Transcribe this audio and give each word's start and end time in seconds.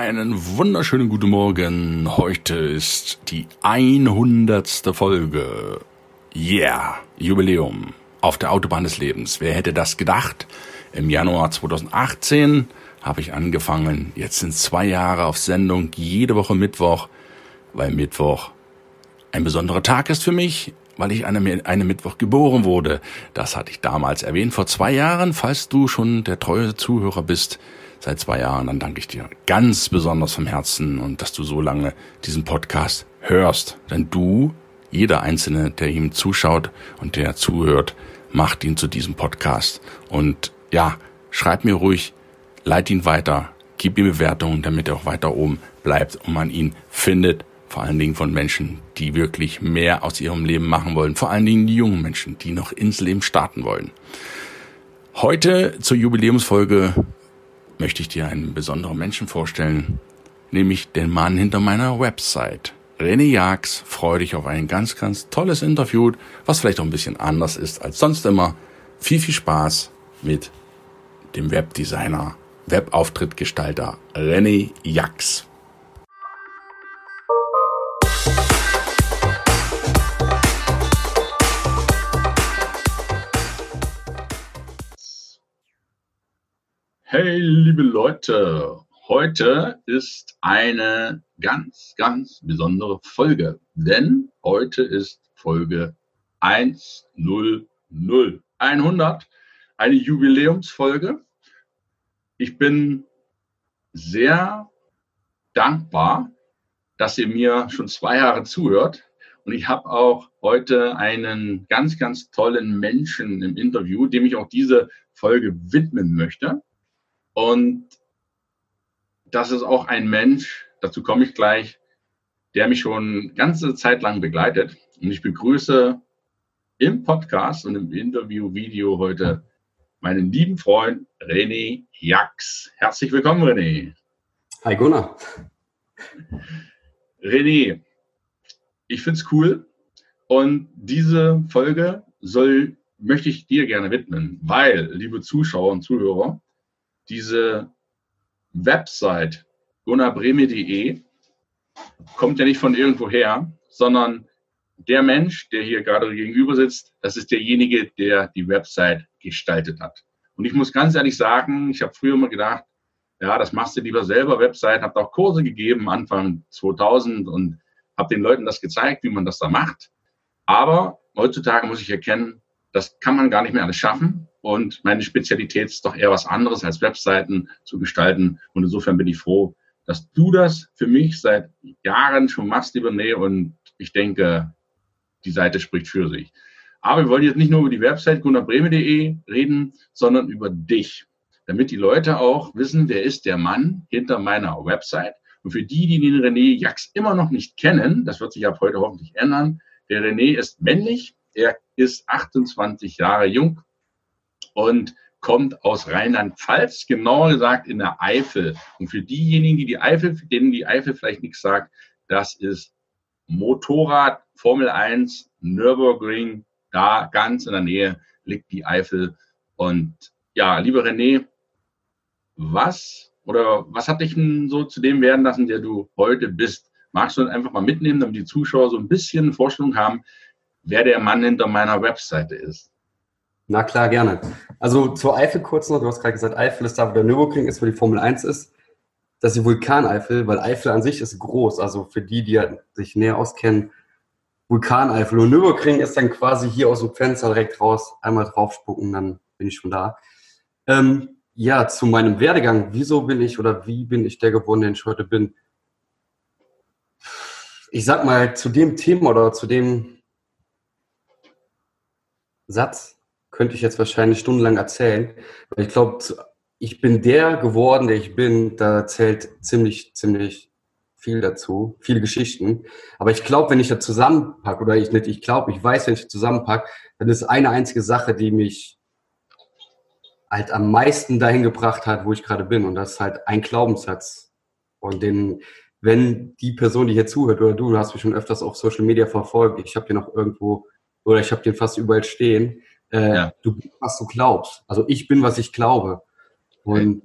Einen 0.00 0.56
wunderschönen 0.56 1.10
guten 1.10 1.28
Morgen. 1.28 2.16
Heute 2.16 2.54
ist 2.54 3.20
die 3.28 3.46
100. 3.60 4.66
Folge. 4.94 5.80
Yeah, 6.34 6.94
Jubiläum 7.18 7.92
auf 8.22 8.38
der 8.38 8.50
Autobahn 8.50 8.84
des 8.84 8.96
Lebens. 8.96 9.42
Wer 9.42 9.52
hätte 9.52 9.74
das 9.74 9.98
gedacht? 9.98 10.46
Im 10.94 11.10
Januar 11.10 11.50
2018 11.50 12.68
habe 13.02 13.20
ich 13.20 13.34
angefangen. 13.34 14.12
Jetzt 14.16 14.38
sind 14.38 14.54
zwei 14.54 14.86
Jahre 14.86 15.26
auf 15.26 15.36
Sendung, 15.36 15.90
jede 15.94 16.34
Woche 16.34 16.54
Mittwoch, 16.54 17.10
weil 17.74 17.90
Mittwoch 17.90 18.52
ein 19.32 19.44
besonderer 19.44 19.82
Tag 19.82 20.08
ist 20.08 20.22
für 20.22 20.32
mich, 20.32 20.72
weil 20.96 21.12
ich 21.12 21.26
eine, 21.26 21.66
eine 21.66 21.84
Mittwoch 21.84 22.16
geboren 22.16 22.64
wurde. 22.64 23.02
Das 23.34 23.54
hatte 23.54 23.70
ich 23.70 23.80
damals 23.80 24.22
erwähnt 24.22 24.54
vor 24.54 24.64
zwei 24.64 24.92
Jahren. 24.92 25.34
Falls 25.34 25.68
du 25.68 25.88
schon 25.88 26.24
der 26.24 26.38
treue 26.38 26.74
Zuhörer 26.74 27.22
bist, 27.22 27.58
seit 28.00 28.18
zwei 28.18 28.40
Jahren, 28.40 28.66
dann 28.66 28.78
danke 28.78 28.98
ich 28.98 29.06
dir 29.06 29.28
ganz 29.46 29.88
besonders 29.88 30.32
vom 30.32 30.46
Herzen 30.46 30.98
und 30.98 31.22
dass 31.22 31.32
du 31.32 31.44
so 31.44 31.60
lange 31.60 31.92
diesen 32.24 32.44
Podcast 32.44 33.06
hörst. 33.20 33.76
Denn 33.90 34.08
du, 34.10 34.54
jeder 34.90 35.22
Einzelne, 35.22 35.70
der 35.70 35.88
ihm 35.88 36.12
zuschaut 36.12 36.70
und 37.00 37.16
der 37.16 37.36
zuhört, 37.36 37.94
macht 38.32 38.64
ihn 38.64 38.76
zu 38.76 38.88
diesem 38.88 39.14
Podcast. 39.14 39.80
Und 40.08 40.52
ja, 40.72 40.96
schreib 41.30 41.64
mir 41.64 41.74
ruhig, 41.74 42.14
leit 42.64 42.90
ihn 42.90 43.04
weiter, 43.04 43.50
gib 43.78 43.98
ihm 43.98 44.06
Bewertungen, 44.06 44.62
damit 44.62 44.88
er 44.88 44.96
auch 44.96 45.06
weiter 45.06 45.36
oben 45.36 45.58
bleibt 45.82 46.16
und 46.16 46.32
man 46.32 46.50
ihn 46.50 46.74
findet. 46.88 47.44
Vor 47.68 47.84
allen 47.84 48.00
Dingen 48.00 48.16
von 48.16 48.32
Menschen, 48.32 48.80
die 48.96 49.14
wirklich 49.14 49.62
mehr 49.62 50.02
aus 50.02 50.20
ihrem 50.20 50.44
Leben 50.44 50.66
machen 50.66 50.96
wollen. 50.96 51.14
Vor 51.14 51.30
allen 51.30 51.46
Dingen 51.46 51.68
die 51.68 51.76
jungen 51.76 52.02
Menschen, 52.02 52.36
die 52.38 52.50
noch 52.50 52.72
ins 52.72 53.00
Leben 53.00 53.22
starten 53.22 53.62
wollen. 53.62 53.92
Heute 55.14 55.78
zur 55.78 55.96
Jubiläumsfolge 55.96 56.94
möchte 57.80 58.02
ich 58.02 58.08
dir 58.08 58.28
einen 58.28 58.54
besonderen 58.54 58.98
Menschen 58.98 59.26
vorstellen, 59.26 59.98
nämlich 60.50 60.88
den 60.92 61.10
Mann 61.10 61.36
hinter 61.36 61.58
meiner 61.58 61.98
Website. 61.98 62.74
René 63.00 63.24
Jax, 63.24 63.82
freue 63.86 64.18
dich 64.18 64.34
auf 64.34 64.46
ein 64.46 64.68
ganz, 64.68 64.94
ganz 64.94 65.30
tolles 65.30 65.62
Interview, 65.62 66.12
was 66.44 66.60
vielleicht 66.60 66.80
auch 66.80 66.84
ein 66.84 66.90
bisschen 66.90 67.18
anders 67.18 67.56
ist 67.56 67.82
als 67.82 67.98
sonst 67.98 68.26
immer. 68.26 68.54
Viel, 68.98 69.18
viel 69.18 69.34
Spaß 69.34 69.90
mit 70.20 70.50
dem 71.34 71.50
Webdesigner, 71.50 72.36
Webauftrittgestalter 72.66 73.96
René 74.14 74.70
Jax. 74.82 75.46
Hey, 87.12 87.40
liebe 87.40 87.82
Leute, 87.82 88.82
heute 89.08 89.82
ist 89.86 90.38
eine 90.42 91.24
ganz, 91.40 91.94
ganz 91.96 92.38
besondere 92.40 93.00
Folge, 93.02 93.58
denn 93.74 94.30
heute 94.44 94.84
ist 94.84 95.20
Folge 95.34 95.96
100, 96.38 97.66
100, 98.58 99.28
eine 99.76 99.94
Jubiläumsfolge. 99.94 101.20
Ich 102.36 102.58
bin 102.58 103.02
sehr 103.92 104.70
dankbar, 105.52 106.30
dass 106.96 107.18
ihr 107.18 107.26
mir 107.26 107.68
schon 107.70 107.88
zwei 107.88 108.18
Jahre 108.18 108.44
zuhört. 108.44 109.02
Und 109.44 109.52
ich 109.54 109.66
habe 109.66 109.90
auch 109.90 110.30
heute 110.42 110.96
einen 110.96 111.66
ganz, 111.68 111.98
ganz 111.98 112.30
tollen 112.30 112.78
Menschen 112.78 113.42
im 113.42 113.56
Interview, 113.56 114.06
dem 114.06 114.26
ich 114.26 114.36
auch 114.36 114.48
diese 114.48 114.88
Folge 115.12 115.58
widmen 115.72 116.14
möchte. 116.14 116.62
Und 117.40 117.86
das 119.24 119.50
ist 119.50 119.62
auch 119.62 119.86
ein 119.86 120.10
Mensch, 120.10 120.66
dazu 120.82 121.02
komme 121.02 121.24
ich 121.24 121.32
gleich, 121.32 121.80
der 122.54 122.68
mich 122.68 122.80
schon 122.80 123.34
ganze 123.34 123.74
Zeit 123.74 124.02
lang 124.02 124.20
begleitet. 124.20 124.76
Und 125.00 125.10
ich 125.10 125.22
begrüße 125.22 125.98
im 126.76 127.02
Podcast 127.02 127.64
und 127.64 127.76
im 127.76 127.90
Interview-Video 127.94 128.98
heute 128.98 129.42
meinen 130.00 130.30
lieben 130.30 130.58
Freund 130.58 131.06
René 131.18 131.86
Jax. 131.92 132.72
Herzlich 132.76 133.10
willkommen, 133.10 133.42
René. 133.42 133.94
Hi 134.66 134.76
Gunnar. 134.76 135.16
René, 137.22 137.80
ich 138.86 139.02
finde 139.02 139.18
es 139.18 139.32
cool 139.32 139.66
und 140.26 140.68
diese 140.74 141.42
Folge 141.48 142.04
soll, 142.20 142.76
möchte 142.98 143.30
ich 143.30 143.46
dir 143.46 143.66
gerne 143.66 143.90
widmen, 143.90 144.38
weil, 144.42 144.92
liebe 144.92 145.22
Zuschauer 145.22 145.72
und 145.72 145.80
Zuhörer, 145.80 146.38
diese 147.10 147.70
Website 148.52 149.44
gunnarbreme.de 149.84 151.02
kommt 152.16 152.38
ja 152.38 152.44
nicht 152.44 152.58
von 152.58 152.74
irgendwo 152.74 153.10
her, 153.10 153.52
sondern 153.68 154.26
der 154.76 155.02
Mensch, 155.02 155.48
der 155.50 155.62
hier 155.62 155.82
gerade 155.82 156.14
gegenüber 156.14 156.54
sitzt, 156.54 156.94
das 157.02 157.16
ist 157.16 157.30
derjenige, 157.30 157.90
der 157.98 158.28
die 158.28 158.48
Website 158.48 159.06
gestaltet 159.20 159.80
hat. 159.80 160.02
Und 160.36 160.46
ich 160.46 160.54
muss 160.54 160.72
ganz 160.72 160.94
ehrlich 160.94 161.16
sagen, 161.16 161.70
ich 161.70 161.82
habe 161.82 161.92
früher 161.92 162.14
immer 162.14 162.28
gedacht, 162.28 162.64
ja, 163.20 163.36
das 163.36 163.52
machst 163.52 163.76
du 163.76 163.82
lieber 163.82 164.04
selber, 164.04 164.38
Website, 164.38 164.80
habe 164.80 164.98
auch 164.98 165.12
Kurse 165.12 165.44
gegeben, 165.44 165.90
Anfang 165.90 166.44
2000 166.48 167.28
und 167.28 167.60
habe 167.98 168.14
den 168.14 168.22
Leuten 168.22 168.46
das 168.46 168.62
gezeigt, 168.62 169.04
wie 169.04 169.10
man 169.10 169.26
das 169.26 169.38
da 169.38 169.48
macht. 169.48 169.90
Aber 170.46 170.98
heutzutage 171.14 171.66
muss 171.66 171.82
ich 171.82 171.90
erkennen, 171.90 172.40
das 172.72 172.98
kann 173.00 173.16
man 173.16 173.30
gar 173.30 173.42
nicht 173.42 173.52
mehr 173.52 173.64
alles 173.64 173.76
schaffen. 173.76 174.29
Und 174.40 174.80
meine 174.84 175.02
Spezialität 175.02 175.68
ist 175.68 175.84
doch 175.84 175.96
eher 175.96 176.10
was 176.10 176.26
anderes 176.26 176.64
als 176.64 176.80
Webseiten 176.80 177.48
zu 177.64 177.78
gestalten. 177.78 178.40
Und 178.54 178.64
insofern 178.64 178.96
bin 178.96 179.06
ich 179.06 179.18
froh, 179.18 179.54
dass 179.84 180.10
du 180.12 180.30
das 180.30 180.68
für 180.74 180.86
mich 180.86 181.20
seit 181.20 181.50
Jahren 181.84 182.28
schon 182.28 182.48
machst, 182.48 182.74
lieber 182.74 182.90
Nähe. 182.90 183.16
Und 183.16 183.56
ich 183.76 183.92
denke, 183.92 184.54
die 185.24 185.30
Seite 185.30 185.60
spricht 185.60 185.88
für 185.88 186.08
sich. 186.08 186.32
Aber 186.80 187.02
wir 187.02 187.08
wollen 187.08 187.22
jetzt 187.22 187.36
nicht 187.36 187.50
nur 187.50 187.60
über 187.60 187.70
die 187.70 187.80
Website 187.80 188.22
gunnarbreme.de 188.22 189.16
reden, 189.28 189.74
sondern 189.92 190.28
über 190.28 190.48
dich. 190.48 191.06
Damit 191.46 191.70
die 191.70 191.76
Leute 191.76 192.18
auch 192.18 192.54
wissen, 192.54 192.88
wer 192.88 193.02
ist 193.02 193.26
der 193.26 193.36
Mann 193.36 193.86
hinter 193.90 194.18
meiner 194.18 194.64
Website. 194.64 195.14
Und 195.42 195.50
für 195.50 195.62
die, 195.62 195.86
die 195.86 196.00
den 196.00 196.20
René 196.20 196.58
Jax 196.58 196.90
immer 196.94 197.14
noch 197.14 197.30
nicht 197.30 197.56
kennen, 197.56 198.04
das 198.04 198.20
wird 198.20 198.32
sich 198.32 198.46
ab 198.46 198.58
heute 198.60 198.78
hoffentlich 198.78 199.14
ändern, 199.16 199.60
der 199.88 200.02
René 200.02 200.38
ist 200.38 200.60
männlich, 200.62 201.14
er 201.34 201.56
ist 201.76 202.08
28 202.08 202.98
Jahre 202.98 203.26
jung, 203.26 203.60
und 204.54 204.94
kommt 205.20 205.64
aus 205.64 205.88
Rheinland-Pfalz, 205.88 206.86
genauer 206.86 207.30
gesagt 207.30 207.68
in 207.68 207.78
der 207.78 208.02
Eifel. 208.02 208.56
Und 208.78 208.88
für 208.88 209.02
diejenigen, 209.02 209.58
die 209.58 209.66
die 209.66 209.78
Eifel, 209.78 210.16
denen 210.30 210.50
die 210.50 210.66
Eifel 210.66 210.94
vielleicht 210.94 211.22
nichts 211.22 211.40
sagt, 211.40 211.72
das 212.08 212.34
ist 212.34 212.74
Motorrad 213.26 214.22
Formel 214.34 214.68
1 214.68 215.30
Nürburgring. 215.40 216.44
Da 216.70 217.08
ganz 217.12 217.46
in 217.46 217.52
der 217.52 217.62
Nähe 217.62 218.00
liegt 218.24 218.50
die 218.50 218.64
Eifel. 218.64 219.16
Und 219.56 219.94
ja, 220.34 220.58
lieber 220.58 220.84
René, 220.84 221.26
was 222.36 223.12
oder 223.24 223.66
was 223.68 223.88
hat 223.88 224.00
dich 224.00 224.14
denn 224.14 224.48
so 224.48 224.64
zu 224.64 224.80
dem 224.80 225.00
werden 225.02 225.24
lassen, 225.24 225.46
der 225.46 225.58
du 225.58 225.90
heute 225.96 226.28
bist? 226.28 226.70
Magst 226.92 227.18
du 227.18 227.26
einfach 227.26 227.52
mal 227.52 227.60
mitnehmen, 227.60 228.00
damit 228.00 228.16
die 228.16 228.24
Zuschauer 228.24 228.70
so 228.70 228.78
ein 228.78 228.88
bisschen 228.88 229.32
Vorstellung 229.32 229.76
haben, 229.76 230.02
wer 230.62 230.82
der 230.82 230.98
Mann 230.98 231.22
hinter 231.22 231.46
meiner 231.46 231.80
Webseite 231.82 232.34
ist? 232.34 232.69
Na 233.50 233.64
klar, 233.64 233.88
gerne. 233.88 234.20
Also 234.60 234.94
zur 234.94 235.16
Eifel 235.16 235.42
kurz 235.42 235.70
noch. 235.70 235.80
Du 235.80 235.88
hast 235.88 236.00
gerade 236.00 236.12
gesagt, 236.12 236.36
Eifel 236.36 236.66
ist 236.66 236.78
da, 236.78 236.88
wo 236.88 236.94
der 236.94 237.02
Nürburgring 237.02 237.48
ist, 237.48 237.60
wo 237.60 237.66
die 237.66 237.72
Formel 237.72 237.98
1 237.98 238.22
ist. 238.22 238.54
Das 239.18 239.32
ist 239.32 239.40
die 239.40 239.44
Vulkaneifel, 239.44 240.28
weil 240.28 240.38
Eifel 240.38 240.70
an 240.70 240.84
sich 240.84 241.00
ist 241.00 241.18
groß. 241.18 241.58
Also 241.58 241.86
für 241.86 242.00
die, 242.00 242.22
die 242.22 242.40
sich 242.74 242.94
näher 242.94 243.18
auskennen, 243.18 243.72
Vulkaneifel. 244.46 245.18
Und 245.18 245.30
Nürburgring 245.30 245.80
ist 245.80 245.96
dann 245.96 246.10
quasi 246.10 246.48
hier 246.48 246.68
aus 246.68 246.78
dem 246.78 246.94
Fenster 246.94 247.26
direkt 247.26 247.60
raus, 247.60 247.94
einmal 248.02 248.26
draufspucken, 248.26 248.92
dann 248.92 249.18
bin 249.36 249.48
ich 249.48 249.56
schon 249.56 249.72
da. 249.72 249.98
Ähm, 250.68 251.16
ja, 251.34 251.66
zu 251.66 251.86
meinem 251.86 252.20
Werdegang. 252.20 252.68
Wieso 252.70 253.02
bin 253.02 253.20
ich 253.20 253.40
oder 253.40 253.66
wie 253.66 253.84
bin 253.84 254.04
ich 254.04 254.20
der 254.20 254.30
geworden, 254.30 254.60
den 254.60 254.74
ich 254.74 254.84
heute 254.84 255.02
bin? 255.02 255.34
Ich 257.72 257.84
sag 257.84 258.04
mal, 258.04 258.36
zu 258.36 258.48
dem 258.48 258.76
Thema 258.76 259.10
oder 259.10 259.32
zu 259.32 259.48
dem 259.48 259.98
Satz 262.46 262.99
könnte 263.40 263.54
ich 263.54 263.62
jetzt 263.62 263.78
wahrscheinlich 263.78 264.18
stundenlang 264.18 264.58
erzählen. 264.58 265.14
Ich 265.56 265.68
glaube, 265.68 266.04
ich 266.58 266.82
bin 266.82 267.00
der 267.00 267.38
geworden, 267.38 267.88
der 267.88 267.96
ich 267.96 268.14
bin, 268.14 268.58
da 268.58 268.86
zählt 268.86 269.30
ziemlich, 269.40 269.94
ziemlich 269.94 270.52
viel 270.98 271.22
dazu, 271.22 271.78
viele 271.80 272.02
Geschichten. 272.02 272.64
Aber 272.98 273.12
ich 273.12 273.24
glaube, 273.24 273.48
wenn 273.48 273.58
ich 273.58 273.68
das 273.68 273.82
zusammenpacke, 273.82 274.62
oder 274.62 274.76
ich 274.76 274.92
nicht, 274.92 275.06
ich 275.06 275.22
glaube, 275.22 275.52
ich 275.52 275.64
weiß, 275.64 275.86
wenn 275.86 275.94
ich 275.94 276.02
das 276.02 276.10
zusammenpacke, 276.10 276.68
dann 276.98 277.08
ist 277.08 277.22
eine 277.22 277.48
einzige 277.48 277.80
Sache, 277.80 278.14
die 278.14 278.30
mich 278.30 278.78
halt 280.30 280.50
am 280.50 280.70
meisten 280.70 281.18
dahin 281.18 281.42
gebracht 281.42 281.86
hat, 281.86 282.04
wo 282.04 282.12
ich 282.12 282.22
gerade 282.22 282.44
bin. 282.44 282.66
Und 282.66 282.74
das 282.74 282.92
ist 282.92 283.00
halt 283.00 283.26
ein 283.26 283.40
Glaubenssatz. 283.40 284.34
Und 284.80 285.02
den, 285.02 285.40
wenn 285.80 286.36
die 286.42 286.52
Person, 286.52 286.88
die 286.88 286.92
hier 286.92 287.06
zuhört, 287.06 287.40
oder 287.40 287.54
du, 287.54 287.70
du 287.70 287.78
hast 287.78 287.94
mich 287.94 288.02
schon 288.02 288.12
öfters 288.12 288.42
auf 288.42 288.58
Social 288.58 288.84
Media 288.84 289.06
verfolgt, 289.06 289.62
ich 289.64 289.76
habe 289.76 289.86
den 289.86 289.96
noch 289.96 290.14
irgendwo, 290.14 290.66
oder 291.06 291.20
ich 291.20 291.32
habe 291.32 291.40
den 291.40 291.54
fast 291.54 291.78
überall 291.78 292.04
stehen, 292.04 292.60
äh, 292.92 293.14
ja. 293.14 293.34
du 293.42 293.56
bist, 293.56 293.74
was 293.80 293.98
du 293.98 294.06
glaubst. 294.06 294.64
Also 294.66 294.84
ich 294.88 295.08
bin, 295.08 295.22
was 295.22 295.38
ich 295.38 295.52
glaube. 295.52 296.02
Und 296.62 296.98
okay. 296.98 297.02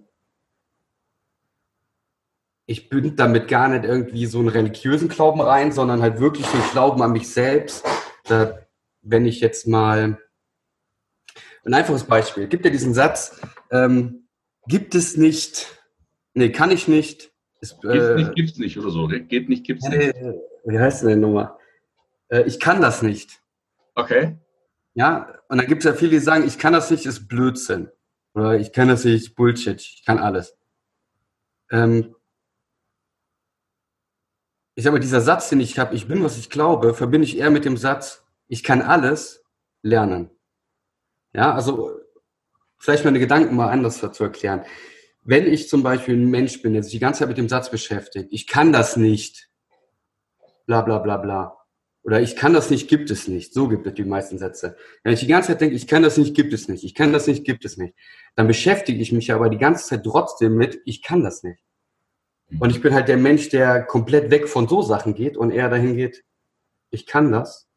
ich 2.66 2.90
bin 2.90 3.16
damit 3.16 3.48
gar 3.48 3.68
nicht 3.68 3.86
irgendwie 3.86 4.26
so 4.26 4.40
einen 4.40 4.50
religiösen 4.50 5.10
Glauben 5.10 5.42
rein, 5.42 5.72
sondern 5.72 6.02
halt 6.02 6.20
wirklich 6.20 6.48
den 6.48 6.62
Glauben 6.72 7.02
an 7.02 7.12
mich 7.12 7.30
selbst. 7.30 7.86
Da, 8.26 8.60
wenn 9.02 9.26
ich 9.26 9.40
jetzt 9.40 9.68
mal 9.68 10.18
ein 11.66 11.74
einfaches 11.74 12.04
Beispiel. 12.04 12.48
Gibt 12.48 12.66
ja 12.66 12.72
diesen 12.72 12.94
Satz, 12.94 13.40
ähm, 13.72 14.28
gibt 14.68 14.96
es 14.96 15.18
nicht, 15.18 15.80
nee, 16.34 16.52
kann 16.52 16.72
ich 16.72 16.88
nicht. 16.88 17.32
Ist, 17.62 17.84
äh, 17.84 18.16
nicht, 18.16 18.36
gibt's 18.36 18.58
nicht 18.58 18.78
oder 18.78 18.90
so. 18.90 19.08
Geht 19.08 19.50
nicht, 19.50 19.66
gibt's 19.66 19.88
nicht. 19.88 20.16
Wie 20.66 20.80
heißt 20.80 21.02
denn 21.02 21.10
die 21.10 21.16
Nummer? 21.16 21.58
Äh, 22.30 22.44
ich 22.44 22.60
kann 22.60 22.82
das 22.82 23.02
nicht. 23.02 23.42
Okay. 23.96 24.38
Ja, 24.94 25.35
und 25.50 25.58
dann 25.58 25.68
gibt 25.68 25.84
es 25.84 25.86
ja 25.86 25.94
viele, 25.94 26.12
die 26.12 26.20
sagen, 26.20 26.46
ich 26.46 26.58
kann 26.58 26.74
das 26.74 26.92
nicht, 26.92 27.06
ist 27.06 27.28
Blödsinn. 27.28 27.90
Oder 28.34 28.60
ich 28.60 28.74
kann 28.74 28.88
das 28.88 29.06
nicht, 29.06 29.36
Bullshit, 29.36 29.80
ich 29.80 30.04
kann 30.06 30.20
alles. 30.20 30.58
Ähm, 31.72 32.16
ich 34.76 34.84
sage 34.84 34.96
mal, 34.96 35.00
dieser 35.00 35.22
Satz, 35.22 35.50
den 35.50 35.62
ich 35.62 35.80
habe, 35.80 35.96
ich 35.96 36.08
bin, 36.08 36.24
was 36.24 36.38
ich 36.38 36.50
glaube, 36.50 36.94
verbinde 36.94 37.26
ich 37.26 37.38
eher 37.38 37.50
mit 37.50 37.64
dem 37.64 37.78
Satz, 37.78 38.26
ich 38.48 38.64
kann 38.64 38.82
alles 38.82 39.44
lernen. 39.82 40.30
Ja, 41.34 41.54
also 41.54 42.00
vielleicht 42.78 43.06
meine 43.06 43.20
Gedanken 43.20 43.56
mal 43.56 43.70
anders 43.70 44.00
zu 44.00 44.24
erklären. 44.24 44.66
Wenn 45.24 45.48
ich 45.48 45.70
zum 45.70 45.82
Beispiel 45.82 46.16
ein 46.16 46.30
Mensch 46.30 46.62
bin, 46.62 46.74
der 46.74 46.84
sich 46.84 46.92
die 46.92 47.00
ganze 47.00 47.20
Zeit 47.20 47.30
mit 47.30 47.38
dem 47.38 47.50
Satz 47.50 47.72
beschäftigt, 47.72 48.30
ich 48.32 48.48
kann 48.48 48.74
das 48.74 48.98
nicht, 48.98 49.50
bla 50.66 50.82
bla 50.82 51.00
bla 51.00 51.18
bla, 51.18 51.58
oder 52.06 52.22
ich 52.22 52.36
kann 52.36 52.54
das 52.54 52.70
nicht, 52.70 52.88
gibt 52.88 53.10
es 53.10 53.28
nicht. 53.28 53.52
So 53.52 53.68
gibt 53.68 53.88
es 53.88 53.96
die 53.96 54.04
meisten 54.04 54.38
Sätze. 54.38 54.78
Wenn 55.04 55.14
ich 55.14 55.22
die 55.22 55.28
ganze 55.28 55.48
Zeit 55.48 55.62
denke, 55.62 55.76
ich 55.76 55.88
kann 55.88 56.04
das 56.04 56.18
nicht, 56.18 56.36
gibt 56.36 56.54
es 56.54 56.68
nicht, 56.68 56.84
ich 56.84 56.94
kann 56.94 57.12
das 57.12 57.26
nicht, 57.26 57.44
gibt 57.44 57.66
es 57.66 57.78
nicht, 57.78 57.96
dann 58.36 58.46
beschäftige 58.46 59.02
ich 59.02 59.12
mich 59.12 59.34
aber 59.34 59.50
die 59.50 59.58
ganze 59.58 59.88
Zeit 59.88 60.04
trotzdem 60.04 60.56
mit, 60.56 60.80
ich 60.86 61.02
kann 61.02 61.24
das 61.24 61.42
nicht. 61.42 61.60
Und 62.60 62.70
ich 62.70 62.80
bin 62.80 62.94
halt 62.94 63.08
der 63.08 63.18
Mensch, 63.18 63.50
der 63.50 63.82
komplett 63.84 64.30
weg 64.30 64.48
von 64.48 64.68
so 64.68 64.84
Sachen 64.84 65.16
geht 65.16 65.36
und 65.36 65.50
eher 65.50 65.68
dahin 65.68 65.96
geht, 65.96 66.24
ich 66.92 67.08
kann 67.08 67.32
das 67.32 67.68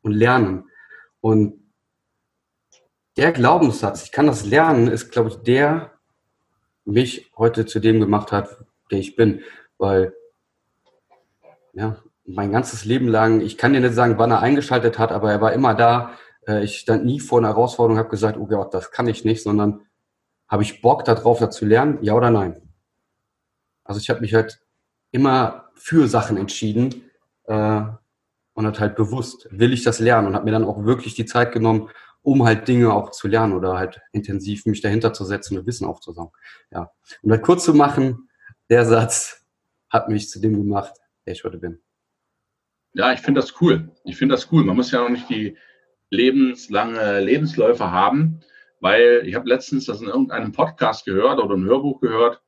und 0.00 0.12
lernen. 0.12 0.64
Und 1.20 1.70
der 3.18 3.32
Glaubenssatz, 3.32 4.04
ich 4.04 4.12
kann 4.12 4.26
das 4.26 4.46
lernen, 4.46 4.88
ist, 4.88 5.10
glaube 5.10 5.28
ich, 5.28 5.36
der 5.36 5.92
mich 6.86 7.30
heute 7.36 7.66
zu 7.66 7.80
dem 7.80 8.00
gemacht 8.00 8.32
hat, 8.32 8.64
der 8.90 8.98
ich 8.98 9.14
bin. 9.14 9.42
Weil, 9.76 10.14
ja, 11.74 12.02
mein 12.26 12.52
ganzes 12.52 12.84
Leben 12.84 13.08
lang, 13.08 13.40
ich 13.40 13.58
kann 13.58 13.72
dir 13.72 13.80
nicht 13.80 13.94
sagen, 13.94 14.18
wann 14.18 14.30
er 14.30 14.40
eingeschaltet 14.40 14.98
hat, 14.98 15.12
aber 15.12 15.30
er 15.30 15.40
war 15.40 15.52
immer 15.52 15.74
da. 15.74 16.12
Äh, 16.46 16.64
ich 16.64 16.78
stand 16.78 17.04
nie 17.04 17.20
vor 17.20 17.38
einer 17.38 17.48
Herausforderung, 17.48 17.98
habe 17.98 18.08
gesagt, 18.08 18.38
oh 18.38 18.46
Gott, 18.46 18.72
das 18.74 18.90
kann 18.90 19.08
ich 19.08 19.24
nicht, 19.24 19.42
sondern 19.42 19.82
habe 20.48 20.62
ich 20.62 20.82
Bock 20.82 21.04
darauf, 21.04 21.38
da 21.38 21.50
zu 21.50 21.64
lernen, 21.64 21.98
ja 22.02 22.14
oder 22.14 22.30
nein? 22.30 22.62
Also 23.84 24.00
ich 24.00 24.08
habe 24.10 24.20
mich 24.20 24.34
halt 24.34 24.60
immer 25.10 25.70
für 25.74 26.08
Sachen 26.08 26.36
entschieden 26.36 27.10
äh, 27.44 27.82
und 28.54 28.66
halt 28.66 28.80
halt 28.80 28.96
bewusst, 28.96 29.48
will 29.50 29.72
ich 29.72 29.84
das 29.84 29.98
lernen 29.98 30.28
und 30.28 30.34
habe 30.34 30.44
mir 30.44 30.52
dann 30.52 30.64
auch 30.64 30.84
wirklich 30.84 31.14
die 31.14 31.26
Zeit 31.26 31.52
genommen, 31.52 31.90
um 32.22 32.44
halt 32.44 32.66
Dinge 32.66 32.92
auch 32.92 33.10
zu 33.10 33.28
lernen 33.28 33.52
oder 33.52 33.76
halt 33.76 34.00
intensiv 34.12 34.64
mich 34.64 34.80
dahinter 34.80 35.12
zu 35.12 35.24
setzen 35.24 35.58
und 35.58 35.66
Wissen 35.66 35.86
aufzusaugen. 35.86 36.32
Ja. 36.70 36.90
Um 37.22 37.30
das 37.30 37.42
kurz 37.42 37.64
zu 37.64 37.74
machen, 37.74 38.30
der 38.70 38.86
Satz 38.86 39.44
hat 39.90 40.08
mich 40.08 40.30
zu 40.30 40.40
dem 40.40 40.54
gemacht, 40.54 40.94
der 41.26 41.34
ich 41.34 41.44
heute 41.44 41.58
bin. 41.58 41.83
Ja, 42.94 43.12
ich 43.12 43.20
finde 43.20 43.40
das 43.40 43.60
cool. 43.60 43.90
Ich 44.04 44.16
finde 44.16 44.34
das 44.34 44.50
cool. 44.52 44.64
Man 44.64 44.76
muss 44.76 44.92
ja 44.92 45.02
noch 45.02 45.08
nicht 45.08 45.28
die 45.28 45.56
lebenslange 46.10 47.20
Lebensläufe 47.20 47.90
haben, 47.90 48.40
weil 48.80 49.22
ich 49.26 49.34
habe 49.34 49.48
letztens 49.48 49.86
das 49.86 50.00
in 50.00 50.06
irgendeinem 50.06 50.52
Podcast 50.52 51.04
gehört 51.04 51.40
oder 51.40 51.56
ein 51.56 51.64
Hörbuch 51.64 52.00
gehört. 52.00 52.40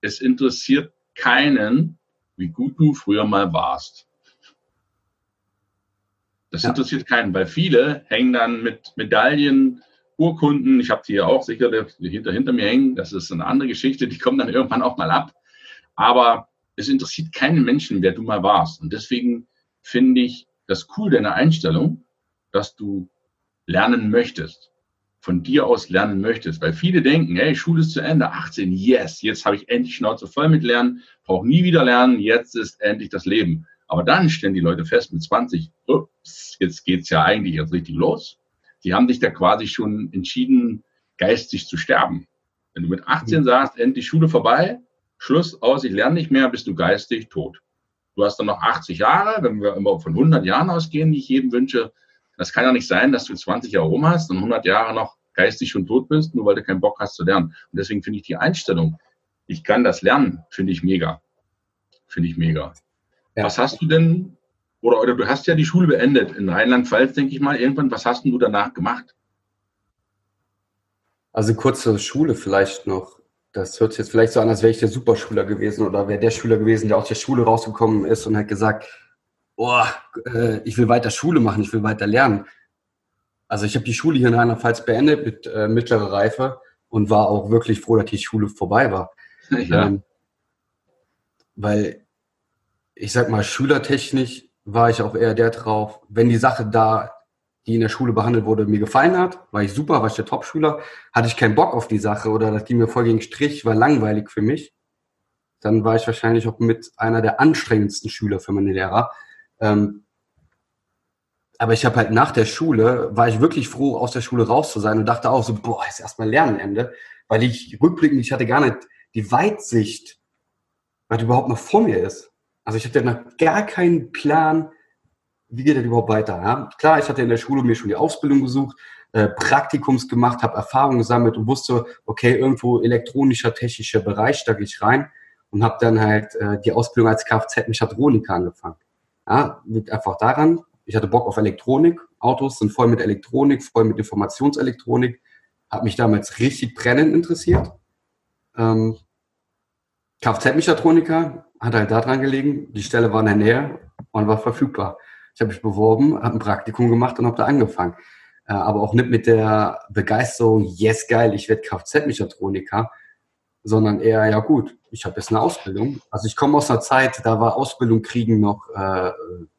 Es 0.00 0.20
interessiert 0.20 0.92
keinen, 1.14 1.98
wie 2.36 2.48
gut 2.48 2.78
du 2.78 2.94
früher 2.94 3.24
mal 3.24 3.52
warst. 3.52 4.08
Das 6.50 6.62
ja. 6.62 6.70
interessiert 6.70 7.06
keinen, 7.06 7.34
weil 7.34 7.46
viele 7.46 8.04
hängen 8.06 8.32
dann 8.32 8.62
mit 8.62 8.92
Medaillen, 8.96 9.82
Urkunden, 10.16 10.80
ich 10.80 10.90
habe 10.90 11.02
die 11.06 11.14
ja 11.14 11.26
auch 11.26 11.42
sicher 11.42 11.68
hinter, 11.98 12.32
hinter 12.32 12.52
mir 12.52 12.66
hängen, 12.66 12.94
das 12.94 13.12
ist 13.12 13.32
eine 13.32 13.44
andere 13.44 13.68
Geschichte, 13.68 14.06
die 14.06 14.18
kommen 14.18 14.38
dann 14.38 14.48
irgendwann 14.54 14.82
auch 14.82 14.96
mal 14.96 15.10
ab. 15.10 15.34
Aber 15.94 16.48
es 16.76 16.88
interessiert 16.88 17.32
keinen 17.32 17.64
Menschen, 17.64 18.00
wer 18.00 18.12
du 18.12 18.22
mal 18.22 18.42
warst. 18.42 18.80
Und 18.80 18.92
deswegen 18.92 19.46
finde 19.84 20.22
ich 20.22 20.48
das 20.66 20.88
cool 20.96 21.10
deine 21.10 21.34
Einstellung, 21.34 22.04
dass 22.50 22.74
du 22.74 23.08
lernen 23.66 24.10
möchtest, 24.10 24.72
von 25.20 25.42
dir 25.42 25.66
aus 25.66 25.90
lernen 25.90 26.20
möchtest, 26.20 26.60
weil 26.62 26.72
viele 26.72 27.02
denken, 27.02 27.36
hey, 27.36 27.54
Schule 27.54 27.82
ist 27.82 27.92
zu 27.92 28.00
Ende, 28.00 28.32
18, 28.32 28.72
yes, 28.72 29.22
jetzt 29.22 29.44
habe 29.44 29.56
ich 29.56 29.68
endlich 29.68 29.94
Schnauze 29.94 30.26
voll 30.26 30.48
mit 30.48 30.64
Lernen, 30.64 31.02
brauche 31.24 31.46
nie 31.46 31.64
wieder 31.64 31.84
lernen, 31.84 32.18
jetzt 32.18 32.56
ist 32.56 32.80
endlich 32.80 33.10
das 33.10 33.26
Leben. 33.26 33.66
Aber 33.86 34.02
dann 34.02 34.30
stellen 34.30 34.54
die 34.54 34.60
Leute 34.60 34.86
fest 34.86 35.12
mit 35.12 35.22
20, 35.22 35.70
ups, 35.86 36.56
jetzt 36.58 36.84
geht's 36.84 37.10
ja 37.10 37.22
eigentlich 37.22 37.54
jetzt 37.54 37.72
richtig 37.72 37.94
los. 37.94 38.38
Die 38.82 38.94
haben 38.94 39.08
sich 39.08 39.18
da 39.18 39.30
quasi 39.30 39.66
schon 39.66 40.10
entschieden, 40.12 40.82
geistig 41.18 41.68
zu 41.68 41.76
sterben. 41.76 42.26
Wenn 42.72 42.84
du 42.84 42.88
mit 42.88 43.06
18 43.06 43.40
mhm. 43.40 43.44
sagst, 43.44 43.78
endlich 43.78 44.06
Schule 44.06 44.28
vorbei, 44.28 44.80
Schluss 45.18 45.60
aus, 45.62 45.84
ich 45.84 45.92
lerne 45.92 46.14
nicht 46.14 46.30
mehr, 46.30 46.48
bist 46.48 46.66
du 46.66 46.74
geistig 46.74 47.28
tot. 47.28 47.60
Du 48.16 48.24
hast 48.24 48.36
dann 48.36 48.46
noch 48.46 48.62
80 48.62 48.98
Jahre, 48.98 49.42
wenn 49.42 49.60
wir 49.60 49.76
immer 49.76 49.98
von 49.98 50.12
100 50.12 50.44
Jahren 50.44 50.70
ausgehen, 50.70 51.12
die 51.12 51.18
ich 51.18 51.28
jedem 51.28 51.52
wünsche. 51.52 51.92
Das 52.36 52.52
kann 52.52 52.64
ja 52.64 52.72
nicht 52.72 52.86
sein, 52.86 53.12
dass 53.12 53.24
du 53.24 53.34
20 53.34 53.72
Jahre 53.72 53.86
rum 53.86 54.06
hast 54.06 54.30
und 54.30 54.36
100 54.36 54.64
Jahre 54.64 54.94
noch 54.94 55.16
geistig 55.34 55.70
schon 55.70 55.86
tot 55.86 56.08
bist, 56.08 56.34
nur 56.34 56.46
weil 56.46 56.54
du 56.54 56.62
keinen 56.62 56.80
Bock 56.80 56.98
hast 57.00 57.16
zu 57.16 57.24
lernen. 57.24 57.46
Und 57.46 57.78
deswegen 57.78 58.02
finde 58.02 58.18
ich 58.18 58.26
die 58.26 58.36
Einstellung, 58.36 58.98
ich 59.46 59.64
kann 59.64 59.84
das 59.84 60.02
lernen, 60.02 60.44
finde 60.50 60.72
ich 60.72 60.82
mega. 60.82 61.20
Finde 62.06 62.28
ich 62.28 62.36
mega. 62.36 62.72
Ja. 63.34 63.44
Was 63.44 63.58
hast 63.58 63.82
du 63.82 63.86
denn, 63.86 64.36
oder, 64.80 65.00
oder 65.00 65.14
du 65.14 65.26
hast 65.26 65.46
ja 65.46 65.54
die 65.54 65.64
Schule 65.64 65.88
beendet 65.88 66.32
in 66.32 66.48
Rheinland-Pfalz, 66.48 67.14
denke 67.14 67.34
ich 67.34 67.40
mal, 67.40 67.56
irgendwann. 67.56 67.90
Was 67.90 68.06
hast 68.06 68.24
du 68.24 68.38
danach 68.38 68.72
gemacht? 68.72 69.14
Also 71.32 71.54
kurz 71.54 71.82
zur 71.82 71.98
Schule 71.98 72.34
vielleicht 72.34 72.86
noch. 72.86 73.18
Das 73.54 73.78
hört 73.78 73.92
sich 73.92 74.00
jetzt 74.00 74.10
vielleicht 74.10 74.32
so 74.32 74.40
an, 74.40 74.48
als 74.48 74.62
wäre 74.62 74.72
ich 74.72 74.80
der 74.80 74.88
Superschüler 74.88 75.44
gewesen 75.44 75.86
oder 75.86 76.08
wäre 76.08 76.18
der 76.18 76.32
Schüler 76.32 76.58
gewesen, 76.58 76.88
der 76.88 76.98
aus 76.98 77.06
der 77.06 77.14
Schule 77.14 77.44
rausgekommen 77.44 78.04
ist 78.04 78.26
und 78.26 78.36
hat 78.36 78.48
gesagt, 78.48 78.84
oh, 79.54 79.84
äh, 80.26 80.58
ich 80.64 80.76
will 80.76 80.88
weiter 80.88 81.10
Schule 81.10 81.38
machen, 81.38 81.62
ich 81.62 81.72
will 81.72 81.84
weiter 81.84 82.08
lernen. 82.08 82.46
Also 83.46 83.64
ich 83.64 83.76
habe 83.76 83.84
die 83.84 83.94
Schule 83.94 84.18
hier 84.18 84.26
in 84.26 84.34
Rheinland-Pfalz 84.34 84.84
beendet 84.84 85.24
mit 85.24 85.46
äh, 85.46 85.68
mittlerer 85.68 86.10
Reife 86.10 86.60
und 86.88 87.10
war 87.10 87.28
auch 87.28 87.48
wirklich 87.48 87.80
froh, 87.80 87.96
dass 87.96 88.10
die 88.10 88.18
Schule 88.18 88.48
vorbei 88.48 88.90
war. 88.90 89.12
Ja. 89.50 89.86
Ähm, 89.86 90.02
weil 91.54 92.04
ich 92.96 93.12
sag 93.12 93.28
mal, 93.28 93.44
schülertechnisch 93.44 94.46
war 94.64 94.90
ich 94.90 95.00
auch 95.00 95.14
eher 95.14 95.34
der 95.34 95.50
drauf, 95.50 96.00
wenn 96.08 96.28
die 96.28 96.38
Sache 96.38 96.66
da 96.66 97.13
die 97.66 97.74
in 97.74 97.80
der 97.80 97.88
Schule 97.88 98.12
behandelt 98.12 98.44
wurde, 98.44 98.66
mir 98.66 98.78
gefallen 98.78 99.18
hat, 99.18 99.40
war 99.50 99.62
ich 99.62 99.72
super, 99.72 100.00
war 100.00 100.08
ich 100.08 100.14
der 100.14 100.26
Top-Schüler, 100.26 100.80
hatte 101.12 101.28
ich 101.28 101.36
keinen 101.36 101.54
Bock 101.54 101.74
auf 101.74 101.88
die 101.88 101.98
Sache 101.98 102.30
oder 102.30 102.50
das 102.50 102.64
ging 102.64 102.78
mir 102.78 102.88
voll 102.88 103.04
gegen 103.04 103.22
Strich, 103.22 103.64
war 103.64 103.74
langweilig 103.74 104.30
für 104.30 104.42
mich, 104.42 104.74
dann 105.60 105.82
war 105.84 105.96
ich 105.96 106.06
wahrscheinlich 106.06 106.46
auch 106.46 106.58
mit 106.58 106.92
einer 106.96 107.22
der 107.22 107.40
anstrengendsten 107.40 108.10
Schüler 108.10 108.38
für 108.38 108.52
meine 108.52 108.72
Lehrer. 108.72 109.10
Ähm, 109.60 110.04
aber 111.58 111.72
ich 111.72 111.86
habe 111.86 111.96
halt 111.96 112.10
nach 112.10 112.32
der 112.32 112.44
Schule, 112.44 113.16
war 113.16 113.28
ich 113.28 113.40
wirklich 113.40 113.68
froh, 113.68 113.96
aus 113.96 114.12
der 114.12 114.20
Schule 114.20 114.46
raus 114.46 114.72
zu 114.72 114.80
sein 114.80 114.98
und 114.98 115.06
dachte 115.06 115.30
auch 115.30 115.42
so, 115.42 115.54
boah, 115.54 115.84
ist 115.88 116.00
erstmal 116.00 116.28
Lernenende, 116.28 116.92
weil 117.28 117.42
ich 117.42 117.78
rückblickend, 117.80 118.20
ich 118.20 118.32
hatte 118.32 118.44
gar 118.44 118.60
nicht 118.60 118.76
die 119.14 119.30
Weitsicht, 119.30 120.18
was 121.08 121.22
überhaupt 121.22 121.48
noch 121.48 121.58
vor 121.58 121.82
mir 121.82 121.98
ist. 122.02 122.30
Also 122.64 122.76
ich 122.76 122.84
hatte 122.84 123.02
noch 123.02 123.36
gar 123.38 123.64
keinen 123.64 124.12
Plan, 124.12 124.70
wie 125.56 125.64
geht 125.64 125.76
das 125.76 125.84
überhaupt 125.84 126.08
weiter? 126.08 126.40
Ja? 126.42 126.70
Klar, 126.78 126.98
ich 126.98 127.08
hatte 127.08 127.22
in 127.22 127.28
der 127.28 127.36
Schule 127.36 127.62
mir 127.62 127.74
schon 127.74 127.88
die 127.88 127.96
Ausbildung 127.96 128.42
gesucht, 128.42 128.76
äh, 129.12 129.28
Praktikums 129.28 130.08
gemacht, 130.08 130.42
habe 130.42 130.56
Erfahrungen 130.56 130.98
gesammelt 130.98 131.36
und 131.36 131.46
wusste, 131.46 131.86
okay, 132.04 132.36
irgendwo 132.36 132.82
elektronischer, 132.82 133.54
technischer 133.54 134.00
Bereich, 134.00 134.44
da 134.44 134.54
gehe 134.54 134.64
ich 134.64 134.82
rein 134.82 135.10
und 135.50 135.62
habe 135.62 135.76
dann 135.80 136.00
halt 136.00 136.34
äh, 136.36 136.60
die 136.64 136.72
Ausbildung 136.72 137.10
als 137.10 137.24
Kfz-Mechatroniker 137.24 138.34
angefangen. 138.34 138.76
Ja, 139.28 139.62
liegt 139.66 139.90
einfach 139.90 140.18
daran, 140.18 140.60
ich 140.84 140.96
hatte 140.96 141.06
Bock 141.06 141.26
auf 141.26 141.36
Elektronik, 141.36 142.00
Autos 142.18 142.58
sind 142.58 142.72
voll 142.72 142.88
mit 142.88 143.00
Elektronik, 143.00 143.62
voll 143.62 143.84
mit 143.84 143.98
Informationselektronik, 143.98 145.20
habe 145.70 145.84
mich 145.84 145.96
damals 145.96 146.38
richtig 146.38 146.74
brennend 146.74 147.14
interessiert 147.14 147.72
Ähm, 148.56 148.96
Kfz-Mechatroniker 150.20 151.46
hat 151.60 151.74
halt 151.74 151.90
da 151.90 152.00
dran 152.00 152.20
gelegen. 152.20 152.72
Die 152.72 152.82
Stelle 152.82 153.12
war 153.12 153.20
in 153.20 153.26
der 153.26 153.36
Nähe 153.36 153.78
und 154.12 154.26
war 154.26 154.38
verfügbar. 154.38 154.96
Ich 155.34 155.40
habe 155.40 155.48
mich 155.48 155.62
beworben, 155.62 156.14
habe 156.14 156.36
ein 156.36 156.38
Praktikum 156.38 156.88
gemacht 156.88 157.18
und 157.18 157.26
habe 157.26 157.36
da 157.36 157.44
angefangen. 157.44 157.94
Äh, 158.46 158.52
aber 158.52 158.80
auch 158.82 158.94
nicht 158.94 159.08
mit 159.08 159.26
der 159.26 159.80
Begeisterung, 159.90 160.64
yes, 160.64 161.06
geil, 161.08 161.34
ich 161.34 161.48
werde 161.48 161.62
Kfz-Mechatroniker, 161.62 162.90
sondern 163.62 164.00
eher, 164.00 164.26
ja 164.26 164.38
gut, 164.40 164.76
ich 164.90 165.04
habe 165.04 165.16
jetzt 165.16 165.30
eine 165.30 165.40
Ausbildung. 165.40 166.00
Also 166.10 166.26
ich 166.26 166.36
komme 166.36 166.58
aus 166.58 166.70
einer 166.70 166.80
Zeit, 166.80 167.20
da 167.24 167.40
war 167.40 167.56
Ausbildung 167.56 168.02
kriegen 168.02 168.38
noch 168.38 168.68
äh, 168.74 169.10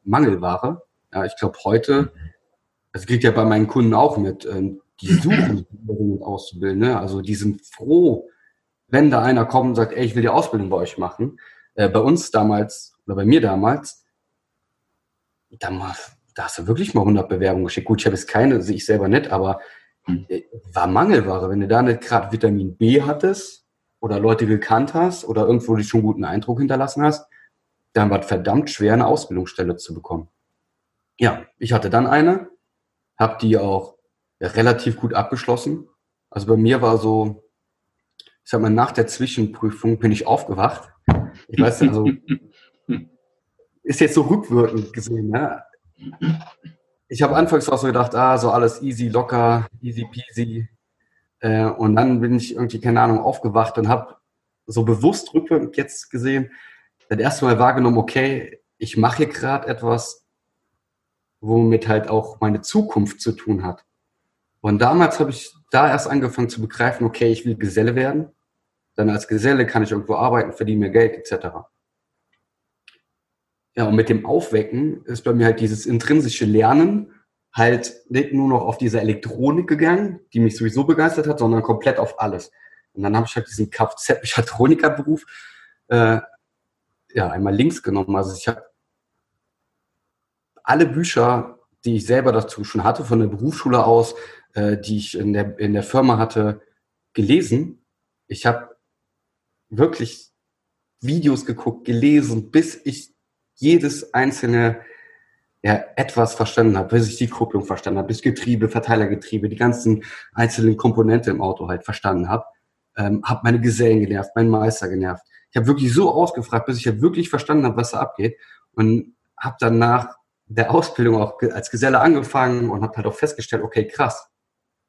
Mangelware. 0.04 0.82
Ja, 1.12 1.24
ich 1.24 1.36
glaube 1.36 1.58
heute, 1.64 2.12
das 2.92 3.06
kriegt 3.06 3.24
ja 3.24 3.32
bei 3.32 3.44
meinen 3.44 3.66
Kunden 3.66 3.92
auch 3.92 4.16
mit, 4.16 4.46
äh, 4.46 4.76
die 5.00 5.12
suchen 5.12 5.66
auszubilden. 6.22 6.78
Ne? 6.78 6.98
Also 6.98 7.20
die 7.20 7.34
sind 7.34 7.60
froh, 7.66 8.30
wenn 8.88 9.10
da 9.10 9.22
einer 9.22 9.44
kommt 9.44 9.70
und 9.70 9.74
sagt, 9.74 9.92
ey, 9.92 10.04
ich 10.04 10.14
will 10.14 10.22
die 10.22 10.28
Ausbildung 10.28 10.70
bei 10.70 10.78
euch 10.78 10.96
machen. 10.96 11.38
Äh, 11.74 11.88
bei 11.88 12.00
uns 12.00 12.30
damals, 12.30 12.94
oder 13.06 13.16
bei 13.16 13.26
mir 13.26 13.40
damals, 13.40 14.05
da, 15.50 15.94
da 16.34 16.44
hast 16.44 16.58
du 16.58 16.66
wirklich 16.66 16.94
mal 16.94 17.02
100 17.02 17.28
Bewerbungen 17.28 17.64
geschickt. 17.64 17.86
Gut, 17.86 18.00
ich 18.00 18.06
habe 18.06 18.16
jetzt 18.16 18.28
keine, 18.28 18.62
sehe 18.62 18.76
ich 18.76 18.86
selber 18.86 19.08
nicht, 19.08 19.30
aber 19.30 19.60
hm. 20.04 20.26
äh, 20.28 20.42
war 20.72 20.86
Mangelware. 20.86 21.48
Wenn 21.48 21.60
du 21.60 21.68
da 21.68 21.82
nicht 21.82 22.00
gerade 22.00 22.32
Vitamin 22.32 22.76
B 22.76 23.02
hattest 23.02 23.66
oder 24.00 24.20
Leute 24.20 24.46
gekannt 24.46 24.94
hast 24.94 25.24
oder 25.24 25.46
irgendwo 25.46 25.76
dich 25.76 25.88
schon 25.88 26.02
guten 26.02 26.24
Eindruck 26.24 26.58
hinterlassen 26.58 27.02
hast, 27.02 27.26
dann 27.92 28.10
war 28.10 28.20
es 28.20 28.26
verdammt 28.26 28.70
schwer, 28.70 28.92
eine 28.92 29.06
Ausbildungsstelle 29.06 29.76
zu 29.76 29.94
bekommen. 29.94 30.28
Ja, 31.18 31.46
ich 31.58 31.72
hatte 31.72 31.88
dann 31.88 32.06
eine, 32.06 32.50
habe 33.18 33.38
die 33.40 33.56
auch 33.56 33.96
relativ 34.40 34.98
gut 34.98 35.14
abgeschlossen. 35.14 35.88
Also 36.28 36.46
bei 36.46 36.56
mir 36.56 36.82
war 36.82 36.98
so, 36.98 37.48
ich 38.18 38.50
sag 38.50 38.60
mal, 38.60 38.70
nach 38.70 38.92
der 38.92 39.06
Zwischenprüfung 39.06 39.98
bin 39.98 40.12
ich 40.12 40.26
aufgewacht. 40.26 40.90
Ich 41.48 41.58
weiß 41.58 41.80
nicht, 41.80 41.90
also 41.90 42.10
ist 43.86 44.00
jetzt 44.00 44.14
so 44.14 44.22
rückwirkend 44.22 44.92
gesehen, 44.92 45.30
ne? 45.30 45.62
Ich 47.08 47.22
habe 47.22 47.36
anfangs 47.36 47.68
auch 47.68 47.78
so 47.78 47.86
gedacht, 47.86 48.14
ah, 48.16 48.36
so 48.36 48.50
alles 48.50 48.82
easy, 48.82 49.08
locker, 49.08 49.68
easy 49.80 50.04
peasy. 50.10 50.68
Äh, 51.38 51.66
und 51.66 51.94
dann 51.94 52.20
bin 52.20 52.34
ich 52.34 52.56
irgendwie, 52.56 52.80
keine 52.80 53.00
Ahnung, 53.00 53.20
aufgewacht 53.20 53.78
und 53.78 53.88
habe 53.88 54.16
so 54.66 54.84
bewusst 54.84 55.32
rückwirkend 55.32 55.76
jetzt 55.76 56.10
gesehen, 56.10 56.50
das 57.08 57.20
erste 57.20 57.44
Mal 57.44 57.60
wahrgenommen, 57.60 57.98
okay, 57.98 58.60
ich 58.78 58.96
mache 58.96 59.18
hier 59.18 59.28
gerade 59.28 59.68
etwas, 59.68 60.26
womit 61.40 61.86
halt 61.86 62.08
auch 62.08 62.40
meine 62.40 62.62
Zukunft 62.62 63.20
zu 63.20 63.32
tun 63.32 63.64
hat. 63.64 63.84
Und 64.60 64.80
damals 64.80 65.20
habe 65.20 65.30
ich 65.30 65.54
da 65.70 65.88
erst 65.88 66.08
angefangen 66.08 66.48
zu 66.48 66.60
begreifen, 66.60 67.06
okay, 67.06 67.30
ich 67.30 67.46
will 67.46 67.56
Geselle 67.56 67.94
werden. 67.94 68.30
Dann 68.96 69.10
als 69.10 69.28
Geselle 69.28 69.64
kann 69.64 69.84
ich 69.84 69.92
irgendwo 69.92 70.16
arbeiten, 70.16 70.52
verdiene 70.52 70.86
mir 70.86 70.90
Geld 70.90 71.14
etc. 71.14 71.68
Ja, 73.76 73.86
und 73.88 73.94
mit 73.94 74.08
dem 74.08 74.24
Aufwecken 74.24 75.04
ist 75.04 75.22
bei 75.22 75.34
mir 75.34 75.46
halt 75.46 75.60
dieses 75.60 75.84
intrinsische 75.84 76.46
Lernen 76.46 77.12
halt 77.52 77.94
nicht 78.08 78.32
nur 78.32 78.48
noch 78.48 78.62
auf 78.62 78.78
diese 78.78 79.00
Elektronik 79.00 79.66
gegangen, 79.66 80.20
die 80.32 80.40
mich 80.40 80.56
sowieso 80.56 80.84
begeistert 80.84 81.26
hat, 81.26 81.38
sondern 81.38 81.62
komplett 81.62 81.98
auf 81.98 82.20
alles. 82.20 82.50
Und 82.92 83.02
dann 83.02 83.16
habe 83.16 83.26
ich 83.26 83.36
halt 83.36 83.48
diesen 83.48 83.70
Kfz-Mechatroniker-Beruf 83.70 85.24
äh, 85.88 86.20
ja, 87.12 87.30
einmal 87.30 87.54
links 87.54 87.82
genommen. 87.82 88.16
Also 88.16 88.34
ich 88.34 88.48
habe 88.48 88.64
alle 90.62 90.86
Bücher, 90.86 91.58
die 91.84 91.96
ich 91.96 92.06
selber 92.06 92.32
dazu 92.32 92.64
schon 92.64 92.84
hatte, 92.84 93.04
von 93.04 93.20
der 93.20 93.28
Berufsschule 93.28 93.84
aus, 93.84 94.14
äh, 94.54 94.78
die 94.78 94.98
ich 94.98 95.16
in 95.16 95.32
der, 95.32 95.58
in 95.58 95.72
der 95.72 95.82
Firma 95.82 96.18
hatte, 96.18 96.60
gelesen. 97.14 97.84
Ich 98.26 98.44
habe 98.44 98.76
wirklich 99.68 100.30
Videos 101.00 101.46
geguckt, 101.46 101.86
gelesen, 101.86 102.50
bis 102.50 102.78
ich 102.84 103.15
jedes 103.56 104.14
einzelne 104.14 104.80
ja, 105.62 105.84
etwas 105.96 106.34
verstanden 106.34 106.78
habe, 106.78 106.94
bis 106.94 107.08
ich 107.08 107.16
die 107.16 107.28
Kupplung 107.28 107.64
verstanden 107.64 107.98
habe, 107.98 108.08
bis 108.08 108.22
Getriebe, 108.22 108.68
Verteilergetriebe, 108.68 109.48
die 109.48 109.56
ganzen 109.56 110.04
einzelnen 110.32 110.76
Komponente 110.76 111.30
im 111.30 111.42
Auto 111.42 111.68
halt 111.68 111.84
verstanden 111.84 112.28
habe, 112.28 112.44
ähm, 112.96 113.22
habe 113.24 113.40
meine 113.42 113.60
Gesellen 113.60 114.00
genervt, 114.00 114.30
meinen 114.36 114.50
Meister 114.50 114.88
genervt. 114.88 115.24
Ich 115.50 115.56
habe 115.56 115.66
wirklich 115.66 115.92
so 115.92 116.12
ausgefragt, 116.12 116.66
bis 116.66 116.78
ich 116.78 116.86
halt 116.86 117.00
wirklich 117.00 117.30
verstanden 117.30 117.64
habe, 117.64 117.76
was 117.76 117.90
da 117.90 117.98
abgeht 118.00 118.36
und 118.72 119.16
habe 119.38 119.56
dann 119.58 119.78
nach 119.78 120.16
der 120.46 120.70
Ausbildung 120.70 121.16
auch 121.16 121.40
als 121.52 121.70
Geselle 121.70 122.00
angefangen 122.00 122.70
und 122.70 122.82
habe 122.82 122.96
halt 122.96 123.06
auch 123.06 123.14
festgestellt, 123.14 123.62
okay, 123.62 123.88
krass. 123.88 124.30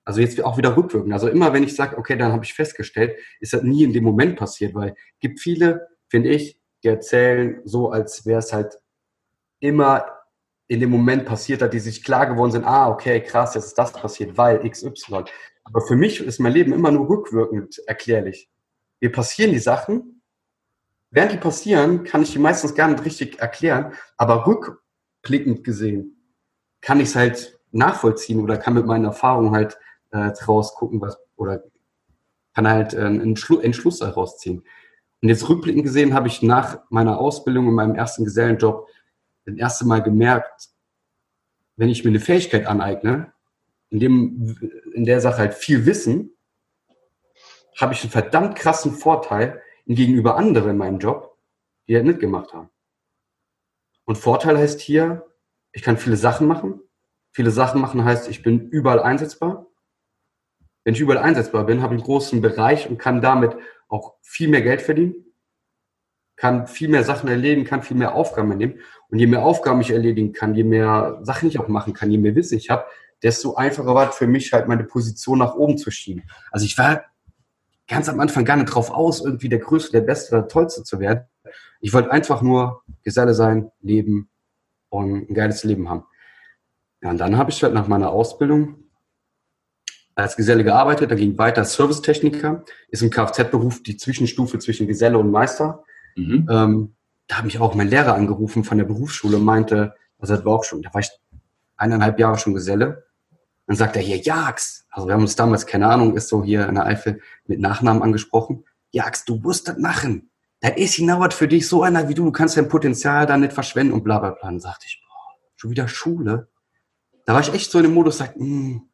Also 0.05 0.21
jetzt 0.21 0.41
auch 0.43 0.57
wieder 0.57 0.77
rückwirkend. 0.77 1.12
Also 1.12 1.27
immer 1.27 1.53
wenn 1.53 1.63
ich 1.63 1.75
sage, 1.75 1.97
okay, 1.97 2.17
dann 2.17 2.31
habe 2.31 2.45
ich 2.45 2.53
festgestellt, 2.53 3.17
ist 3.39 3.53
das 3.53 3.63
nie 3.63 3.83
in 3.83 3.93
dem 3.93 4.03
Moment 4.03 4.38
passiert, 4.38 4.75
weil 4.75 4.95
gibt 5.19 5.39
viele, 5.39 5.88
finde 6.07 6.29
ich, 6.29 6.59
die 6.88 6.94
erzählen 6.94 7.62
so, 7.65 7.91
als 7.91 8.25
wäre 8.25 8.39
es 8.39 8.53
halt 8.53 8.79
immer 9.60 10.06
in 10.67 10.79
dem 10.79 10.89
Moment 10.89 11.25
passiert 11.25 11.62
hat, 11.62 11.74
die 11.74 11.79
sich 11.79 12.03
klar 12.03 12.25
geworden 12.27 12.51
sind, 12.51 12.65
ah, 12.65 12.89
okay, 12.89 13.22
krass, 13.22 13.56
jetzt 13.56 13.67
ist 13.67 13.77
das 13.77 13.94
passiert, 13.94 14.38
weil 14.38 14.70
XY. 14.70 15.25
Aber 15.63 15.82
für 15.82 15.96
mich 15.96 16.22
ist 16.22 16.39
mein 16.39 16.53
Leben 16.53 16.74
immer 16.74 16.91
nur 16.91 17.10
rückwirkend 17.10 17.79
erklärlich. 17.88 18.50
Mir 19.00 19.12
passieren 19.12 19.51
die 19.51 19.60
Sachen, 19.60 20.22
während 21.10 21.34
die 21.34 21.38
passieren, 21.38 22.03
kann 22.03 22.22
ich 22.22 22.32
die 22.32 22.39
meistens 22.39 22.75
gar 22.75 22.88
nicht 22.88 23.06
richtig 23.06 23.39
erklären, 23.39 23.94
aber 24.17 24.46
rückblickend 24.48 25.63
gesehen 25.63 26.13
kann 26.82 27.00
ich 27.00 27.10
es 27.10 27.15
halt 27.15 27.60
nachvollziehen 27.72 28.41
oder 28.41 28.58
kann 28.58 28.74
mit 28.74 28.86
meinen 28.86 29.06
Erfahrungen 29.06 29.51
halt 29.51 29.77
äh, 30.12 30.32
draus 30.32 30.74
gucken, 30.75 31.01
was, 31.01 31.17
oder 31.36 31.63
kann 32.53 32.67
halt 32.67 32.94
äh, 32.94 33.01
einen 33.01 33.22
Entschluss 33.22 34.00
daraus 34.00 34.38
ziehen. 34.38 34.63
Und 35.21 35.29
jetzt 35.29 35.47
rückblickend 35.50 35.83
gesehen 35.83 36.13
habe 36.13 36.27
ich 36.27 36.41
nach 36.41 36.79
meiner 36.89 37.19
Ausbildung 37.19 37.67
und 37.67 37.75
meinem 37.75 37.95
ersten 37.95 38.24
Gesellenjob 38.24 38.88
das 39.45 39.55
erste 39.55 39.86
Mal 39.86 40.03
gemerkt, 40.03 40.69
wenn 41.75 41.89
ich 41.89 42.03
mir 42.03 42.09
eine 42.09 42.19
Fähigkeit 42.19 42.67
aneigne, 42.67 43.33
in, 43.89 44.00
dem, 44.00 44.57
in 44.93 45.05
der 45.05 45.21
Sache 45.21 45.38
halt 45.38 45.53
viel 45.53 45.86
Wissen, 45.86 46.36
habe 47.79 47.93
ich 47.93 48.01
einen 48.01 48.12
verdammt 48.12 48.55
krassen 48.55 48.91
Vorteil 48.91 49.62
gegenüber 49.86 50.36
anderen 50.36 50.71
in 50.71 50.77
meinem 50.77 51.00
Job, 51.00 51.38
die 51.88 51.95
halt 51.95 52.05
nicht 52.05 52.19
gemacht 52.19 52.53
haben. 52.53 52.69
Und 54.05 54.17
Vorteil 54.17 54.57
heißt 54.57 54.81
hier, 54.81 55.25
ich 55.71 55.81
kann 55.81 55.97
viele 55.97 56.17
Sachen 56.17 56.47
machen. 56.47 56.81
Viele 57.31 57.51
Sachen 57.51 57.79
machen 57.79 58.03
heißt, 58.03 58.29
ich 58.29 58.41
bin 58.41 58.69
überall 58.69 59.00
einsetzbar. 59.00 59.66
Wenn 60.88 60.94
ich 60.94 61.01
überall 61.01 61.17
einsetzbar 61.17 61.65
bin, 61.65 61.82
habe 61.82 61.96
einen 61.96 62.01
großen 62.01 62.39
Bereich 62.39 62.89
und 62.89 62.98
kann 62.98 63.20
damit 63.20 63.58
auch 63.89 64.13
viel 64.22 64.48
mehr 64.48 64.62
Geld 64.62 64.82
verdienen, 64.82 65.15
kann 66.38 66.65
viel 66.65 66.88
mehr 66.88 67.03
Sachen 67.03 67.27
erledigen, 67.27 67.65
kann 67.65 67.84
viel 67.84 67.98
mehr 67.98 68.15
Aufgaben 68.15 68.56
nehmen. 68.56 68.79
Und 69.10 69.20
je 69.20 69.27
mehr 69.27 69.44
Aufgaben 69.44 69.82
ich 69.82 69.91
erledigen 69.91 70.32
kann, 70.32 70.56
je 70.56 70.63
mehr 70.63 71.20
Sachen 71.24 71.50
ich 71.50 71.60
auch 71.60 71.67
machen 71.67 71.91
kann, 71.91 72.10
je 72.10 72.17
mehr 72.17 72.36
Wissen 72.36 72.58
ich 72.58 72.70
habe, 72.70 72.86
desto 73.22 73.56
einfacher 73.56 73.94
war 73.94 74.12
es 74.12 74.15
für 74.15 74.27
mich 74.27 74.53
halt 74.53 74.70
meine 74.70 74.86
Position 74.86 75.39
nach 75.39 75.56
oben 75.56 75.77
zu 75.77 75.91
schieben. 75.91 76.24
Also 76.51 76.65
ich 76.65 76.77
war 76.77 77.03
ganz 77.89 78.08
am 78.08 78.22
Anfang 78.22 78.46
gar 78.46 78.56
nicht 78.56 78.74
drauf 78.74 78.89
aus, 78.89 79.20
irgendwie 79.20 79.50
der 79.50 79.60
Größte, 79.60 79.91
der 79.91 80.08
Beste 80.08 80.36
oder 80.36 80.44
der 80.44 80.48
Tollste 80.48 80.84
zu 80.84 81.01
werden. 81.01 81.25
Ich 81.82 81.91
wollte 81.91 82.12
einfach 82.12 82.41
nur 82.41 82.84
Geselle 83.03 83.34
sein, 83.34 83.72
leben 83.82 84.29
und 84.88 85.29
ein 85.29 85.34
geiles 85.34 85.65
Leben 85.65 85.89
haben. 85.89 86.06
Ja, 87.01 87.10
und 87.10 87.17
dann 87.17 87.36
habe 87.36 87.51
ich 87.51 87.62
halt 87.62 87.74
nach 87.74 87.89
meiner 87.89 88.10
Ausbildung 88.10 88.87
als 90.17 90.36
Geselle 90.36 90.63
gearbeitet, 90.63 91.12
dann 91.12 91.17
ging 91.17 91.38
weiter 91.38 91.63
Servicetechniker, 91.63 92.63
ist 92.89 93.03
im 93.03 93.12
Kfz-Beruf 93.12 93.83
die 93.83 93.97
Zwischenstufe 93.97 94.57
zwischen 94.57 94.88
Geselle 94.88 95.17
und 95.19 95.29
Meister. 95.29 95.83
Mhm. 96.15 96.47
Ähm, 96.50 96.95
da 97.27 97.38
hat 97.38 97.45
mich 97.45 97.59
auch 97.59 97.75
mein 97.75 97.88
Lehrer 97.88 98.15
angerufen 98.15 98.63
von 98.63 98.79
der 98.79 98.86
Berufsschule 98.86 99.38
und 99.38 99.43
meinte, 99.43 99.93
also 100.17 100.36
das 100.36 100.43
war 100.43 100.53
auch 100.53 100.63
schon, 100.63 100.81
da 100.81 100.91
war 100.93 101.01
ich 101.01 101.12
eineinhalb 101.75 102.19
Jahre 102.19 102.39
schon 102.39 102.55
Geselle. 102.55 103.05
Dann 103.67 103.75
sagt 103.75 103.95
er 103.95 104.01
hier, 104.01 104.17
Jax, 104.17 104.88
also 104.89 105.07
wir 105.07 105.13
haben 105.13 105.21
uns 105.21 105.36
damals, 105.36 105.67
keine 105.67 105.88
Ahnung, 105.88 106.15
ist 106.15 106.29
so 106.29 106.43
hier 106.43 106.67
in 106.67 106.75
der 106.75 106.86
Eifel 106.86 107.21
mit 107.45 107.59
Nachnamen 107.59 108.01
angesprochen. 108.01 108.63
Jax, 108.91 109.24
du 109.24 109.36
musst 109.36 109.67
das 109.67 109.77
machen. 109.77 110.31
Das 110.62 110.77
ist 110.77 110.97
genau 110.97 111.29
für 111.29 111.47
dich, 111.47 111.67
so 111.67 111.83
einer 111.83 112.09
wie 112.09 112.15
du, 112.15 112.25
du 112.25 112.31
kannst 112.31 112.57
dein 112.57 112.69
Potenzial 112.69 113.27
da 113.27 113.38
nicht 113.38 113.53
verschwenden 113.53 113.93
und 113.93 114.03
bla 114.03 114.17
bla 114.17 114.31
bla. 114.31 114.50
Dann 114.50 114.59
sagte 114.59 114.86
ich, 114.88 115.00
boah, 115.07 115.36
schon 115.57 115.69
wieder 115.69 115.88
Schule. 115.88 116.47
Da 117.25 117.33
war 117.33 117.41
ich 117.41 117.53
echt 117.53 117.69
so 117.69 117.77
in 117.77 117.83
dem 117.83 117.93
Modus, 117.93 118.17
sagt, 118.17 118.38
hm, 118.38 118.89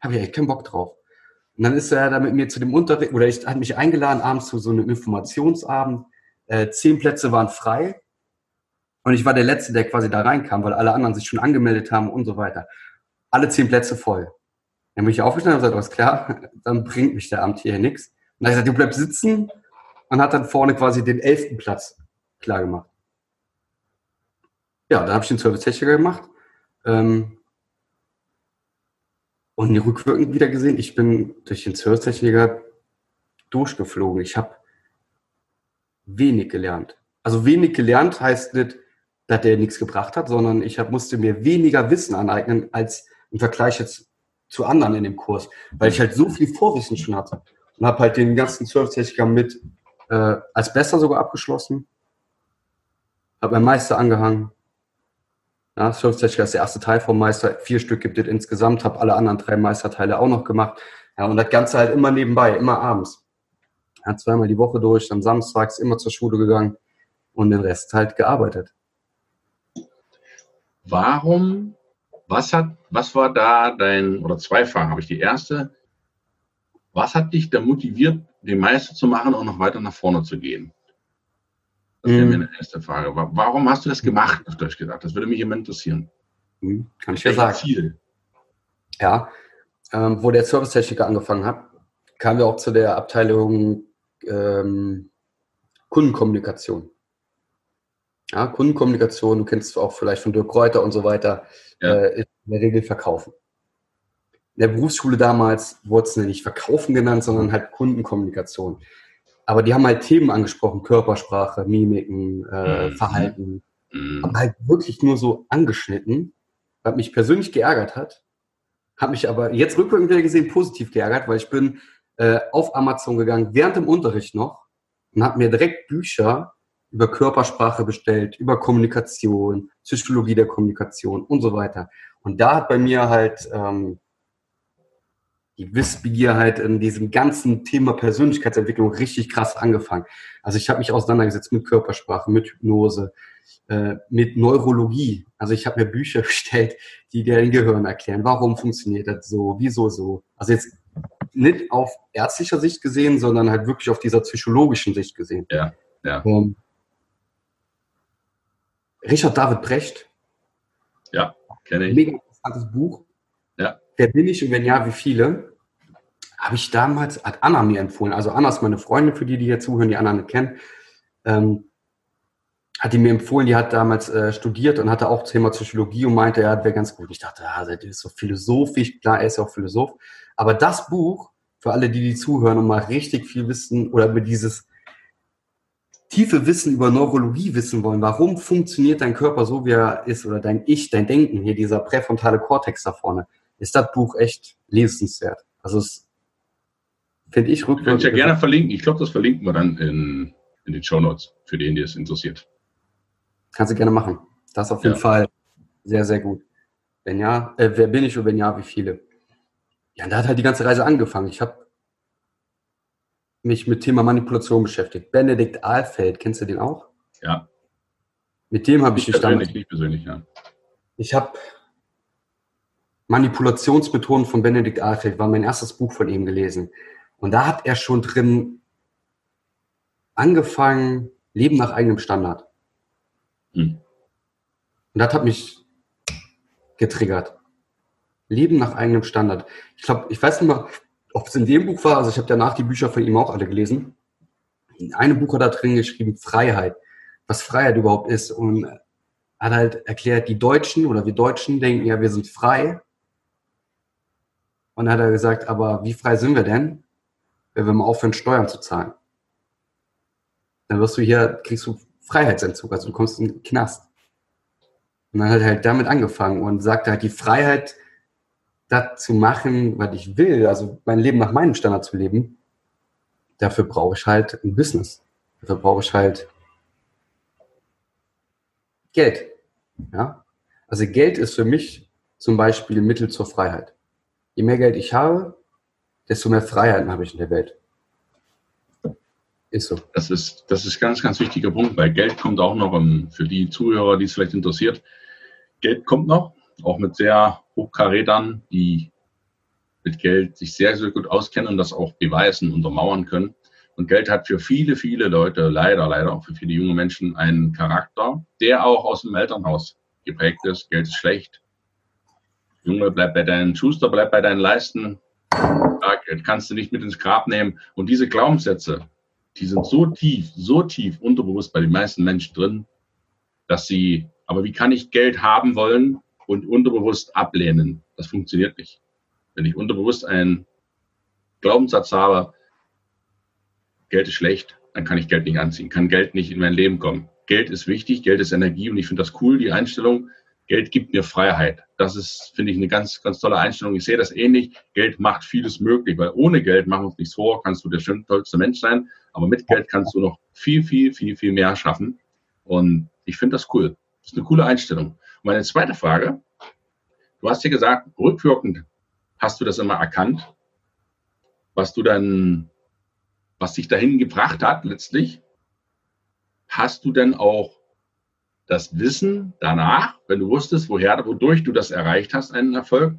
habe 0.00 0.14
ich 0.14 0.22
echt 0.22 0.34
keinen 0.34 0.46
Bock 0.46 0.64
drauf. 0.64 0.96
Und 1.56 1.64
dann 1.64 1.74
ist 1.74 1.92
er 1.92 2.10
da 2.10 2.20
mit 2.20 2.34
mir 2.34 2.48
zu 2.48 2.58
dem 2.58 2.72
Unterricht, 2.72 3.12
oder 3.12 3.26
ich 3.26 3.46
hat 3.46 3.58
mich 3.58 3.76
eingeladen 3.76 4.22
abends 4.22 4.46
zu 4.46 4.58
so 4.58 4.70
einem 4.70 4.88
Informationsabend. 4.88 6.06
Äh, 6.46 6.70
zehn 6.70 6.98
Plätze 6.98 7.32
waren 7.32 7.48
frei. 7.48 8.00
Und 9.02 9.14
ich 9.14 9.24
war 9.24 9.34
der 9.34 9.44
Letzte, 9.44 9.72
der 9.72 9.88
quasi 9.88 10.10
da 10.10 10.22
reinkam, 10.22 10.62
weil 10.62 10.72
alle 10.72 10.92
anderen 10.92 11.14
sich 11.14 11.26
schon 11.26 11.38
angemeldet 11.38 11.90
haben 11.90 12.10
und 12.10 12.24
so 12.24 12.36
weiter. 12.36 12.66
Alle 13.30 13.48
zehn 13.48 13.68
Plätze 13.68 13.96
voll. 13.96 14.32
Dann 14.94 15.04
bin 15.04 15.12
ich 15.12 15.22
aufgestanden 15.22 15.58
und 15.58 15.62
gesagt, 15.62 15.74
alles 15.74 15.90
klar, 15.90 16.50
dann 16.64 16.84
bringt 16.84 17.14
mich 17.14 17.28
der 17.28 17.42
Amt 17.42 17.60
hier 17.60 17.78
nichts. 17.78 18.08
Und 18.38 18.46
dann 18.46 18.52
hat 18.52 18.58
er 18.58 18.62
gesagt, 18.62 18.68
du 18.68 18.72
bleibst 18.74 18.98
sitzen 18.98 19.50
und 20.08 20.20
hat 20.20 20.32
dann 20.32 20.44
vorne 20.44 20.74
quasi 20.74 21.04
den 21.04 21.20
elften 21.20 21.56
Platz 21.56 21.96
klar 22.40 22.60
gemacht. 22.60 22.88
Ja, 24.90 25.00
dann 25.00 25.12
habe 25.12 25.24
ich 25.24 25.28
den 25.28 25.38
Servicetechniker 25.38 25.96
gemacht. 25.96 26.28
Ähm, 26.84 27.39
und 29.60 29.76
rückwirkend 29.76 30.32
wieder 30.32 30.48
gesehen, 30.48 30.78
ich 30.78 30.94
bin 30.94 31.34
durch 31.44 31.64
den 31.64 31.74
Servicetechniker 31.74 32.62
durchgeflogen. 33.50 34.22
Ich 34.22 34.38
habe 34.38 34.54
wenig 36.06 36.48
gelernt. 36.48 36.96
Also 37.22 37.44
wenig 37.44 37.74
gelernt 37.74 38.22
heißt 38.22 38.54
nicht, 38.54 38.78
dass 39.26 39.42
der 39.42 39.58
nichts 39.58 39.78
gebracht 39.78 40.16
hat, 40.16 40.30
sondern 40.30 40.62
ich 40.62 40.78
hab, 40.78 40.90
musste 40.90 41.18
mir 41.18 41.44
weniger 41.44 41.90
Wissen 41.90 42.14
aneignen 42.14 42.70
als 42.72 43.06
im 43.30 43.38
Vergleich 43.38 43.78
jetzt 43.80 44.08
zu 44.48 44.64
anderen 44.64 44.94
in 44.94 45.04
dem 45.04 45.16
Kurs, 45.16 45.50
weil 45.72 45.90
ich 45.90 46.00
halt 46.00 46.14
so 46.14 46.30
viel 46.30 46.54
Vorwissen 46.54 46.96
schon 46.96 47.14
hatte 47.14 47.42
und 47.76 47.86
habe 47.86 47.98
halt 47.98 48.16
den 48.16 48.34
ganzen 48.34 48.64
Servicetechniker 48.64 49.26
mit 49.26 49.60
äh, 50.08 50.36
als 50.54 50.72
Besser 50.72 50.98
sogar 50.98 51.20
abgeschlossen, 51.20 51.86
habe 53.42 53.52
mein 53.56 53.64
Meister 53.64 53.98
angehangen. 53.98 54.52
Ja, 55.76 55.92
Servicetechniker 55.92 56.44
ist 56.44 56.54
der 56.54 56.62
erste 56.62 56.80
Teil 56.80 57.00
vom 57.00 57.18
Meister, 57.18 57.56
vier 57.60 57.78
Stück 57.78 58.00
gibt 58.00 58.18
es 58.18 58.26
insgesamt, 58.26 58.84
habe 58.84 59.00
alle 59.00 59.14
anderen 59.14 59.38
drei 59.38 59.56
Meisterteile 59.56 60.18
auch 60.18 60.28
noch 60.28 60.44
gemacht. 60.44 60.80
Ja, 61.16 61.26
und 61.26 61.36
das 61.36 61.50
Ganze 61.50 61.78
halt 61.78 61.92
immer 61.92 62.10
nebenbei, 62.10 62.56
immer 62.56 62.80
abends. 62.80 63.24
Ja, 64.04 64.16
zweimal 64.16 64.48
die 64.48 64.58
Woche 64.58 64.80
durch, 64.80 65.08
dann 65.08 65.22
samstags 65.22 65.78
immer 65.78 65.98
zur 65.98 66.10
Schule 66.10 66.38
gegangen 66.38 66.76
und 67.32 67.50
den 67.50 67.60
Rest 67.60 67.92
halt 67.92 68.16
gearbeitet. 68.16 68.74
Warum, 70.84 71.76
was 72.26 72.52
hat, 72.52 72.76
was 72.90 73.14
war 73.14 73.32
da 73.32 73.70
dein, 73.70 74.24
oder 74.24 74.38
zwei 74.38 74.64
Fragen 74.64 74.90
habe 74.90 75.00
ich. 75.00 75.06
Die 75.06 75.20
erste, 75.20 75.74
was 76.92 77.14
hat 77.14 77.32
dich 77.32 77.50
da 77.50 77.60
motiviert, 77.60 78.20
den 78.42 78.58
Meister 78.58 78.94
zu 78.94 79.06
machen 79.06 79.34
und 79.34 79.46
noch 79.46 79.58
weiter 79.58 79.80
nach 79.80 79.92
vorne 79.92 80.22
zu 80.22 80.38
gehen? 80.38 80.72
Das 82.02 82.12
wäre 82.12 82.26
meine 82.26 82.48
erste 82.56 82.80
Frage. 82.80 83.14
Warum 83.14 83.68
hast 83.68 83.84
du 83.84 83.90
das 83.90 84.00
gemacht, 84.00 84.46
auf 84.48 84.56
Deutsch 84.56 84.78
gesagt? 84.78 85.04
Das 85.04 85.14
würde 85.14 85.26
mich 85.26 85.40
immer 85.40 85.56
interessieren. 85.56 86.10
Mhm. 86.60 86.90
Kann 86.98 87.14
ich 87.14 87.24
ja 87.24 87.32
sagen. 87.32 87.56
Ziel? 87.56 87.98
Ja, 89.00 89.28
ähm, 89.92 90.22
wo 90.22 90.30
der 90.30 90.44
Servicetechniker 90.44 91.06
angefangen 91.06 91.44
hat, 91.44 91.64
kamen 92.18 92.38
wir 92.38 92.46
auch 92.46 92.56
zu 92.56 92.70
der 92.70 92.96
Abteilung 92.96 93.84
ähm, 94.26 95.10
Kundenkommunikation. 95.88 96.90
Ja, 98.30 98.46
Kundenkommunikation, 98.46 99.38
du 99.38 99.44
kennst 99.44 99.70
es 99.70 99.76
auch 99.76 99.92
vielleicht 99.92 100.22
von 100.22 100.32
Dirk 100.32 100.48
Kräuter 100.48 100.82
und 100.82 100.92
so 100.92 101.02
weiter, 101.02 101.46
ja. 101.80 101.94
äh, 101.94 102.20
in 102.20 102.26
der 102.44 102.60
Regel 102.60 102.82
verkaufen. 102.82 103.32
In 104.54 104.60
der 104.60 104.68
Berufsschule 104.68 105.16
damals 105.16 105.80
wurde 105.84 106.08
es 106.08 106.16
nicht 106.16 106.42
verkaufen 106.42 106.94
genannt, 106.94 107.24
sondern 107.24 107.50
halt 107.50 107.72
Kundenkommunikation. 107.72 108.80
Aber 109.50 109.64
die 109.64 109.74
haben 109.74 109.84
halt 109.84 110.02
Themen 110.02 110.30
angesprochen, 110.30 110.84
Körpersprache, 110.84 111.64
Mimiken, 111.64 112.46
äh, 112.52 112.90
mhm. 112.90 112.92
Verhalten. 112.92 113.64
Mhm. 113.92 114.24
Aber 114.24 114.38
halt 114.38 114.54
wirklich 114.60 115.02
nur 115.02 115.16
so 115.16 115.46
angeschnitten, 115.48 116.34
was 116.84 116.94
mich 116.94 117.12
persönlich 117.12 117.50
geärgert 117.50 117.96
hat. 117.96 118.22
Hat 118.96 119.10
mich 119.10 119.28
aber 119.28 119.52
jetzt 119.52 119.76
rückwirkend 119.76 120.08
wieder 120.08 120.22
gesehen 120.22 120.46
positiv 120.46 120.92
geärgert, 120.92 121.26
weil 121.26 121.38
ich 121.38 121.50
bin 121.50 121.80
äh, 122.16 122.38
auf 122.52 122.76
Amazon 122.76 123.18
gegangen, 123.18 123.48
während 123.50 123.74
dem 123.74 123.88
Unterricht 123.88 124.36
noch, 124.36 124.68
und 125.16 125.24
habe 125.24 125.38
mir 125.38 125.50
direkt 125.50 125.88
Bücher 125.88 126.52
über 126.92 127.10
Körpersprache 127.10 127.84
bestellt, 127.84 128.36
über 128.38 128.60
Kommunikation, 128.60 129.72
Psychologie 129.82 130.36
der 130.36 130.46
Kommunikation 130.46 131.24
und 131.24 131.40
so 131.42 131.52
weiter. 131.52 131.90
Und 132.20 132.40
da 132.40 132.54
hat 132.54 132.68
bei 132.68 132.78
mir 132.78 133.08
halt 133.08 133.48
ähm, 133.52 133.98
die 135.60 135.74
Wissbegier 135.74 136.36
halt 136.36 136.58
in 136.58 136.80
diesem 136.80 137.10
ganzen 137.10 137.66
Thema 137.66 137.92
Persönlichkeitsentwicklung 137.92 138.94
richtig 138.94 139.28
krass 139.28 139.58
angefangen. 139.58 140.06
Also 140.42 140.56
ich 140.56 140.70
habe 140.70 140.78
mich 140.78 140.90
auseinandergesetzt 140.90 141.52
mit 141.52 141.66
Körpersprache, 141.66 142.30
mit 142.30 142.48
Hypnose, 142.48 143.12
äh, 143.68 143.96
mit 144.08 144.38
Neurologie. 144.38 145.26
Also 145.36 145.52
ich 145.52 145.66
habe 145.66 145.84
mir 145.84 145.90
Bücher 145.90 146.22
bestellt, 146.22 146.76
die 147.12 147.24
dir 147.24 147.36
dein 147.36 147.50
Gehirn 147.50 147.84
erklären. 147.84 148.24
Warum 148.24 148.56
funktioniert 148.56 149.06
das 149.06 149.28
so? 149.28 149.56
Wieso 149.58 149.90
so? 149.90 150.24
Also 150.34 150.54
jetzt 150.54 150.78
nicht 151.34 151.70
auf 151.70 151.94
ärztlicher 152.14 152.58
Sicht 152.58 152.80
gesehen, 152.80 153.18
sondern 153.18 153.50
halt 153.50 153.66
wirklich 153.66 153.90
auf 153.90 153.98
dieser 153.98 154.20
psychologischen 154.20 154.94
Sicht 154.94 155.14
gesehen. 155.14 155.46
Ja, 155.50 155.74
ja. 156.02 156.24
Ähm, 156.24 156.56
Richard 159.02 159.36
David 159.36 159.60
Brecht. 159.60 160.08
Ja, 161.12 161.36
kenne 161.64 161.88
ich. 161.88 161.94
Mega 161.94 162.12
interessantes 162.12 162.72
Buch. 162.72 163.04
Wer 164.00 164.08
bin 164.08 164.28
ich 164.28 164.42
und 164.42 164.50
wenn 164.50 164.64
ja, 164.64 164.86
wie 164.86 164.92
viele? 164.92 165.58
Habe 166.38 166.54
ich 166.54 166.70
damals, 166.70 167.22
hat 167.22 167.42
Anna 167.42 167.62
mir 167.62 167.80
empfohlen. 167.80 168.14
Also 168.14 168.30
Anna 168.30 168.48
ist 168.48 168.62
meine 168.62 168.78
Freundin, 168.78 169.14
für 169.14 169.26
die, 169.26 169.36
die 169.36 169.44
hier 169.44 169.60
zuhören, 169.60 169.90
die 169.90 169.96
Anna 169.98 170.14
nicht 170.14 170.28
kennen. 170.28 170.58
Ähm, 171.26 171.70
hat 172.78 172.94
die 172.94 172.98
mir 172.98 173.10
empfohlen, 173.10 173.46
die 173.46 173.54
hat 173.54 173.74
damals 173.74 174.08
äh, 174.08 174.32
studiert 174.32 174.78
und 174.78 174.88
hatte 174.88 175.10
auch 175.10 175.24
Thema 175.24 175.50
Psychologie 175.50 176.06
und 176.06 176.14
meinte, 176.14 176.40
ja, 176.40 176.56
wäre 176.64 176.72
ganz 176.72 176.96
gut. 176.96 177.10
Ich 177.10 177.18
dachte, 177.18 177.42
ja, 177.42 177.62
das 177.62 177.84
ist 177.84 178.00
so 178.00 178.08
philosophisch, 178.08 179.02
klar, 179.02 179.20
er 179.20 179.26
ist 179.26 179.36
ja 179.36 179.44
auch 179.44 179.50
Philosoph. 179.50 179.92
Aber 180.34 180.54
das 180.54 180.86
Buch, 180.86 181.30
für 181.58 181.72
alle, 181.72 181.90
die 181.90 182.00
die 182.00 182.14
zuhören 182.14 182.56
und 182.56 182.66
mal 182.66 182.78
richtig 182.78 183.26
viel 183.26 183.48
wissen 183.48 183.92
oder 183.92 184.06
über 184.06 184.22
dieses 184.22 184.66
tiefe 186.08 186.46
Wissen 186.46 186.72
über 186.72 186.90
Neurologie 186.90 187.54
wissen 187.54 187.84
wollen, 187.84 188.00
warum 188.00 188.38
funktioniert 188.38 189.02
dein 189.02 189.12
Körper 189.12 189.44
so, 189.44 189.66
wie 189.66 189.72
er 189.72 190.06
ist, 190.06 190.24
oder 190.24 190.40
dein 190.40 190.62
Ich, 190.64 190.88
dein 190.88 191.06
Denken, 191.06 191.42
hier 191.42 191.54
dieser 191.54 191.80
präfrontale 191.80 192.38
Kortex 192.38 192.82
da 192.82 192.94
vorne, 192.94 193.26
ist 193.60 193.76
das 193.76 193.92
Buch 193.92 194.16
echt 194.16 194.56
lesenswert. 194.66 195.40
Also 195.60 195.78
es 195.78 196.08
finde 197.30 197.52
ich 197.52 197.68
rückwärts. 197.68 197.86
Kann 197.86 197.98
ich 197.98 198.04
ja 198.04 198.10
gerne 198.10 198.36
verlinken. 198.36 198.70
Ich 198.70 198.82
glaube, 198.82 198.98
das 198.98 199.10
verlinken 199.10 199.46
wir 199.46 199.52
dann 199.52 199.76
in, 199.78 200.34
in 200.64 200.72
den 200.72 200.82
Show 200.82 200.98
Notes, 200.98 201.32
für 201.44 201.58
den, 201.58 201.76
die 201.76 201.82
es 201.82 201.94
interessiert. 201.94 202.48
Kannst 203.52 203.70
du 203.70 203.76
gerne 203.76 203.90
machen. 203.90 204.18
Das 204.54 204.72
auf 204.72 204.82
jeden 204.82 204.96
ja. 204.96 205.00
Fall 205.00 205.28
sehr, 205.84 206.04
sehr 206.04 206.20
gut. 206.20 206.42
Wenn 207.04 207.18
ja, 207.18 207.54
äh, 207.58 207.70
wer 207.74 207.86
bin 207.86 208.04
ich 208.04 208.18
und 208.18 208.24
wenn 208.24 208.36
ja, 208.36 208.56
wie 208.58 208.62
viele? 208.62 209.00
Ja, 209.94 210.08
da 210.08 210.18
hat 210.18 210.26
halt 210.26 210.38
die 210.38 210.42
ganze 210.42 210.64
Reise 210.64 210.84
angefangen. 210.84 211.28
Ich 211.28 211.40
habe 211.40 211.66
mich 213.42 213.66
mit 213.66 213.82
Thema 213.82 214.02
Manipulation 214.02 214.62
beschäftigt. 214.62 215.12
Benedikt 215.12 215.64
Ahlfeld, 215.64 216.18
kennst 216.18 216.40
du 216.40 216.46
den 216.46 216.58
auch? 216.58 216.88
Ja. 217.22 217.48
Mit 218.50 218.66
dem 218.66 218.84
habe 218.84 218.98
ich 218.98 219.06
mich 219.06 219.20
damals. 219.20 219.52
Nicht 219.52 219.68
persönlich, 219.68 220.04
ja. 220.04 220.22
Ich 220.96 221.14
habe 221.14 221.32
Manipulationsmethoden 223.10 224.24
von 224.24 224.40
Benedikt 224.40 224.80
Ahlfeld, 224.80 225.18
war 225.18 225.26
mein 225.26 225.42
erstes 225.42 225.72
Buch 225.72 225.92
von 225.92 226.08
ihm 226.08 226.24
gelesen. 226.24 226.70
Und 227.18 227.32
da 227.32 227.44
hat 227.44 227.66
er 227.66 227.74
schon 227.74 228.02
drin 228.02 228.60
angefangen, 230.14 231.10
Leben 231.32 231.56
nach 231.56 231.72
eigenem 231.72 231.98
Standard. 231.98 232.46
Hm. 233.52 233.78
Und 234.94 234.98
das 234.98 235.12
hat 235.12 235.24
mich 235.24 235.58
getriggert. 236.76 237.36
Leben 238.28 238.58
nach 238.58 238.76
eigenem 238.76 239.02
Standard. 239.02 239.44
Ich 239.76 239.82
glaube, 239.82 240.06
ich 240.08 240.22
weiß 240.22 240.40
nicht 240.40 240.48
mal, 240.48 240.68
ob 241.12 241.26
es 241.26 241.34
in 241.34 241.46
dem 241.46 241.66
Buch 241.66 241.82
war, 241.82 241.96
also 241.96 242.10
ich 242.10 242.16
habe 242.16 242.28
danach 242.28 242.54
die 242.54 242.62
Bücher 242.62 242.90
von 242.90 243.02
ihm 243.02 243.16
auch 243.16 243.30
alle 243.30 243.48
gelesen. 243.48 243.96
In 244.76 244.94
einem 244.94 245.18
Buch 245.18 245.34
hat 245.34 245.42
er 245.42 245.48
drin 245.48 245.74
geschrieben, 245.74 246.16
Freiheit, 246.16 246.76
was 247.26 247.42
Freiheit 247.42 247.76
überhaupt 247.76 248.08
ist. 248.08 248.30
Und 248.30 248.66
hat 249.40 249.52
halt 249.52 249.86
erklärt, 249.88 250.28
die 250.28 250.38
Deutschen 250.38 250.86
oder 250.86 251.04
wir 251.04 251.12
Deutschen 251.12 251.58
denken 251.58 251.86
ja, 251.86 252.00
wir 252.00 252.10
sind 252.10 252.28
frei. 252.28 252.80
Und 254.74 254.86
dann 254.86 254.94
hat 254.94 255.00
er 255.00 255.10
gesagt, 255.10 255.48
aber 255.48 255.82
wie 255.84 255.92
frei 255.92 256.16
sind 256.16 256.34
wir 256.34 256.42
denn, 256.42 256.82
wenn 257.54 257.66
wir 257.66 257.72
mal 257.72 257.84
aufhören, 257.84 258.12
Steuern 258.12 258.48
zu 258.48 258.58
zahlen? 258.60 258.92
Dann 260.68 260.80
wirst 260.80 260.96
du 260.96 261.02
hier, 261.02 261.40
kriegst 261.44 261.66
du 261.66 261.78
Freiheitsentzug, 262.00 262.72
also 262.72 262.88
du 262.88 262.92
kommst 262.92 263.18
in 263.18 263.28
den 263.28 263.42
Knast. 263.42 263.88
Und 265.12 265.20
dann 265.20 265.30
hat 265.30 265.40
er 265.40 265.46
halt 265.46 265.64
damit 265.64 265.86
angefangen 265.86 266.42
und 266.42 266.60
sagte 266.60 266.90
halt, 266.90 267.02
die 267.02 267.08
Freiheit 267.08 267.74
das 268.68 269.02
zu 269.02 269.14
machen, 269.14 269.78
was 269.78 269.94
ich 269.94 270.16
will, 270.16 270.46
also 270.46 270.80
mein 270.84 271.00
Leben 271.00 271.18
nach 271.18 271.32
meinem 271.32 271.54
Standard 271.54 271.84
zu 271.84 271.96
leben, 271.96 272.38
dafür 273.38 273.64
brauche 273.64 273.96
ich 273.96 274.06
halt 274.06 274.42
ein 274.44 274.54
Business. 274.54 275.02
Dafür 275.40 275.56
brauche 275.56 275.80
ich 275.80 275.92
halt 275.92 276.28
Geld. 278.92 279.28
Ja? 279.92 280.24
Also 280.68 280.86
Geld 280.86 281.18
ist 281.18 281.34
für 281.34 281.44
mich 281.44 281.90
zum 282.18 282.36
Beispiel 282.36 282.80
Mittel 282.80 283.08
zur 283.08 283.26
Freiheit. 283.26 283.74
Je 284.34 284.42
mehr 284.42 284.58
Geld 284.58 284.76
ich 284.76 284.92
habe, 284.94 285.36
desto 286.08 286.28
mehr 286.28 286.42
Freiheiten 286.42 286.90
habe 286.90 287.04
ich 287.04 287.12
in 287.12 287.18
der 287.18 287.30
Welt. 287.30 287.56
Ist 289.50 289.68
so. 289.68 289.76
Das 289.94 290.10
ist, 290.10 290.44
das 290.48 290.64
ist 290.64 290.78
ganz, 290.78 291.02
ganz 291.02 291.18
wichtiger 291.18 291.50
Punkt, 291.50 291.76
weil 291.76 291.92
Geld 291.92 292.16
kommt 292.18 292.38
auch 292.38 292.54
noch, 292.54 292.72
um, 292.72 293.10
für 293.10 293.26
die 293.26 293.50
Zuhörer, 293.50 293.96
die 293.96 294.04
es 294.04 294.14
vielleicht 294.14 294.34
interessiert, 294.34 294.82
Geld 295.60 295.84
kommt 295.84 296.06
noch, 296.06 296.34
auch 296.62 296.78
mit 296.78 296.94
sehr 296.96 297.42
Hochkarätern, 297.56 298.42
die 298.50 298.92
mit 299.82 299.98
Geld 299.98 300.36
sich 300.36 300.54
sehr, 300.54 300.76
sehr 300.76 300.90
gut 300.90 301.08
auskennen 301.08 301.48
und 301.48 301.56
das 301.56 301.72
auch 301.72 301.92
beweisen, 301.94 302.52
untermauern 302.52 303.06
können. 303.06 303.34
Und 303.76 303.88
Geld 303.88 304.08
hat 304.08 304.26
für 304.26 304.38
viele, 304.38 304.76
viele 304.76 305.08
Leute, 305.08 305.48
leider, 305.48 305.88
leider 305.88 306.12
auch 306.12 306.24
für 306.24 306.34
viele 306.34 306.52
junge 306.52 306.74
Menschen 306.74 307.16
einen 307.16 307.52
Charakter, 307.52 308.24
der 308.40 308.64
auch 308.64 308.84
aus 308.84 309.02
dem 309.02 309.14
Elternhaus 309.14 309.76
geprägt 310.04 310.44
ist. 310.44 310.70
Geld 310.70 310.86
ist 310.86 310.96
schlecht. 310.96 311.39
Junge, 312.62 312.90
bleib 312.90 313.14
bei 313.14 313.22
deinen 313.22 313.54
Schuster, 313.56 313.88
bleib 313.88 314.10
bei 314.10 314.20
deinen 314.20 314.40
Leisten. 314.40 314.98
Kannst 316.24 316.50
du 316.50 316.54
nicht 316.54 316.72
mit 316.72 316.82
ins 316.82 316.98
Grab 316.98 317.26
nehmen. 317.26 317.58
Und 317.74 317.88
diese 317.88 318.08
Glaubenssätze, 318.08 318.88
die 319.36 319.46
sind 319.46 319.64
so 319.66 319.86
tief, 319.86 320.30
so 320.34 320.62
tief 320.62 321.00
unterbewusst 321.00 321.52
bei 321.52 321.60
den 321.60 321.70
meisten 321.70 322.04
Menschen 322.04 322.34
drin, 322.34 322.66
dass 323.46 323.66
sie, 323.66 324.08
aber 324.26 324.44
wie 324.44 324.52
kann 324.52 324.72
ich 324.72 324.90
Geld 324.90 325.22
haben 325.22 325.54
wollen, 325.54 326.00
und 326.30 326.46
unterbewusst 326.46 327.16
ablehnen. 327.16 327.82
Das 327.96 328.06
funktioniert 328.06 328.56
nicht. 328.56 328.80
Wenn 329.34 329.46
ich 329.46 329.56
unterbewusst 329.56 330.06
einen 330.06 330.46
Glaubenssatz 331.40 331.90
habe, 331.90 332.34
Geld 333.88 334.06
ist 334.06 334.14
schlecht, 334.14 334.56
dann 334.72 334.84
kann 334.84 334.96
ich 334.96 335.08
Geld 335.08 335.24
nicht 335.24 335.40
anziehen, 335.40 335.70
kann 335.70 335.88
Geld 335.88 336.14
nicht 336.14 336.30
in 336.30 336.38
mein 336.38 336.52
Leben 336.52 336.78
kommen. 336.78 337.08
Geld 337.26 337.50
ist 337.50 337.66
wichtig, 337.66 338.04
Geld 338.04 338.20
ist 338.20 338.30
Energie 338.30 338.70
und 338.70 338.76
ich 338.76 338.86
finde 338.86 339.02
das 339.02 339.20
cool, 339.20 339.38
die 339.38 339.50
Einstellung. 339.50 340.10
Geld 340.46 340.70
gibt 340.70 340.92
mir 340.92 341.02
Freiheit. 341.02 341.64
Das 341.80 341.96
ist, 341.96 342.32
finde 342.34 342.52
ich, 342.52 342.58
eine 342.58 342.68
ganz, 342.68 343.00
ganz 343.00 343.20
tolle 343.20 343.38
Einstellung. 343.38 343.74
Ich 343.74 343.84
sehe 343.84 343.96
das 343.96 344.14
ähnlich. 344.14 344.54
Geld 344.74 345.00
macht 345.00 345.24
vieles 345.24 345.60
möglich, 345.60 345.96
weil 345.96 346.10
ohne 346.10 346.42
Geld 346.42 346.66
machen 346.66 346.82
wir 346.82 346.86
uns 346.88 346.98
nichts 346.98 347.14
vor, 347.14 347.42
kannst 347.42 347.64
du 347.64 347.70
der 347.70 347.80
schön 347.80 348.04
tollste 348.04 348.36
Mensch 348.36 348.60
sein, 348.60 348.90
aber 349.14 349.26
mit 349.26 349.46
Geld 349.46 349.66
kannst 349.66 349.94
du 349.94 350.00
noch 350.00 350.18
viel, 350.34 350.62
viel, 350.62 350.92
viel, 350.92 351.16
viel 351.16 351.32
mehr 351.32 351.56
schaffen. 351.56 351.98
Und 352.44 352.90
ich 353.06 353.16
finde 353.16 353.36
das 353.36 353.48
cool. 353.54 353.78
Das 354.02 354.12
ist 354.12 354.18
eine 354.18 354.26
coole 354.26 354.44
Einstellung. 354.44 354.98
Meine 355.22 355.42
zweite 355.42 355.72
Frage, 355.72 356.20
du 357.22 357.30
hast 357.30 357.44
ja 357.44 357.48
gesagt, 357.48 357.88
rückwirkend 357.98 358.62
hast 359.18 359.40
du 359.40 359.46
das 359.46 359.58
immer 359.58 359.76
erkannt, 359.76 360.34
was 361.54 361.72
du 361.72 361.82
dann, 361.82 362.50
was 363.38 363.54
dich 363.54 363.68
dahin 363.68 363.96
gebracht 363.96 364.42
hat 364.42 364.66
letztlich. 364.66 365.22
Hast 366.46 366.84
du 366.84 366.92
denn 366.92 367.14
auch 367.14 367.58
das 368.50 368.76
Wissen 368.76 369.32
danach, 369.40 369.98
wenn 370.08 370.18
du 370.18 370.28
wusstest, 370.28 370.68
woher, 370.68 371.06
wodurch 371.06 371.44
du 371.44 371.52
das 371.52 371.70
erreicht 371.70 372.14
hast, 372.14 372.32
einen 372.32 372.54
Erfolg, 372.54 372.96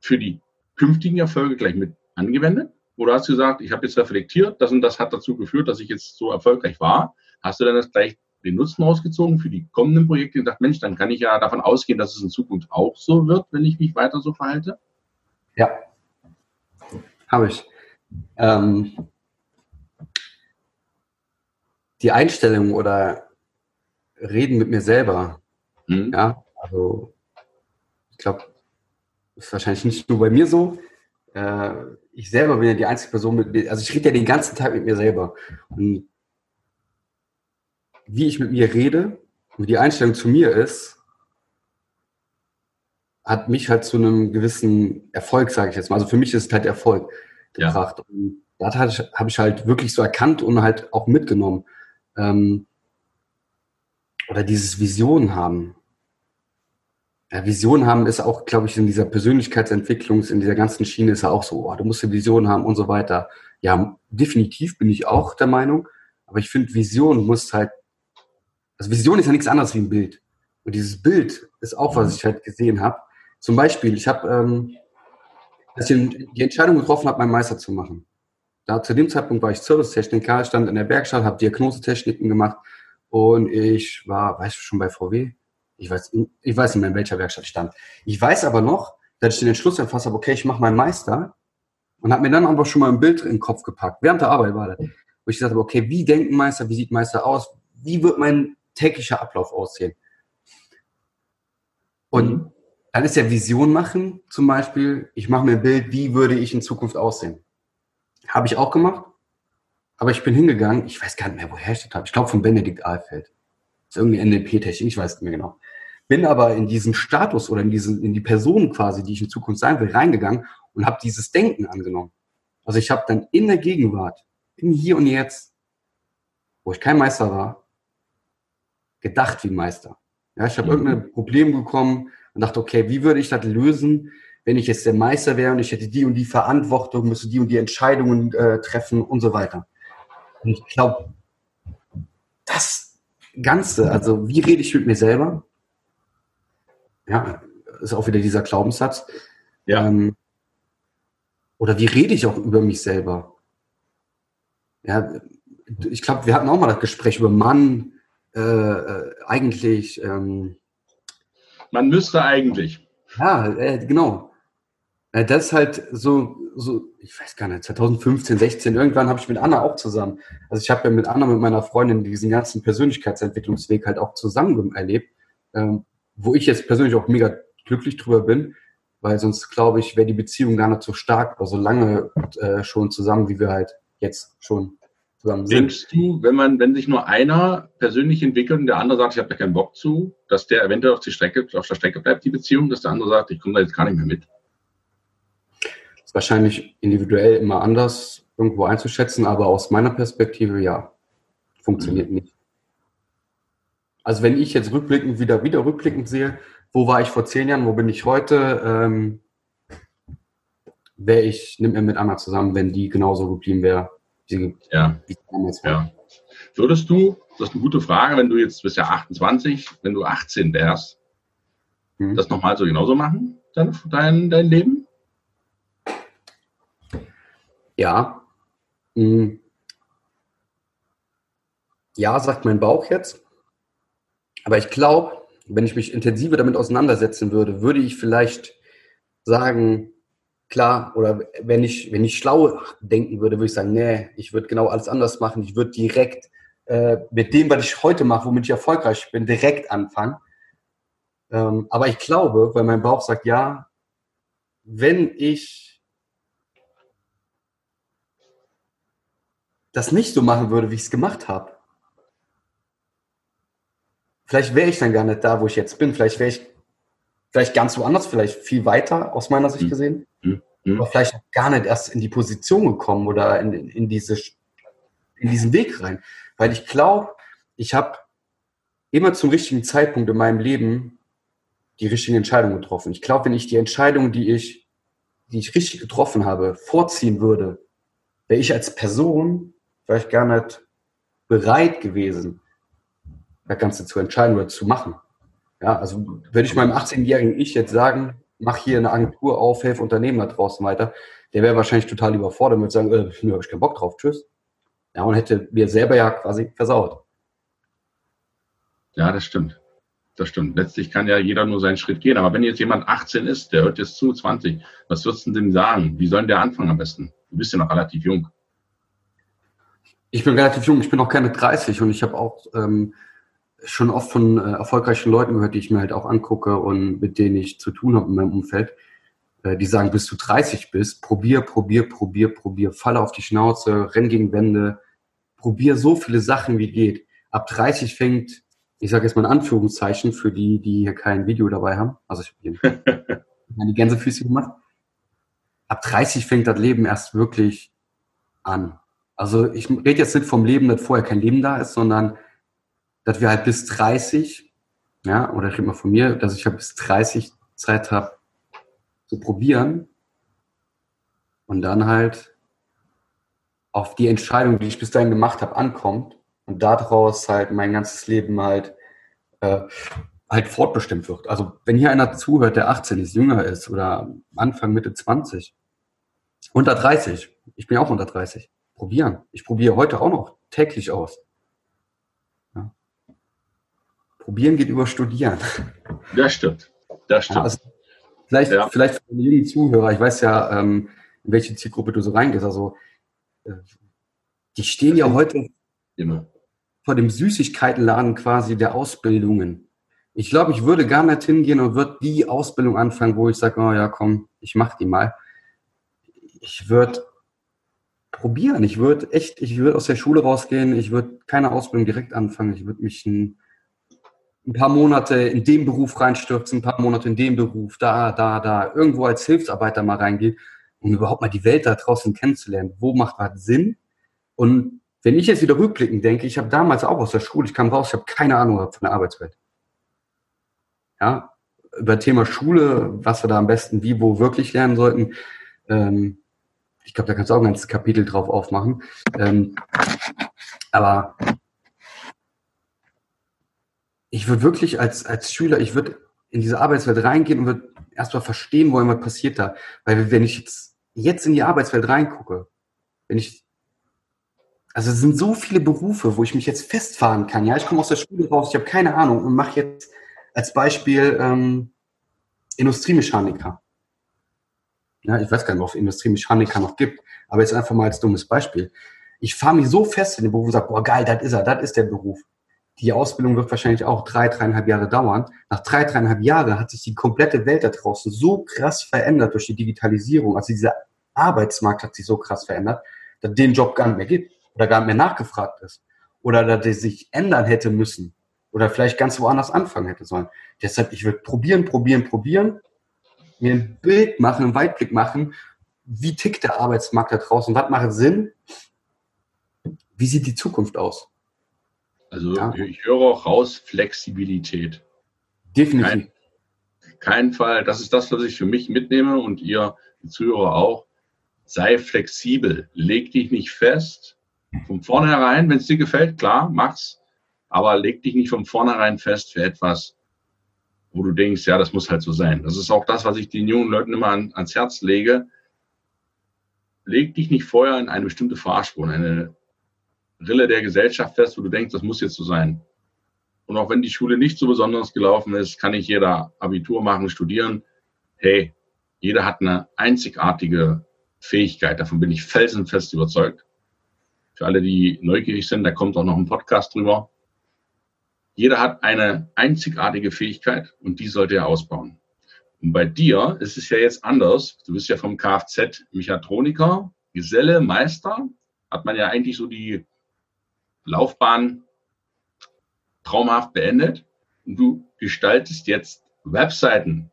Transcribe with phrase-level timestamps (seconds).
[0.00, 0.40] für die
[0.76, 2.72] künftigen Erfolge gleich mit angewendet?
[2.96, 5.80] Oder hast du gesagt, ich habe jetzt reflektiert, das und das hat dazu geführt, dass
[5.80, 7.14] ich jetzt so erfolgreich war?
[7.42, 10.78] Hast du dann das gleich den Nutzen rausgezogen für die kommenden Projekte und gesagt, Mensch,
[10.78, 13.78] dann kann ich ja davon ausgehen, dass es in Zukunft auch so wird, wenn ich
[13.78, 14.78] mich weiter so verhalte?
[15.54, 15.70] Ja,
[17.28, 17.64] habe ich.
[18.36, 19.08] Ähm,
[22.00, 23.28] die Einstellung oder
[24.24, 25.40] Reden mit mir selber.
[25.86, 26.12] Mhm.
[26.12, 27.14] Ja, also
[28.10, 28.44] ich glaube,
[29.36, 30.78] ist wahrscheinlich nicht nur bei mir so.
[31.34, 31.74] Äh,
[32.12, 34.56] ich selber bin ja die einzige Person mit mir, also ich rede ja den ganzen
[34.56, 35.34] Tag mit mir selber.
[35.68, 36.08] Und
[38.06, 39.18] wie ich mit mir rede,
[39.56, 40.98] wie die Einstellung zu mir ist,
[43.24, 45.96] hat mich halt zu einem gewissen Erfolg, sage ich jetzt mal.
[45.96, 47.10] Also für mich ist es halt Erfolg
[47.54, 47.98] gebracht.
[47.98, 48.04] Ja.
[48.08, 51.64] Und da habe ich halt wirklich so erkannt und halt auch mitgenommen.
[52.16, 52.66] Ähm,
[54.28, 55.76] oder dieses Vision haben.
[57.30, 61.22] Ja, Vision haben ist auch, glaube ich, in dieser Persönlichkeitsentwicklung, in dieser ganzen Schiene ist
[61.22, 63.28] ja auch so, oh, du musst eine Vision haben und so weiter.
[63.60, 65.88] Ja, definitiv bin ich auch der Meinung,
[66.26, 67.70] aber ich finde, Vision muss halt,
[68.78, 70.20] also Vision ist ja nichts anderes wie ein Bild.
[70.64, 72.98] Und dieses Bild ist auch, was ich halt gesehen habe.
[73.38, 74.76] Zum Beispiel, ich habe ähm,
[75.88, 78.06] die Entscheidung getroffen, habe, meinen Meister zu machen.
[78.64, 82.56] Da zu dem Zeitpunkt war ich Servicetechniker, stand in der Bergstadt, habe Diagnosetechniken gemacht
[83.14, 85.30] und ich war, weißt du, schon bei VW?
[85.76, 86.10] Ich weiß,
[86.42, 87.72] ich weiß nicht mehr, in welcher Werkstatt ich stand.
[88.04, 91.36] Ich weiß aber noch, dass ich den Entschluss erfasst habe, okay, ich mache meinen Meister
[92.00, 93.98] und habe mir dann einfach schon mal ein Bild in den Kopf gepackt.
[94.02, 94.78] Während der Arbeit war das.
[94.80, 97.48] Wo ich gesagt habe, okay, wie denkt ein Meister, wie sieht Meister aus?
[97.74, 99.92] Wie wird mein täglicher Ablauf aussehen?
[102.10, 102.52] Und mhm.
[102.92, 106.52] dann ist ja Vision machen, zum Beispiel, ich mache mir ein Bild, wie würde ich
[106.52, 107.44] in Zukunft aussehen?
[108.26, 109.04] Habe ich auch gemacht.
[109.96, 112.06] Aber ich bin hingegangen, ich weiß gar nicht mehr, woher ich das habe.
[112.06, 113.32] Ich glaube von Benedikt Ahlfeld.
[113.86, 115.58] Das ist irgendwie NLP-Technik, ich weiß nicht mehr genau.
[116.08, 119.30] Bin aber in diesen Status oder in, diesen, in die Person quasi, die ich in
[119.30, 122.12] Zukunft sein will, reingegangen und habe dieses Denken angenommen.
[122.64, 124.18] Also ich habe dann in der Gegenwart,
[124.56, 125.54] in hier und jetzt,
[126.64, 127.68] wo ich kein Meister war,
[129.00, 129.98] gedacht wie Meister.
[130.36, 130.86] Ja, ich habe mhm.
[130.86, 134.12] irgendein Problem bekommen und dachte, okay, wie würde ich das lösen,
[134.44, 137.38] wenn ich jetzt der Meister wäre und ich hätte die und die Verantwortung, müsste die
[137.38, 139.68] und die Entscheidungen äh, treffen und so weiter.
[140.44, 141.12] Und ich glaube,
[142.44, 143.00] das
[143.40, 145.44] Ganze, also wie rede ich mit mir selber?
[147.06, 147.42] Ja,
[147.80, 149.06] ist auch wieder dieser Glaubenssatz.
[149.66, 149.86] Ja.
[149.86, 150.16] Ähm,
[151.58, 153.36] oder wie rede ich auch über mich selber?
[154.82, 155.20] Ja,
[155.88, 157.92] ich glaube, wir hatten auch mal das Gespräch über Mann,
[158.34, 160.02] äh, äh, eigentlich.
[160.02, 160.56] Ähm,
[161.70, 162.86] Man müsste eigentlich.
[163.18, 164.33] Ja, äh, genau.
[165.14, 169.38] Das ist halt so, so, ich weiß gar nicht, 2015, 16, irgendwann habe ich mit
[169.38, 170.18] Anna auch zusammen,
[170.50, 174.74] also ich habe ja mit Anna, mit meiner Freundin diesen ganzen Persönlichkeitsentwicklungsweg halt auch zusammen
[174.74, 175.14] erlebt,
[175.54, 175.84] ähm,
[176.16, 178.56] wo ich jetzt persönlich auch mega glücklich drüber bin,
[179.02, 182.64] weil sonst glaube ich, wäre die Beziehung gar nicht so stark oder so lange äh,
[182.64, 184.78] schon zusammen, wie wir halt jetzt schon
[185.18, 185.58] zusammen sind.
[185.58, 189.18] Denkst du, wenn man, wenn sich nur einer persönlich entwickelt und der andere sagt, ich
[189.18, 192.24] habe da keinen Bock zu, dass der eventuell auf, die Strecke, auf der Strecke bleibt,
[192.24, 194.26] die Beziehung, dass der andere sagt, ich komme da jetzt gar nicht mehr mit?
[196.14, 200.92] Wahrscheinlich individuell immer anders irgendwo einzuschätzen, aber aus meiner Perspektive ja,
[201.60, 202.14] funktioniert mhm.
[202.14, 202.34] nicht.
[204.04, 206.38] Also wenn ich jetzt rückblickend wieder, wieder rückblickend sehe,
[206.72, 209.20] wo war ich vor zehn Jahren, wo bin ich heute, ähm,
[210.96, 213.90] wäre ich, nimmt mir mit Anna zusammen, wenn die genauso geblieben wäre,
[214.28, 215.00] wie, ja.
[215.06, 215.70] wie damals war.
[215.70, 215.90] Ja.
[216.54, 220.04] Würdest du, das ist eine gute Frage, wenn du jetzt, bist ja 28, wenn du
[220.04, 220.98] 18 wärst,
[221.98, 222.14] mhm.
[222.14, 224.83] das nochmal so genauso machen, dein, dein, dein Leben?
[227.76, 228.22] Ja.
[228.96, 229.40] Hm.
[231.96, 233.20] Ja, sagt mein Bauch jetzt.
[234.44, 238.54] Aber ich glaube, wenn ich mich intensiver damit auseinandersetzen würde, würde ich vielleicht
[239.24, 239.92] sagen,
[240.48, 244.48] klar, oder wenn ich, wenn ich schlau denken würde, würde ich sagen, nee, ich würde
[244.48, 245.42] genau alles anders machen.
[245.42, 246.30] Ich würde direkt
[246.66, 250.16] äh, mit dem, was ich heute mache, womit ich erfolgreich bin, direkt anfangen.
[251.30, 253.68] Ähm, aber ich glaube, weil mein Bauch sagt, ja,
[254.64, 255.63] wenn ich
[259.74, 261.52] das nicht so machen würde, wie ich es gemacht habe,
[264.24, 265.92] vielleicht wäre ich dann gar nicht da, wo ich jetzt bin.
[265.92, 266.46] Vielleicht wäre ich
[267.30, 269.68] vielleicht ganz woanders, vielleicht viel weiter aus meiner Sicht mhm.
[269.68, 270.06] gesehen.
[270.22, 270.42] Mhm.
[270.76, 274.16] Aber vielleicht gar nicht erst in die Position gekommen oder in, in, diese,
[275.16, 276.02] in diesen Weg rein.
[276.36, 277.12] Weil ich glaube,
[277.56, 277.98] ich habe
[278.92, 280.98] immer zum richtigen Zeitpunkt in meinem Leben
[281.80, 282.92] die richtigen Entscheidungen getroffen.
[282.92, 284.68] Ich glaube, wenn ich die Entscheidung, die ich,
[285.26, 287.66] die ich richtig getroffen habe, vorziehen würde,
[288.28, 289.53] wäre ich als Person
[289.84, 290.62] vielleicht gar nicht
[291.28, 292.40] bereit gewesen,
[293.44, 294.94] das Ganze zu entscheiden oder zu machen.
[295.60, 299.82] Ja, also würde ich meinem 18-jährigen Ich jetzt sagen, mach hier eine Agentur auf, helfe
[299.82, 300.92] Unternehmen da draußen weiter,
[301.32, 303.96] der wäre wahrscheinlich total überfordert und würde sagen, äh, nö, hab ich keinen Bock drauf,
[303.96, 304.26] tschüss.
[304.94, 307.02] Ja, und hätte mir selber ja quasi versaut.
[308.94, 309.60] Ja, das stimmt.
[310.16, 310.56] Das stimmt.
[310.56, 312.16] Letztlich kann ja jeder nur seinen Schritt gehen.
[312.16, 315.50] Aber wenn jetzt jemand 18 ist, der hört jetzt zu, 20, was würdest du denn
[315.50, 315.98] sagen?
[315.98, 317.12] Wie soll der anfangen am besten?
[317.30, 318.28] Du bist ja noch relativ jung.
[320.14, 322.94] Ich bin relativ jung, ich bin noch keine 30 und ich habe auch ähm,
[323.64, 327.18] schon oft von äh, erfolgreichen Leuten gehört, die ich mir halt auch angucke und mit
[327.18, 328.74] denen ich zu tun habe in meinem Umfeld,
[329.42, 333.92] äh, die sagen, bis du 30 bist, probier, probier, probier, probier, falle auf die Schnauze,
[333.96, 334.78] renn gegen Wände,
[335.36, 337.08] probier so viele Sachen wie geht.
[337.32, 338.44] Ab 30 fängt,
[338.78, 342.22] ich sage jetzt mal in Anführungszeichen für die, die hier kein Video dabei haben, also
[342.22, 342.84] ich habe
[343.58, 344.52] die Gänsefüße gemacht,
[345.66, 347.72] ab 30 fängt das Leben erst wirklich
[348.44, 348.78] an.
[349.16, 352.18] Also ich rede jetzt nicht vom Leben, dass vorher kein Leben da ist, sondern
[353.04, 354.52] dass wir halt bis 30,
[355.04, 358.16] ja, oder ich rede mal von mir, dass ich halt bis 30 Zeit habe
[359.06, 359.88] zu probieren
[361.46, 362.36] und dann halt
[363.72, 368.06] auf die Entscheidung, die ich bis dahin gemacht habe, ankommt und daraus halt mein ganzes
[368.06, 368.74] Leben halt
[369.40, 369.62] äh,
[370.30, 371.28] halt fortbestimmt wird.
[371.28, 375.54] Also wenn hier einer zuhört, der 18 ist, jünger ist oder Anfang, Mitte 20,
[376.52, 378.50] unter 30, ich bin auch unter 30,
[378.84, 379.18] probieren.
[379.32, 381.18] Ich probiere heute auch noch täglich aus.
[382.54, 382.74] Ja.
[384.18, 385.38] Probieren geht über Studieren.
[386.14, 386.70] Das stimmt.
[387.08, 387.38] Das stimmt.
[387.38, 387.58] Ja, also
[388.26, 388.68] vielleicht, ja.
[388.68, 390.90] vielleicht für die Zuhörer, ich weiß ja, ähm,
[391.22, 392.44] in welche Zielgruppe du so reingehst.
[392.44, 392.76] Also,
[393.44, 393.52] äh,
[394.58, 395.48] die stehen ja heute
[395.96, 396.26] Immer.
[396.84, 399.70] vor dem Süßigkeitenladen quasi der Ausbildungen.
[400.12, 403.58] Ich glaube, ich würde gar nicht hingehen und würde die Ausbildung anfangen, wo ich sage,
[403.62, 405.14] oh ja, komm, ich mach die mal.
[406.42, 407.02] Ich würde
[408.14, 408.62] probieren.
[408.62, 412.54] Ich würde echt, ich würde aus der Schule rausgehen, ich würde keine Ausbildung direkt anfangen,
[412.54, 413.38] ich würde mich ein,
[414.46, 418.40] ein, paar Monate in dem Beruf reinstürzen, ein paar Monate in dem Beruf, da, da,
[418.40, 420.38] da, irgendwo als Hilfsarbeiter mal reingehen,
[420.78, 422.74] um überhaupt mal die Welt da draußen kennenzulernen.
[422.78, 423.76] Wo macht was Sinn?
[424.36, 427.54] Und wenn ich jetzt wieder rückblickend denke, ich habe damals auch aus der Schule, ich
[427.54, 429.36] kam raus, ich habe keine Ahnung von der Arbeitswelt.
[431.00, 431.30] Ja,
[431.78, 435.14] über Thema Schule, was wir da am besten wie, wo wirklich lernen sollten.
[435.68, 436.23] Ähm,
[436.84, 438.82] ich glaube, da kannst du auch ein ganzes Kapitel drauf aufmachen.
[439.18, 439.56] Ähm,
[440.70, 441.16] aber
[444.10, 445.98] ich würde wirklich als, als Schüler, ich würde
[446.30, 449.56] in diese Arbeitswelt reingehen und würde erstmal verstehen, wo immer passiert da.
[449.84, 452.48] Weil wenn ich jetzt, jetzt in die Arbeitswelt reingucke,
[453.08, 453.44] wenn ich,
[454.74, 457.46] also es sind so viele Berufe, wo ich mich jetzt festfahren kann.
[457.46, 459.90] Ja, ich komme aus der Schule raus, ich habe keine Ahnung und mache jetzt
[460.34, 461.72] als Beispiel ähm,
[462.56, 463.63] Industriemechaniker.
[465.04, 468.00] Ja, ich weiß gar nicht, ob es Industriemechaniker noch gibt, aber jetzt einfach mal als
[468.00, 468.72] dummes Beispiel.
[469.20, 471.42] Ich fahre mich so fest in den Beruf und sage, boah, geil, das ist er,
[471.42, 472.18] das ist der Beruf.
[472.80, 475.26] Die Ausbildung wird wahrscheinlich auch drei, dreieinhalb Jahre dauern.
[475.48, 479.46] Nach drei, dreieinhalb Jahren hat sich die komplette Welt da draußen so krass verändert durch
[479.46, 480.36] die Digitalisierung.
[480.36, 480.74] Also dieser
[481.12, 482.84] Arbeitsmarkt hat sich so krass verändert,
[483.20, 485.84] dass den Job gar nicht mehr gibt oder gar nicht mehr nachgefragt ist.
[486.22, 488.14] Oder dass der sich ändern hätte müssen.
[488.50, 490.28] Oder vielleicht ganz woanders anfangen hätte sollen.
[490.60, 492.60] Deshalb, ich würde probieren, probieren, probieren
[493.40, 495.34] mir ein Bild machen, einen Weitblick machen,
[495.84, 498.32] wie tickt der Arbeitsmarkt da draußen, was macht Sinn,
[499.96, 501.08] wie sieht die Zukunft aus?
[502.10, 502.54] Also ja.
[502.54, 504.82] ich höre auch raus, Flexibilität.
[505.56, 505.90] Definitiv.
[505.90, 506.12] Kein,
[507.00, 510.86] kein Fall, das ist das, was ich für mich mitnehme und ihr, die Zuhörer auch.
[511.44, 514.16] Sei flexibel, leg dich nicht fest.
[514.66, 517.00] Von vornherein, wenn es dir gefällt, klar, mach's.
[517.48, 519.96] Aber leg dich nicht von vornherein fest für etwas,
[520.94, 522.44] wo du denkst, ja, das muss halt so sein.
[522.44, 525.26] Das ist auch das, was ich den jungen Leuten immer an, ans Herz lege.
[526.84, 529.34] Leg dich nicht vorher in eine bestimmte Fahrspur, in eine
[530.20, 532.60] Rille der Gesellschaft fest, wo du denkst, das muss jetzt so sein.
[533.46, 537.10] Und auch wenn die Schule nicht so besonders gelaufen ist, kann nicht jeder Abitur machen,
[537.10, 537.64] studieren.
[538.16, 538.54] Hey,
[539.00, 540.86] jeder hat eine einzigartige
[541.18, 541.80] Fähigkeit.
[541.80, 543.44] Davon bin ich felsenfest überzeugt.
[544.34, 547.10] Für alle, die neugierig sind, da kommt auch noch ein Podcast drüber.
[548.34, 551.98] Jeder hat eine einzigartige Fähigkeit und die sollte er ausbauen.
[552.60, 554.58] Und bei dir ist es ja jetzt anders.
[554.66, 558.28] Du bist ja vom Kfz Mechatroniker, Geselle, Meister,
[558.70, 559.86] hat man ja eigentlich so die
[560.84, 561.62] Laufbahn
[563.04, 564.04] traumhaft beendet.
[564.44, 567.10] Und du gestaltest jetzt Webseiten,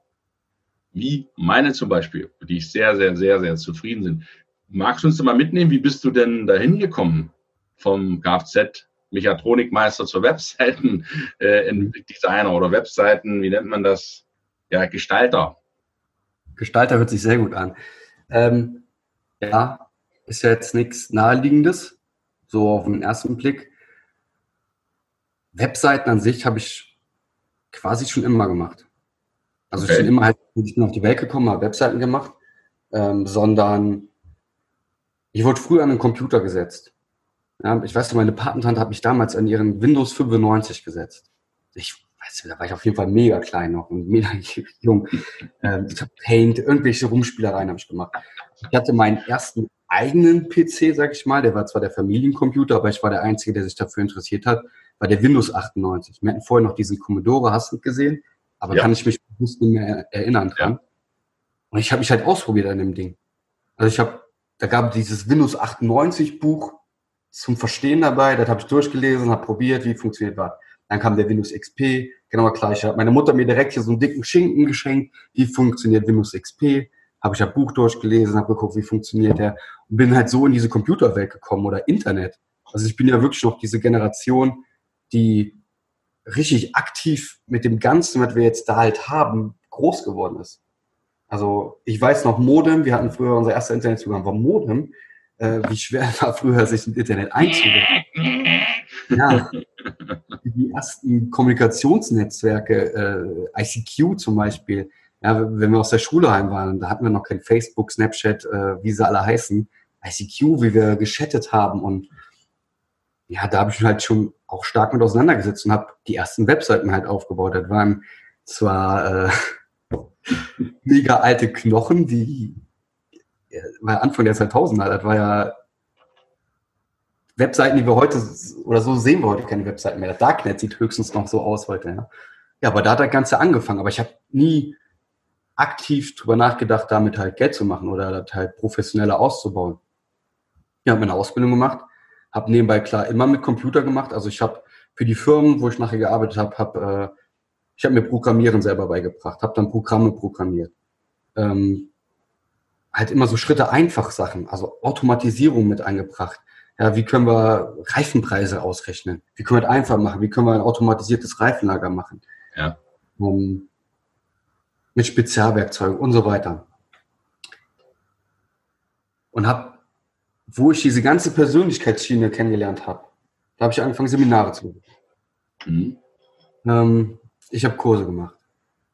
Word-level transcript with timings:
wie 0.93 1.27
meine 1.35 1.73
zum 1.73 1.89
Beispiel, 1.89 2.31
die 2.41 2.57
ich 2.57 2.71
sehr, 2.71 2.95
sehr, 2.95 3.15
sehr, 3.15 3.39
sehr 3.39 3.55
zufrieden 3.57 4.03
sind. 4.03 4.27
Magst 4.69 5.03
du 5.03 5.07
uns 5.07 5.21
mal 5.21 5.35
mitnehmen, 5.35 5.69
wie 5.69 5.79
bist 5.79 6.03
du 6.03 6.11
denn 6.11 6.47
dahin 6.47 6.79
gekommen 6.79 7.31
vom 7.75 8.21
Kfz 8.21 8.87
Mechatronikmeister 9.11 10.05
zur 10.05 10.23
Webseiten 10.23 11.05
äh, 11.39 11.73
Designer 12.09 12.51
oder 12.53 12.71
Webseiten, 12.71 13.41
wie 13.41 13.49
nennt 13.49 13.67
man 13.67 13.83
das? 13.83 14.25
Ja, 14.69 14.85
Gestalter. 14.85 15.57
Gestalter 16.55 16.97
hört 16.97 17.09
sich 17.09 17.21
sehr 17.21 17.37
gut 17.37 17.53
an. 17.53 17.75
Ähm, 18.29 18.83
ja, 19.41 19.89
ist 20.25 20.43
ja 20.43 20.51
jetzt 20.51 20.73
nichts 20.73 21.11
Naheliegendes, 21.11 21.99
so 22.47 22.69
auf 22.69 22.85
den 22.85 23.01
ersten 23.01 23.35
Blick. 23.35 23.71
Webseiten 25.51 26.09
an 26.09 26.19
sich 26.19 26.45
habe 26.45 26.59
ich 26.59 26.97
quasi 27.71 28.05
schon 28.05 28.23
immer 28.23 28.47
gemacht. 28.47 28.87
Also 29.69 29.85
okay. 29.85 29.95
schon 29.95 30.05
immer 30.05 30.25
halt, 30.25 30.37
ich 30.55 30.75
bin 30.75 30.83
auf 30.83 30.91
die 30.91 31.03
Welt 31.03 31.19
gekommen, 31.19 31.49
habe 31.49 31.65
Webseiten 31.65 31.99
gemacht, 31.99 32.33
ähm, 32.91 33.25
sondern 33.25 34.09
ich 35.31 35.43
wurde 35.43 35.59
früher 35.59 35.83
an 35.83 35.89
den 35.89 35.99
Computer 35.99 36.41
gesetzt. 36.41 36.93
Ja, 37.63 37.83
ich 37.83 37.93
weiß 37.93 38.09
noch, 38.09 38.17
meine 38.17 38.31
Patentante 38.31 38.79
hat 38.79 38.89
mich 38.89 39.01
damals 39.01 39.35
an 39.35 39.47
ihren 39.47 39.81
Windows 39.81 40.13
95 40.13 40.83
gesetzt. 40.83 41.31
Ich 41.73 41.93
weiß, 42.19 42.47
da 42.47 42.57
war 42.57 42.65
ich 42.65 42.73
auf 42.73 42.83
jeden 42.85 42.97
Fall 42.97 43.07
mega 43.07 43.39
klein 43.39 43.73
noch 43.73 43.89
und 43.89 44.07
mega 44.07 44.29
jung. 44.79 45.07
Ähm, 45.61 45.87
ich 45.89 46.01
habe 46.01 46.11
Paint, 46.23 46.59
irgendwelche 46.59 47.05
Rumspielereien 47.07 47.69
habe 47.69 47.79
ich 47.79 47.87
gemacht. 47.87 48.13
Ich 48.69 48.77
hatte 48.77 48.93
meinen 48.93 49.17
ersten 49.27 49.67
eigenen 49.87 50.49
PC, 50.49 50.95
sag 50.95 51.11
ich 51.11 51.25
mal. 51.25 51.41
Der 51.41 51.53
war 51.53 51.65
zwar 51.65 51.81
der 51.81 51.91
Familiencomputer, 51.91 52.77
aber 52.77 52.89
ich 52.89 53.03
war 53.03 53.09
der 53.09 53.21
Einzige, 53.21 53.53
der 53.53 53.63
sich 53.63 53.75
dafür 53.75 54.01
interessiert 54.01 54.45
hat. 54.45 54.63
War 54.99 55.07
der 55.07 55.21
Windows 55.21 55.53
98. 55.53 56.19
Wir 56.21 56.31
hatten 56.31 56.41
vorher 56.41 56.67
noch 56.67 56.75
diesen 56.75 56.97
Commodore, 56.99 57.51
hast 57.51 57.71
du 57.71 57.79
gesehen? 57.79 58.23
Aber 58.59 58.75
ja. 58.75 58.81
kann 58.81 58.91
ich 58.93 59.05
mich 59.05 59.19
nicht 59.39 59.61
mehr 59.61 60.07
erinnern 60.11 60.49
dran. 60.49 60.73
Ja. 60.73 60.79
Und 61.71 61.79
ich 61.79 61.91
habe 61.91 61.99
mich 61.99 62.11
halt 62.11 62.25
ausprobiert 62.25 62.67
an 62.67 62.77
dem 62.77 62.93
Ding. 62.93 63.17
Also 63.75 63.87
ich 63.87 63.99
habe, 63.99 64.21
da 64.59 64.67
gab 64.67 64.91
dieses 64.93 65.27
Windows 65.29 65.55
98 65.57 66.39
Buch, 66.39 66.80
zum 67.31 67.57
Verstehen 67.57 68.01
dabei, 68.01 68.35
das 68.35 68.49
habe 68.49 68.59
ich 68.59 68.67
durchgelesen, 68.67 69.29
habe 69.29 69.45
probiert, 69.45 69.85
wie 69.85 69.95
funktioniert 69.95 70.37
was. 70.37 70.51
Dann 70.89 70.99
kam 70.99 71.15
der 71.15 71.27
Windows 71.29 71.53
XP, 71.53 72.09
genau 72.29 72.51
gleich. 72.51 72.83
Hat 72.83 72.97
meine 72.97 73.11
Mutter 73.11 73.33
mir 73.33 73.45
direkt 73.45 73.73
hier 73.73 73.81
so 73.81 73.91
einen 73.91 73.99
dicken 73.99 74.23
Schinken 74.23 74.65
geschenkt, 74.65 75.15
wie 75.33 75.45
funktioniert 75.45 76.05
Windows 76.05 76.33
XP. 76.33 76.89
Habe 77.21 77.35
ich 77.35 77.41
ein 77.41 77.53
Buch 77.53 77.71
durchgelesen, 77.71 78.35
habe 78.35 78.53
geguckt, 78.53 78.75
wie 78.75 78.81
funktioniert 78.81 79.39
der 79.39 79.55
und 79.89 79.97
bin 79.97 80.15
halt 80.15 80.29
so 80.29 80.45
in 80.45 80.53
diese 80.53 80.69
Computerwelt 80.69 81.31
gekommen 81.31 81.65
oder 81.65 81.87
Internet. 81.87 82.39
Also 82.65 82.85
ich 82.85 82.95
bin 82.95 83.07
ja 83.07 83.21
wirklich 83.21 83.43
noch 83.43 83.57
diese 83.57 83.79
Generation, 83.79 84.65
die 85.13 85.61
richtig 86.25 86.75
aktiv 86.75 87.39
mit 87.47 87.63
dem 87.63 87.79
Ganzen, 87.79 88.21
was 88.21 88.35
wir 88.35 88.43
jetzt 88.43 88.67
da 88.67 88.75
halt 88.75 89.07
haben, 89.07 89.55
groß 89.69 90.03
geworden 90.03 90.39
ist. 90.39 90.61
Also 91.27 91.81
ich 91.85 91.99
weiß 91.99 92.25
noch 92.25 92.37
Modem, 92.37 92.83
wir 92.83 92.93
hatten 92.93 93.11
früher 93.11 93.37
unser 93.37 93.53
erster 93.53 93.73
Internetzugang 93.73 94.25
war 94.25 94.33
Modem 94.33 94.93
äh, 95.41 95.61
wie 95.69 95.77
schwer 95.77 96.03
war 96.19 96.33
früher, 96.33 96.65
sich 96.65 96.87
ins 96.87 96.97
Internet 96.97 97.33
einzuwählen. 97.33 98.05
ja, 99.09 99.49
die 100.43 100.71
ersten 100.71 101.31
Kommunikationsnetzwerke, 101.31 103.49
äh, 103.55 103.61
ICQ 103.61 104.19
zum 104.19 104.35
Beispiel, 104.35 104.89
ja, 105.21 105.39
wenn 105.39 105.71
wir 105.71 105.79
aus 105.79 105.89
der 105.89 105.99
Schule 105.99 106.31
heim 106.31 106.51
waren, 106.51 106.79
da 106.79 106.89
hatten 106.89 107.03
wir 107.03 107.09
noch 107.09 107.23
kein 107.23 107.41
Facebook, 107.41 107.91
Snapchat, 107.91 108.45
äh, 108.45 108.83
wie 108.83 108.91
sie 108.91 109.05
alle 109.05 109.25
heißen, 109.25 109.67
ICQ, 110.05 110.61
wie 110.61 110.73
wir 110.73 110.95
geschattet 110.95 111.51
haben 111.51 111.83
und 111.83 112.07
ja, 113.27 113.47
da 113.47 113.59
habe 113.59 113.71
ich 113.71 113.79
mich 113.79 113.87
halt 113.87 114.03
schon 114.03 114.33
auch 114.45 114.65
stark 114.65 114.93
mit 114.93 115.01
auseinandergesetzt 115.01 115.65
und 115.65 115.71
habe 115.71 115.87
die 116.07 116.15
ersten 116.15 116.47
Webseiten 116.47 116.91
halt 116.91 117.05
aufgebaut. 117.05 117.55
Das 117.55 117.69
waren 117.69 118.03
zwar 118.43 119.27
äh, 119.27 119.29
mega 120.83 121.17
alte 121.17 121.51
Knochen, 121.51 122.07
die 122.07 122.55
war 123.81 124.01
Anfang 124.01 124.25
der 124.25 124.35
2000er, 124.35 124.89
das 124.89 125.03
war 125.03 125.15
ja 125.15 125.53
Webseiten, 127.35 127.77
die 127.77 127.85
wir 127.85 127.95
heute, 127.95 128.21
oder 128.65 128.81
so 128.81 128.95
sehen 128.95 129.21
wir 129.21 129.29
heute 129.29 129.43
keine 129.43 129.65
Webseiten 129.65 129.99
mehr. 129.99 130.09
Das 130.09 130.19
Darknet 130.19 130.59
sieht 130.59 130.79
höchstens 130.79 131.13
noch 131.13 131.27
so 131.27 131.41
aus 131.41 131.67
heute. 131.67 131.89
Ja, 131.89 132.09
ja 132.61 132.69
aber 132.69 132.81
da 132.81 132.91
hat 132.91 132.99
das 132.99 133.09
Ganze 133.09 133.39
angefangen. 133.39 133.79
Aber 133.79 133.89
ich 133.89 133.99
habe 133.99 134.09
nie 134.29 134.75
aktiv 135.55 136.15
drüber 136.15 136.35
nachgedacht, 136.35 136.89
damit 136.89 137.17
halt 137.17 137.37
Geld 137.37 137.55
zu 137.55 137.65
machen 137.65 137.89
oder 137.89 138.23
das 138.23 138.33
halt 138.33 138.57
professioneller 138.57 139.19
auszubauen. 139.19 139.79
Ich 140.83 140.89
habe 140.89 140.99
meine 140.99 141.13
Ausbildung 141.13 141.51
gemacht, 141.51 141.79
habe 142.31 142.51
nebenbei 142.51 142.79
klar 142.79 143.07
immer 143.07 143.27
mit 143.27 143.41
Computer 143.41 143.81
gemacht. 143.81 144.13
Also 144.13 144.29
ich 144.29 144.41
habe 144.41 144.63
für 144.95 145.05
die 145.05 145.15
Firmen, 145.15 145.61
wo 145.61 145.69
ich 145.69 145.79
nachher 145.79 145.99
gearbeitet 145.99 146.37
habe, 146.37 146.57
hab, 146.57 146.75
äh, 146.75 147.09
ich 147.75 147.85
habe 147.85 147.93
mir 147.93 148.01
Programmieren 148.01 148.61
selber 148.61 148.87
beigebracht, 148.87 149.41
habe 149.41 149.53
dann 149.55 149.69
Programme 149.69 150.11
programmiert. 150.11 150.73
Ähm, 151.35 151.90
halt 152.93 153.11
immer 153.11 153.27
so 153.27 153.37
Schritte 153.37 153.71
einfach 153.71 154.11
Sachen, 154.11 154.47
also 154.47 154.81
Automatisierung 154.81 155.67
mit 155.67 155.81
eingebracht. 155.81 156.39
Ja, 156.77 156.95
wie 156.95 157.05
können 157.05 157.27
wir 157.27 157.77
Reifenpreise 157.87 158.61
ausrechnen? 158.61 159.21
Wie 159.35 159.43
können 159.43 159.57
wir 159.57 159.61
das 159.61 159.71
einfach 159.71 159.97
machen? 159.97 160.21
Wie 160.21 160.29
können 160.29 160.47
wir 160.47 160.53
ein 160.53 160.61
automatisiertes 160.61 161.39
Reifenlager 161.39 161.89
machen? 161.89 162.21
Ja. 162.55 162.77
Um, 163.17 163.69
mit 164.93 165.05
Spezialwerkzeugen 165.05 165.97
und 165.97 166.11
so 166.11 166.25
weiter. 166.25 166.67
Und 169.29 169.47
habe, 169.47 169.77
wo 170.47 170.71
ich 170.71 170.81
diese 170.81 171.01
ganze 171.01 171.31
Persönlichkeitsschiene 171.31 172.29
kennengelernt 172.29 172.87
habe, 172.87 173.05
da 173.57 173.65
habe 173.65 173.73
ich 173.73 173.81
angefangen, 173.81 174.09
Seminare 174.09 174.51
zu 174.51 174.67
machen. 174.67 174.81
Mhm. 175.65 175.97
Ähm, 176.65 177.19
ich 177.51 177.63
habe 177.63 177.77
Kurse 177.77 178.05
gemacht 178.05 178.40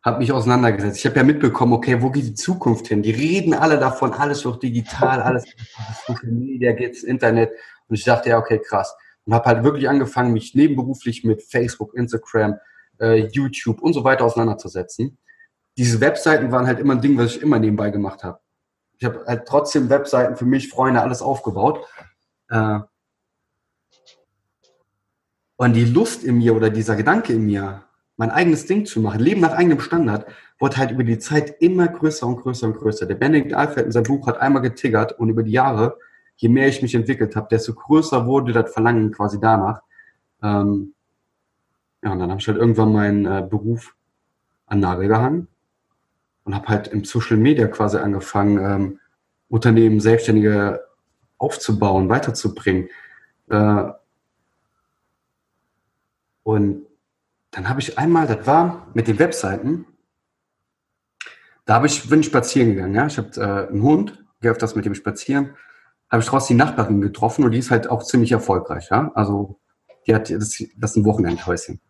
habe 0.03 0.19
mich 0.19 0.31
auseinandergesetzt. 0.31 0.99
Ich 0.99 1.05
habe 1.05 1.17
ja 1.17 1.23
mitbekommen, 1.23 1.73
okay, 1.73 2.01
wo 2.01 2.09
geht 2.09 2.25
die 2.25 2.33
Zukunft 2.33 2.87
hin? 2.87 3.01
Die 3.01 3.11
reden 3.11 3.53
alle 3.53 3.79
davon, 3.79 4.13
alles 4.13 4.45
wird 4.45 4.63
digital, 4.63 5.21
alles 5.21 5.45
Social 6.07 6.31
Media 6.31 6.71
geht's 6.73 7.03
Internet. 7.03 7.51
Und 7.87 7.95
ich 7.95 8.03
dachte, 8.03 8.29
ja, 8.29 8.37
okay, 8.37 8.59
krass. 8.59 8.95
Und 9.25 9.33
habe 9.33 9.45
halt 9.45 9.63
wirklich 9.63 9.89
angefangen, 9.89 10.33
mich 10.33 10.55
nebenberuflich 10.55 11.23
mit 11.23 11.43
Facebook, 11.43 11.93
Instagram, 11.93 12.55
äh, 12.99 13.27
YouTube 13.31 13.81
und 13.81 13.93
so 13.93 14.03
weiter 14.03 14.25
auseinanderzusetzen. 14.25 15.17
Diese 15.77 15.99
Webseiten 15.99 16.51
waren 16.51 16.65
halt 16.65 16.79
immer 16.79 16.93
ein 16.93 17.01
Ding, 17.01 17.17
was 17.17 17.35
ich 17.35 17.41
immer 17.41 17.59
nebenbei 17.59 17.89
gemacht 17.89 18.23
habe. 18.23 18.39
Ich 18.97 19.05
habe 19.05 19.25
halt 19.27 19.47
trotzdem 19.47 19.89
Webseiten 19.89 20.35
für 20.37 20.45
mich, 20.45 20.69
Freunde, 20.69 21.01
alles 21.01 21.21
aufgebaut. 21.21 21.85
Äh, 22.49 22.79
und 25.57 25.73
die 25.73 25.85
Lust 25.85 26.23
in 26.23 26.37
mir 26.37 26.55
oder 26.55 26.69
dieser 26.69 26.95
Gedanke 26.95 27.33
in 27.33 27.45
mir, 27.45 27.83
mein 28.17 28.31
eigenes 28.31 28.65
Ding 28.65 28.85
zu 28.85 28.99
machen, 28.99 29.19
Leben 29.19 29.41
nach 29.41 29.53
eigenem 29.53 29.79
Standard, 29.79 30.25
wurde 30.59 30.77
halt 30.77 30.91
über 30.91 31.03
die 31.03 31.19
Zeit 31.19 31.61
immer 31.61 31.87
größer 31.87 32.25
und 32.25 32.37
größer 32.37 32.67
und 32.67 32.77
größer. 32.77 33.05
Der 33.05 33.15
Benedikt 33.15 33.53
Alfred 33.53 33.85
in 33.85 33.91
seinem 33.91 34.03
Buch 34.03 34.27
hat 34.27 34.39
einmal 34.39 34.63
getiggert 34.63 35.13
und 35.19 35.29
über 35.29 35.43
die 35.43 35.51
Jahre, 35.51 35.97
je 36.35 36.49
mehr 36.49 36.67
ich 36.67 36.81
mich 36.81 36.95
entwickelt 36.95 37.35
habe, 37.35 37.47
desto 37.49 37.73
größer 37.73 38.25
wurde 38.25 38.53
das 38.53 38.73
Verlangen 38.73 39.11
quasi 39.11 39.39
danach. 39.39 39.81
Ähm, 40.41 40.93
ja, 42.03 42.11
und 42.11 42.19
dann 42.19 42.29
habe 42.31 42.41
ich 42.41 42.47
halt 42.47 42.57
irgendwann 42.57 42.91
meinen 42.91 43.25
äh, 43.25 43.47
Beruf 43.47 43.95
an 44.65 44.79
Nagel 44.79 45.07
gehangen 45.07 45.47
und 46.43 46.55
habe 46.55 46.67
halt 46.67 46.87
im 46.87 47.03
Social 47.03 47.37
Media 47.37 47.67
quasi 47.67 47.97
angefangen, 47.97 48.57
ähm, 48.57 48.99
Unternehmen, 49.49 49.99
Selbstständige 49.99 50.81
aufzubauen, 51.37 52.09
weiterzubringen. 52.09 52.89
Äh, 53.49 53.91
und 56.43 56.86
dann 57.51 57.69
habe 57.69 57.79
ich 57.79 57.97
einmal, 57.97 58.27
das 58.27 58.45
war 58.45 58.87
mit 58.93 59.07
den 59.07 59.19
Webseiten, 59.19 59.85
da 61.65 61.75
habe 61.75 61.87
ich, 61.87 62.09
bin 62.09 62.21
ich 62.21 62.27
spazieren 62.27 62.75
gegangen, 62.75 62.95
ja. 62.95 63.07
Ich 63.07 63.17
habe 63.17 63.29
äh, 63.35 63.69
einen 63.69 63.83
Hund, 63.83 64.23
gehe 64.41 64.51
öfters 64.51 64.75
mit 64.75 64.85
dem 64.85 64.95
spazieren, 64.95 65.55
habe 66.09 66.21
ich 66.21 66.29
draußen 66.29 66.55
die 66.55 66.63
Nachbarin 66.63 67.01
getroffen 67.01 67.43
und 67.43 67.51
die 67.51 67.59
ist 67.59 67.71
halt 67.71 67.89
auch 67.89 68.03
ziemlich 68.03 68.31
erfolgreich, 68.31 68.89
ja. 68.89 69.11
Also 69.15 69.59
die 70.05 70.15
hat 70.15 70.29
das, 70.29 70.63
das 70.77 70.91
ist 70.91 70.97
ein 70.97 71.05
Wochenendhäuschen. 71.05 71.81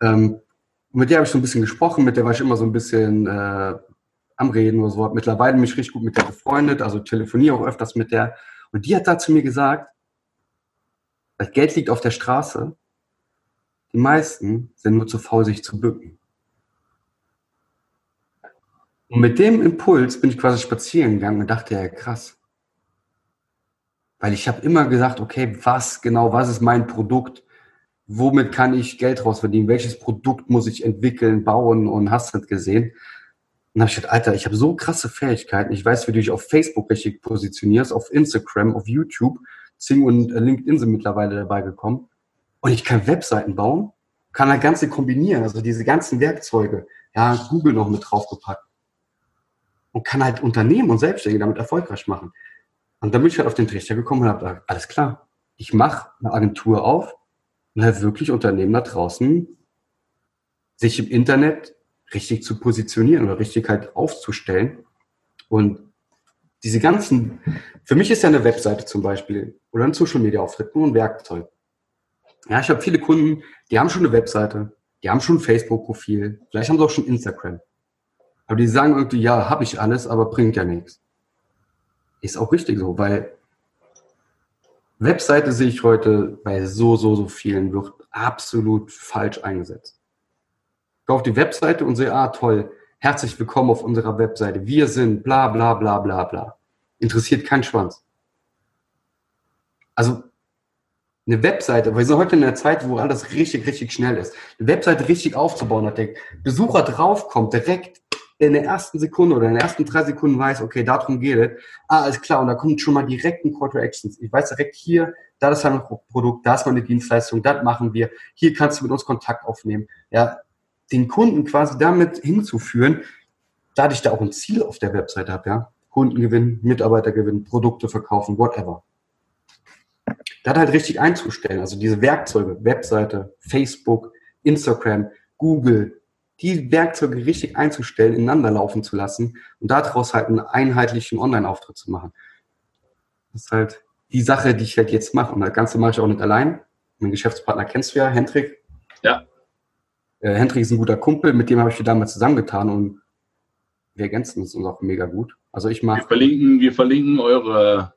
Ähm, 0.00 0.40
mit 0.92 1.10
der 1.10 1.18
habe 1.18 1.26
ich 1.26 1.32
so 1.32 1.38
ein 1.38 1.42
bisschen 1.42 1.60
gesprochen, 1.60 2.04
mit 2.04 2.16
der 2.16 2.24
war 2.24 2.32
ich 2.32 2.40
immer 2.40 2.56
so 2.56 2.64
ein 2.64 2.72
bisschen 2.72 3.26
äh, 3.26 3.74
am 4.36 4.50
Reden 4.50 4.80
oder 4.80 4.90
so. 4.90 5.04
Hab 5.04 5.14
mittlerweile 5.14 5.56
mich 5.56 5.76
richtig 5.76 5.92
gut 5.92 6.02
mit 6.02 6.16
der 6.16 6.24
befreundet, 6.24 6.82
also 6.82 7.00
telefoniere 7.00 7.56
auch 7.56 7.66
öfters 7.66 7.94
mit 7.94 8.12
der. 8.12 8.36
Und 8.72 8.86
die 8.86 8.96
hat 8.96 9.06
da 9.06 9.18
zu 9.18 9.32
mir 9.32 9.42
gesagt, 9.42 9.90
das 11.36 11.50
Geld 11.52 11.74
liegt 11.74 11.90
auf 11.90 12.00
der 12.00 12.12
Straße, 12.12 12.76
die 13.94 13.98
meisten 13.98 14.72
sind 14.74 14.96
nur 14.96 15.06
zu 15.06 15.18
faul, 15.18 15.44
sich 15.44 15.64
zu 15.64 15.80
bücken. 15.80 16.18
Und 19.08 19.20
mit 19.20 19.38
dem 19.38 19.62
Impuls 19.62 20.20
bin 20.20 20.30
ich 20.30 20.38
quasi 20.38 20.58
spazieren 20.58 21.14
gegangen 21.14 21.40
und 21.40 21.48
dachte, 21.48 21.74
ja 21.74 21.88
krass. 21.88 22.36
Weil 24.18 24.32
ich 24.32 24.48
habe 24.48 24.62
immer 24.62 24.86
gesagt, 24.86 25.20
okay, 25.20 25.56
was 25.62 26.02
genau, 26.02 26.32
was 26.32 26.48
ist 26.48 26.60
mein 26.60 26.86
Produkt? 26.86 27.44
Womit 28.06 28.52
kann 28.52 28.74
ich 28.74 28.98
Geld 28.98 29.24
rausverdienen? 29.24 29.68
Welches 29.68 29.98
Produkt 29.98 30.50
muss 30.50 30.66
ich 30.66 30.84
entwickeln, 30.84 31.44
bauen 31.44 31.86
und 31.86 32.10
hast 32.10 32.34
du 32.34 32.38
das 32.38 32.48
gesehen? 32.48 32.92
Und 33.72 33.80
habe 33.80 33.90
ich 33.90 33.96
gedacht, 33.96 34.12
Alter, 34.12 34.34
ich 34.34 34.44
habe 34.44 34.56
so 34.56 34.74
krasse 34.74 35.08
Fähigkeiten. 35.08 35.72
Ich 35.72 35.84
weiß, 35.84 36.08
wie 36.08 36.12
du 36.12 36.18
dich 36.18 36.30
auf 36.30 36.42
Facebook 36.42 36.90
richtig 36.90 37.22
positionierst, 37.22 37.92
auf 37.92 38.12
Instagram, 38.12 38.74
auf 38.74 38.88
YouTube 38.88 39.38
Sing 39.78 40.04
und 40.04 40.30
LinkedIn 40.30 40.78
sind 40.78 40.90
mittlerweile 40.90 41.36
dabei 41.36 41.62
gekommen. 41.62 42.08
Und 42.64 42.72
ich 42.72 42.82
kann 42.82 43.06
Webseiten 43.06 43.54
bauen, 43.54 43.92
kann 44.32 44.48
das 44.48 44.58
Ganze 44.58 44.88
kombinieren, 44.88 45.42
also 45.42 45.60
diese 45.60 45.84
ganzen 45.84 46.18
Werkzeuge, 46.18 46.86
ja, 47.14 47.34
Google 47.50 47.74
noch 47.74 47.90
mit 47.90 48.02
draufgepackt. 48.02 48.64
Und 49.92 50.06
kann 50.06 50.24
halt 50.24 50.42
Unternehmen 50.42 50.88
und 50.88 50.96
Selbstständige 50.96 51.40
damit 51.40 51.58
erfolgreich 51.58 52.06
machen. 52.06 52.32
Und 53.00 53.14
dann 53.14 53.20
bin 53.20 53.28
ich 53.28 53.36
halt 53.36 53.48
auf 53.48 53.52
den 53.52 53.68
Trichter 53.68 53.94
gekommen 53.94 54.22
und 54.22 54.28
habe 54.28 54.38
gesagt, 54.38 54.70
alles 54.70 54.88
klar, 54.88 55.28
ich 55.56 55.74
mache 55.74 56.08
eine 56.20 56.32
Agentur 56.32 56.86
auf 56.86 57.14
und 57.74 57.84
halt 57.84 58.00
wirklich 58.00 58.30
Unternehmen 58.30 58.72
da 58.72 58.80
draußen 58.80 59.46
sich 60.76 60.98
im 60.98 61.08
Internet 61.08 61.76
richtig 62.14 62.44
zu 62.44 62.58
positionieren 62.60 63.26
oder 63.26 63.38
richtig 63.38 63.68
halt 63.68 63.94
aufzustellen. 63.94 64.86
Und 65.50 65.92
diese 66.62 66.80
ganzen, 66.80 67.40
für 67.84 67.94
mich 67.94 68.10
ist 68.10 68.22
ja 68.22 68.30
eine 68.30 68.42
Webseite 68.42 68.86
zum 68.86 69.02
Beispiel 69.02 69.60
oder 69.70 69.84
ein 69.84 69.92
Social 69.92 70.22
Media 70.22 70.40
Auftritt 70.40 70.74
nur 70.74 70.86
ein 70.86 70.94
Werkzeug. 70.94 71.46
Ja, 72.48 72.60
ich 72.60 72.68
habe 72.68 72.80
viele 72.80 72.98
Kunden, 72.98 73.42
die 73.70 73.78
haben 73.78 73.88
schon 73.88 74.04
eine 74.04 74.12
Webseite, 74.12 74.76
die 75.02 75.10
haben 75.10 75.20
schon 75.20 75.36
ein 75.36 75.40
Facebook-Profil, 75.40 76.40
vielleicht 76.50 76.68
haben 76.68 76.78
sie 76.78 76.84
auch 76.84 76.90
schon 76.90 77.06
Instagram. 77.06 77.60
Aber 78.46 78.56
die 78.56 78.66
sagen 78.66 78.96
irgendwie, 78.96 79.20
ja, 79.20 79.48
habe 79.48 79.64
ich 79.64 79.80
alles, 79.80 80.06
aber 80.06 80.26
bringt 80.26 80.56
ja 80.56 80.64
nichts. 80.64 81.00
Ist 82.20 82.36
auch 82.36 82.52
richtig 82.52 82.78
so, 82.78 82.98
weil 82.98 83.34
Webseite 84.98 85.52
sehe 85.52 85.68
ich 85.68 85.82
heute 85.82 86.38
bei 86.44 86.64
so, 86.66 86.96
so, 86.96 87.14
so 87.14 87.28
vielen, 87.28 87.72
wird 87.72 87.92
absolut 88.10 88.92
falsch 88.92 89.42
eingesetzt. 89.42 90.00
Ich 91.00 91.06
gehe 91.06 91.16
auf 91.16 91.22
die 91.22 91.36
Webseite 91.36 91.84
und 91.84 91.96
sehe, 91.96 92.12
ah, 92.14 92.28
toll, 92.28 92.70
herzlich 92.98 93.38
willkommen 93.38 93.70
auf 93.70 93.82
unserer 93.82 94.18
Webseite. 94.18 94.66
Wir 94.66 94.88
sind 94.88 95.22
bla, 95.22 95.48
bla, 95.48 95.74
bla, 95.74 95.98
bla, 95.98 96.24
bla. 96.24 96.58
Interessiert 96.98 97.46
kein 97.46 97.62
Schwanz. 97.62 98.04
Also, 99.94 100.24
eine 101.26 101.42
Webseite, 101.42 101.96
wir 101.96 102.04
sind 102.04 102.16
heute 102.16 102.36
in 102.36 102.44
einer 102.44 102.54
Zeit, 102.54 102.88
wo 102.88 102.98
alles 102.98 103.32
richtig, 103.32 103.66
richtig 103.66 103.92
schnell 103.92 104.16
ist. 104.18 104.34
Eine 104.58 104.68
Webseite 104.68 105.08
richtig 105.08 105.34
aufzubauen, 105.34 105.86
dass 105.86 105.94
der 105.94 106.10
Besucher 106.42 106.82
draufkommt, 106.82 107.52
direkt 107.54 108.02
in 108.38 108.52
der 108.52 108.64
ersten 108.64 108.98
Sekunde 108.98 109.36
oder 109.36 109.46
in 109.46 109.54
den 109.54 109.62
ersten 109.62 109.84
drei 109.84 110.02
Sekunden 110.04 110.38
weiß, 110.38 110.60
okay, 110.60 110.82
darum 110.82 111.20
geht 111.20 111.38
es. 111.38 111.62
Ah, 111.88 112.02
alles 112.02 112.20
klar. 112.20 112.40
Und 112.40 112.48
da 112.48 112.54
kommt 112.54 112.80
schon 112.80 112.94
mal 112.94 113.06
direkt 113.06 113.44
ein 113.44 113.54
Call 113.58 113.70
to 113.70 113.78
Actions. 113.78 114.20
Ich 114.20 114.30
weiß 114.30 114.50
direkt 114.50 114.74
hier, 114.74 115.14
da 115.38 115.50
ist 115.50 115.64
ein 115.64 115.82
Produkt, 116.10 116.44
da 116.44 116.56
ist 116.56 116.66
meine 116.66 116.82
Dienstleistung, 116.82 117.42
das 117.42 117.62
machen 117.62 117.94
wir. 117.94 118.10
Hier 118.34 118.52
kannst 118.52 118.80
du 118.80 118.84
mit 118.84 118.92
uns 118.92 119.04
Kontakt 119.04 119.44
aufnehmen. 119.44 119.86
Ja, 120.10 120.38
den 120.92 121.08
Kunden 121.08 121.44
quasi 121.44 121.78
damit 121.78 122.18
hinzuführen, 122.18 123.02
da 123.76 123.90
ich 123.90 124.02
da 124.02 124.10
auch 124.10 124.20
ein 124.20 124.32
Ziel 124.32 124.62
auf 124.62 124.78
der 124.78 124.92
Webseite 124.92 125.32
habe, 125.32 125.48
ja. 125.48 125.70
Kundengewinn, 125.88 126.58
Mitarbeitergewinn, 126.62 127.44
Produkte 127.44 127.88
verkaufen, 127.88 128.36
whatever. 128.36 128.82
Da 130.42 130.54
halt 130.54 130.72
richtig 130.72 131.00
einzustellen. 131.00 131.60
Also 131.60 131.78
diese 131.78 132.00
Werkzeuge, 132.00 132.62
Webseite, 132.64 133.34
Facebook, 133.38 134.12
Instagram, 134.42 135.10
Google, 135.36 136.00
die 136.40 136.70
Werkzeuge 136.70 137.24
richtig 137.26 137.56
einzustellen, 137.56 138.14
ineinander 138.14 138.50
laufen 138.50 138.82
zu 138.82 138.96
lassen 138.96 139.38
und 139.60 139.70
daraus 139.70 140.14
halt 140.14 140.26
einen 140.26 140.40
einheitlichen 140.40 141.18
Online-Auftritt 141.18 141.76
zu 141.76 141.90
machen. 141.90 142.12
Das 143.32 143.44
ist 143.44 143.50
halt 143.50 143.84
die 144.12 144.22
Sache, 144.22 144.54
die 144.54 144.64
ich 144.64 144.76
halt 144.76 144.90
jetzt 144.90 145.14
mache. 145.14 145.34
Und 145.34 145.40
das 145.40 145.52
Ganze 145.52 145.78
mache 145.78 145.92
ich 145.92 146.00
auch 146.00 146.06
nicht 146.06 146.20
allein. 146.20 146.60
Mein 146.98 147.10
Geschäftspartner 147.10 147.64
kennst 147.64 147.94
du 147.94 147.98
ja, 147.98 148.08
Hendrik. 148.08 148.62
Ja. 149.02 149.26
Äh, 150.20 150.34
Hendrik 150.34 150.62
ist 150.62 150.70
ein 150.70 150.78
guter 150.78 150.96
Kumpel, 150.96 151.32
mit 151.32 151.50
dem 151.50 151.58
habe 151.58 151.70
ich 151.70 151.76
damals 151.82 152.12
zusammengetan 152.12 152.70
und 152.70 153.00
wir 153.94 154.04
ergänzen 154.04 154.40
uns 154.40 154.56
auch 154.56 154.80
mega 154.80 155.06
gut. 155.06 155.36
Also 155.52 155.68
ich 155.68 155.82
mache. 155.82 156.00
Wir 156.00 156.06
verlinken, 156.06 156.60
wir 156.60 156.72
verlinken 156.72 157.20
eure 157.20 157.94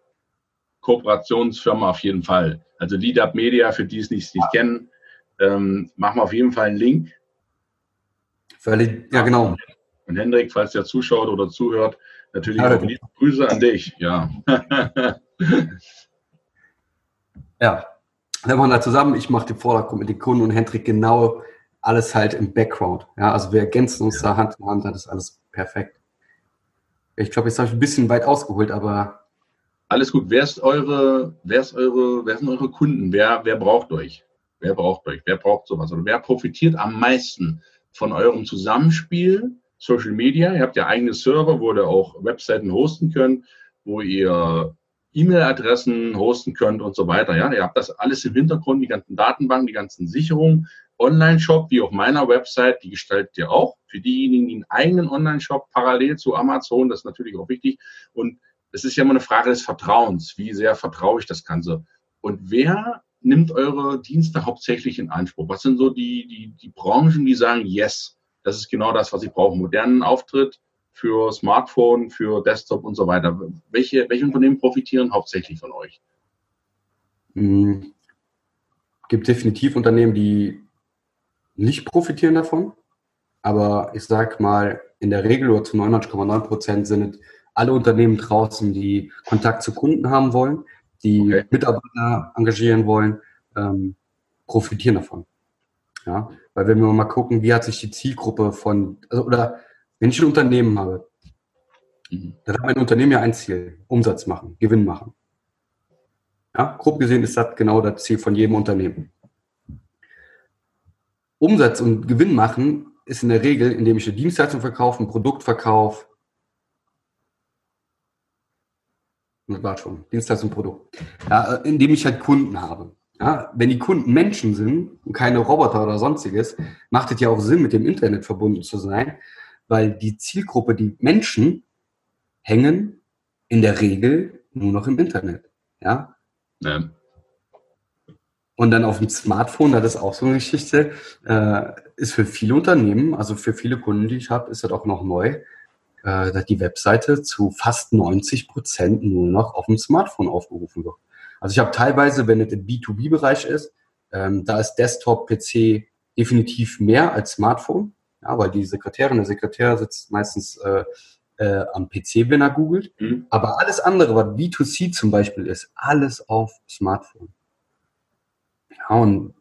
Kooperationsfirma 0.87 1.89
auf 1.89 1.99
jeden 1.99 2.23
Fall. 2.23 2.63
Also 2.79 2.95
Lead 2.95 3.19
Media, 3.33 3.73
für 3.73 3.83
die 3.83 3.99
es 3.99 4.09
nicht, 4.09 4.33
nicht 4.33 4.51
kennen, 4.51 4.89
ähm, 5.39 5.91
machen 5.97 6.17
wir 6.17 6.23
auf 6.23 6.33
jeden 6.33 6.53
Fall 6.53 6.67
einen 6.67 6.77
Link 6.77 7.11
Völlig, 8.57 9.13
ja, 9.13 9.21
genau. 9.21 9.55
Und 10.05 10.17
Hendrik, 10.17 10.51
falls 10.51 10.71
der 10.71 10.85
zuschaut 10.85 11.27
oder 11.27 11.49
zuhört, 11.49 11.97
natürlich 12.33 12.61
ja, 12.61 12.73
liebe 12.73 12.99
Grüße 13.17 13.49
an 13.49 13.59
dich. 13.59 13.93
Ja. 13.97 14.29
ja. 17.61 17.85
Wir 18.45 18.55
machen 18.55 18.71
da 18.71 18.79
zusammen, 18.81 19.15
ich 19.15 19.29
mache 19.29 19.47
die 19.47 19.59
Vordergrund 19.59 19.99
mit 19.99 20.09
den 20.09 20.19
Kunden 20.19 20.43
und 20.43 20.51
Hendrik 20.51 20.85
genau 20.85 21.41
alles 21.81 22.15
halt 22.15 22.33
im 22.33 22.53
Background. 22.53 23.07
Ja, 23.17 23.33
also 23.33 23.51
wir 23.51 23.59
ergänzen 23.61 24.03
uns 24.03 24.21
ja. 24.21 24.29
da 24.29 24.37
Hand 24.37 24.55
in 24.59 24.65
Hand, 24.65 24.85
das 24.85 24.95
ist 24.95 25.07
alles 25.07 25.41
perfekt. 25.51 25.99
Ich 27.15 27.31
glaube, 27.31 27.49
jetzt 27.49 27.59
habe 27.59 27.67
ich 27.67 27.73
ein 27.73 27.79
bisschen 27.79 28.09
weit 28.09 28.23
ausgeholt, 28.23 28.71
aber. 28.71 29.26
Alles 29.89 30.11
gut. 30.11 30.25
Wer 30.27 30.43
ist 30.43 30.59
eure, 30.59 31.35
wer 31.43 31.61
ist 31.61 31.73
eure, 31.73 32.25
wer 32.25 32.37
sind 32.37 32.49
eure 32.49 32.69
Kunden? 32.69 33.13
Wer, 33.13 33.41
wer 33.43 33.55
braucht 33.55 33.91
euch? 33.91 34.25
Wer 34.59 34.73
braucht 34.73 35.07
euch? 35.07 35.21
Wer 35.25 35.37
braucht 35.37 35.67
sowas? 35.67 35.91
Oder 35.91 36.03
wer 36.03 36.19
profitiert 36.19 36.75
am 36.75 36.99
meisten 36.99 37.61
von 37.93 38.11
eurem 38.11 38.45
Zusammenspiel, 38.45 39.55
Social 39.77 40.11
Media. 40.11 40.53
Ihr 40.53 40.61
habt 40.61 40.75
ja 40.75 40.87
eigene 40.87 41.13
Server, 41.13 41.59
wo 41.59 41.73
ihr 41.73 41.87
auch 41.87 42.23
Webseiten 42.23 42.71
hosten 42.71 43.11
könnt, 43.11 43.45
wo 43.85 44.01
ihr 44.01 44.75
E-Mail-Adressen 45.13 46.17
hosten 46.17 46.53
könnt 46.53 46.81
und 46.81 46.95
so 46.95 47.07
weiter. 47.07 47.35
Ja, 47.35 47.51
ihr 47.51 47.63
habt 47.63 47.77
das 47.77 47.91
alles 47.91 48.25
im 48.25 48.33
Hintergrund, 48.33 48.83
die 48.83 48.87
ganzen 48.87 49.15
Datenbanken, 49.15 49.67
die 49.67 49.73
ganzen 49.73 50.07
Sicherungen. 50.07 50.67
Online-Shop, 50.99 51.69
wie 51.69 51.81
auf 51.81 51.91
meiner 51.91 52.27
Website, 52.27 52.83
die 52.83 52.89
gestaltet 52.89 53.37
ihr 53.37 53.51
auch. 53.51 53.77
Für 53.85 53.99
diejenigen, 53.99 54.47
die 54.47 54.55
einen 54.55 54.65
eigenen 54.69 55.09
Online-Shop 55.09 55.69
parallel 55.71 56.17
zu 56.17 56.35
Amazon, 56.35 56.89
das 56.89 56.99
ist 56.99 57.05
natürlich 57.05 57.37
auch 57.37 57.49
wichtig. 57.49 57.79
Und 58.13 58.39
es 58.77 58.83
ist 58.83 58.95
ja 58.95 59.03
immer 59.03 59.11
eine 59.11 59.19
Frage 59.19 59.49
des 59.49 59.63
Vertrauens. 59.63 60.37
Wie 60.37 60.53
sehr 60.53 60.75
vertraue 60.75 61.19
ich 61.19 61.25
das 61.25 61.43
Ganze? 61.43 61.83
Und 62.21 62.51
wer 62.51 63.01
nimmt 63.21 63.51
eure 63.51 63.99
Dienste 63.99 64.45
hauptsächlich 64.45 64.99
in 64.99 65.09
Anspruch? 65.09 65.49
Was 65.49 65.63
sind 65.63 65.77
so 65.77 65.89
die, 65.89 66.27
die, 66.27 66.53
die 66.61 66.69
Branchen, 66.69 67.25
die 67.25 67.33
sagen, 67.33 67.65
yes, 67.65 68.17
das 68.43 68.57
ist 68.57 68.69
genau 68.69 68.93
das, 68.93 69.11
was 69.11 69.23
ich 69.23 69.31
brauche? 69.31 69.57
Modernen 69.57 70.03
Auftritt 70.03 70.59
für 70.91 71.31
Smartphone, 71.33 72.11
für 72.11 72.43
Desktop 72.43 72.83
und 72.83 72.93
so 72.93 73.07
weiter. 73.07 73.39
Welche, 73.71 74.07
welche 74.09 74.25
Unternehmen 74.25 74.59
profitieren 74.59 75.11
hauptsächlich 75.11 75.59
von 75.59 75.71
euch? 75.71 75.99
Mhm. 77.33 77.93
Gibt 79.09 79.27
definitiv 79.27 79.75
Unternehmen, 79.75 80.13
die 80.13 80.61
nicht 81.55 81.85
profitieren 81.85 82.35
davon. 82.35 82.73
Aber 83.41 83.91
ich 83.95 84.03
sag 84.03 84.39
mal, 84.39 84.81
in 84.99 85.09
der 85.09 85.23
Regel 85.23 85.49
oder 85.49 85.63
zu 85.63 85.77
99,9 85.77 86.39
Prozent 86.41 86.87
sind 86.87 87.19
alle 87.57 87.73
Unternehmen 87.73 88.17
draußen, 88.17 88.71
die 88.71 89.11
Kontakt 89.25 89.63
zu 89.63 89.73
Kunden 89.73 90.09
haben 90.09 90.31
wollen, 90.31 90.63
die 91.03 91.21
okay. 91.21 91.45
Mitarbeiter 91.49 92.31
engagieren 92.35 92.85
wollen, 92.85 93.19
ähm, 93.55 93.95
profitieren 94.45 94.95
davon. 94.95 95.25
Ja, 96.05 96.29
weil 96.53 96.67
wenn 96.67 96.79
wir 96.79 96.93
mal 96.93 97.05
gucken, 97.05 97.41
wie 97.41 97.53
hat 97.53 97.63
sich 97.63 97.79
die 97.79 97.89
Zielgruppe 97.89 98.51
von, 98.51 98.99
also, 99.09 99.25
oder 99.25 99.59
wenn 99.99 100.11
ich 100.11 100.19
ein 100.19 100.27
Unternehmen 100.27 100.77
habe, 100.77 101.09
mhm. 102.11 102.35
dann 102.45 102.55
hat 102.55 102.63
mein 102.63 102.77
Unternehmen 102.77 103.11
ja 103.11 103.21
ein 103.21 103.33
Ziel, 103.33 103.79
Umsatz 103.87 104.27
machen, 104.27 104.55
Gewinn 104.59 104.85
machen. 104.85 105.13
Ja, 106.55 106.77
grob 106.77 106.99
gesehen 106.99 107.23
ist 107.23 107.35
das 107.35 107.55
genau 107.55 107.81
das 107.81 108.03
Ziel 108.03 108.19
von 108.19 108.35
jedem 108.35 108.55
Unternehmen. 108.55 109.11
Umsatz 111.39 111.81
und 111.81 112.07
Gewinn 112.07 112.33
machen 112.33 112.93
ist 113.05 113.23
in 113.23 113.29
der 113.29 113.43
Regel, 113.43 113.71
indem 113.71 113.97
ich 113.97 114.07
eine 114.07 114.15
Dienstleistung 114.15 114.61
verkaufe, 114.61 115.03
ein 115.03 115.07
Produkt 115.07 115.43
verkaufe, 115.43 116.05
Das 119.47 119.63
war 119.63 119.77
schon. 119.77 120.03
Dienstleistung, 120.11 120.49
Produkt. 120.49 120.97
Ja, 121.29 121.55
indem 121.55 121.91
ich 121.91 122.05
halt 122.05 122.19
Kunden 122.19 122.61
habe. 122.61 122.95
Ja, 123.19 123.51
wenn 123.55 123.69
die 123.69 123.79
Kunden 123.79 124.13
Menschen 124.13 124.53
sind 124.53 124.99
und 125.03 125.13
keine 125.13 125.39
Roboter 125.39 125.83
oder 125.83 125.97
sonstiges, 125.97 126.55
macht 126.91 127.11
es 127.11 127.19
ja 127.19 127.29
auch 127.29 127.39
Sinn, 127.39 127.63
mit 127.63 127.73
dem 127.73 127.87
Internet 127.87 128.25
verbunden 128.25 128.61
zu 128.61 128.77
sein, 128.77 129.17
weil 129.67 129.91
die 129.91 130.17
Zielgruppe, 130.17 130.75
die 130.75 130.95
Menschen, 130.99 131.63
hängen 132.43 133.01
in 133.49 133.61
der 133.61 133.81
Regel 133.81 134.43
nur 134.53 134.71
noch 134.71 134.87
im 134.87 134.99
Internet. 134.99 135.49
Ja. 135.81 136.15
ja. 136.61 136.89
Und 138.55 138.71
dann 138.71 138.85
auf 138.85 138.99
dem 138.99 139.09
Smartphone, 139.09 139.73
das 139.73 139.83
ist 139.83 139.97
auch 139.97 140.13
so 140.13 140.25
eine 140.25 140.35
Geschichte, 140.35 140.91
äh, 141.25 141.71
ist 141.95 142.13
für 142.13 142.25
viele 142.25 142.55
Unternehmen, 142.55 143.15
also 143.15 143.35
für 143.35 143.53
viele 143.53 143.79
Kunden, 143.79 144.07
die 144.07 144.17
ich 144.17 144.29
habe, 144.29 144.49
ist 144.49 144.63
das 144.63 144.71
auch 144.71 144.85
noch 144.85 145.03
neu, 145.03 145.41
äh, 146.07 146.31
dass 146.31 146.45
die 146.45 146.61
Webseite 146.61 147.21
zu 147.21 147.51
fast 147.51 147.91
90 147.91 148.47
Prozent 148.47 149.03
nur 149.03 149.27
noch 149.27 149.55
auf 149.55 149.65
dem 149.65 149.77
Smartphone 149.77 150.29
aufgerufen 150.29 150.85
wird. 150.85 150.95
Also 151.41 151.51
ich 151.51 151.59
habe 151.59 151.71
teilweise, 151.71 152.27
wenn 152.27 152.39
es 152.39 152.53
im 152.53 152.65
B2B-Bereich 152.65 153.43
ist, 153.43 153.73
ähm, 154.13 154.45
da 154.45 154.57
ist 154.57 154.75
Desktop, 154.75 155.27
PC 155.27 155.83
definitiv 156.17 156.79
mehr 156.79 157.11
als 157.11 157.33
Smartphone, 157.33 157.93
ja, 158.21 158.37
weil 158.37 158.49
die 158.51 158.63
Sekretärin, 158.63 159.17
der 159.17 159.25
Sekretär 159.25 159.77
sitzt 159.77 160.09
meistens 160.09 160.55
äh, 160.57 160.85
äh, 161.39 161.65
am 161.73 161.89
PC, 161.89 162.29
wenn 162.29 162.39
er 162.39 162.51
googelt. 162.51 162.93
Mhm. 163.01 163.27
Aber 163.29 163.59
alles 163.59 163.81
andere, 163.81 164.15
was 164.15 164.27
B2C 164.27 164.93
zum 164.93 165.11
Beispiel 165.11 165.45
ist, 165.45 165.71
alles 165.75 166.29
auf 166.29 166.53
Smartphone. 166.69 167.33
Ja, 168.71 168.95
und 168.95 169.33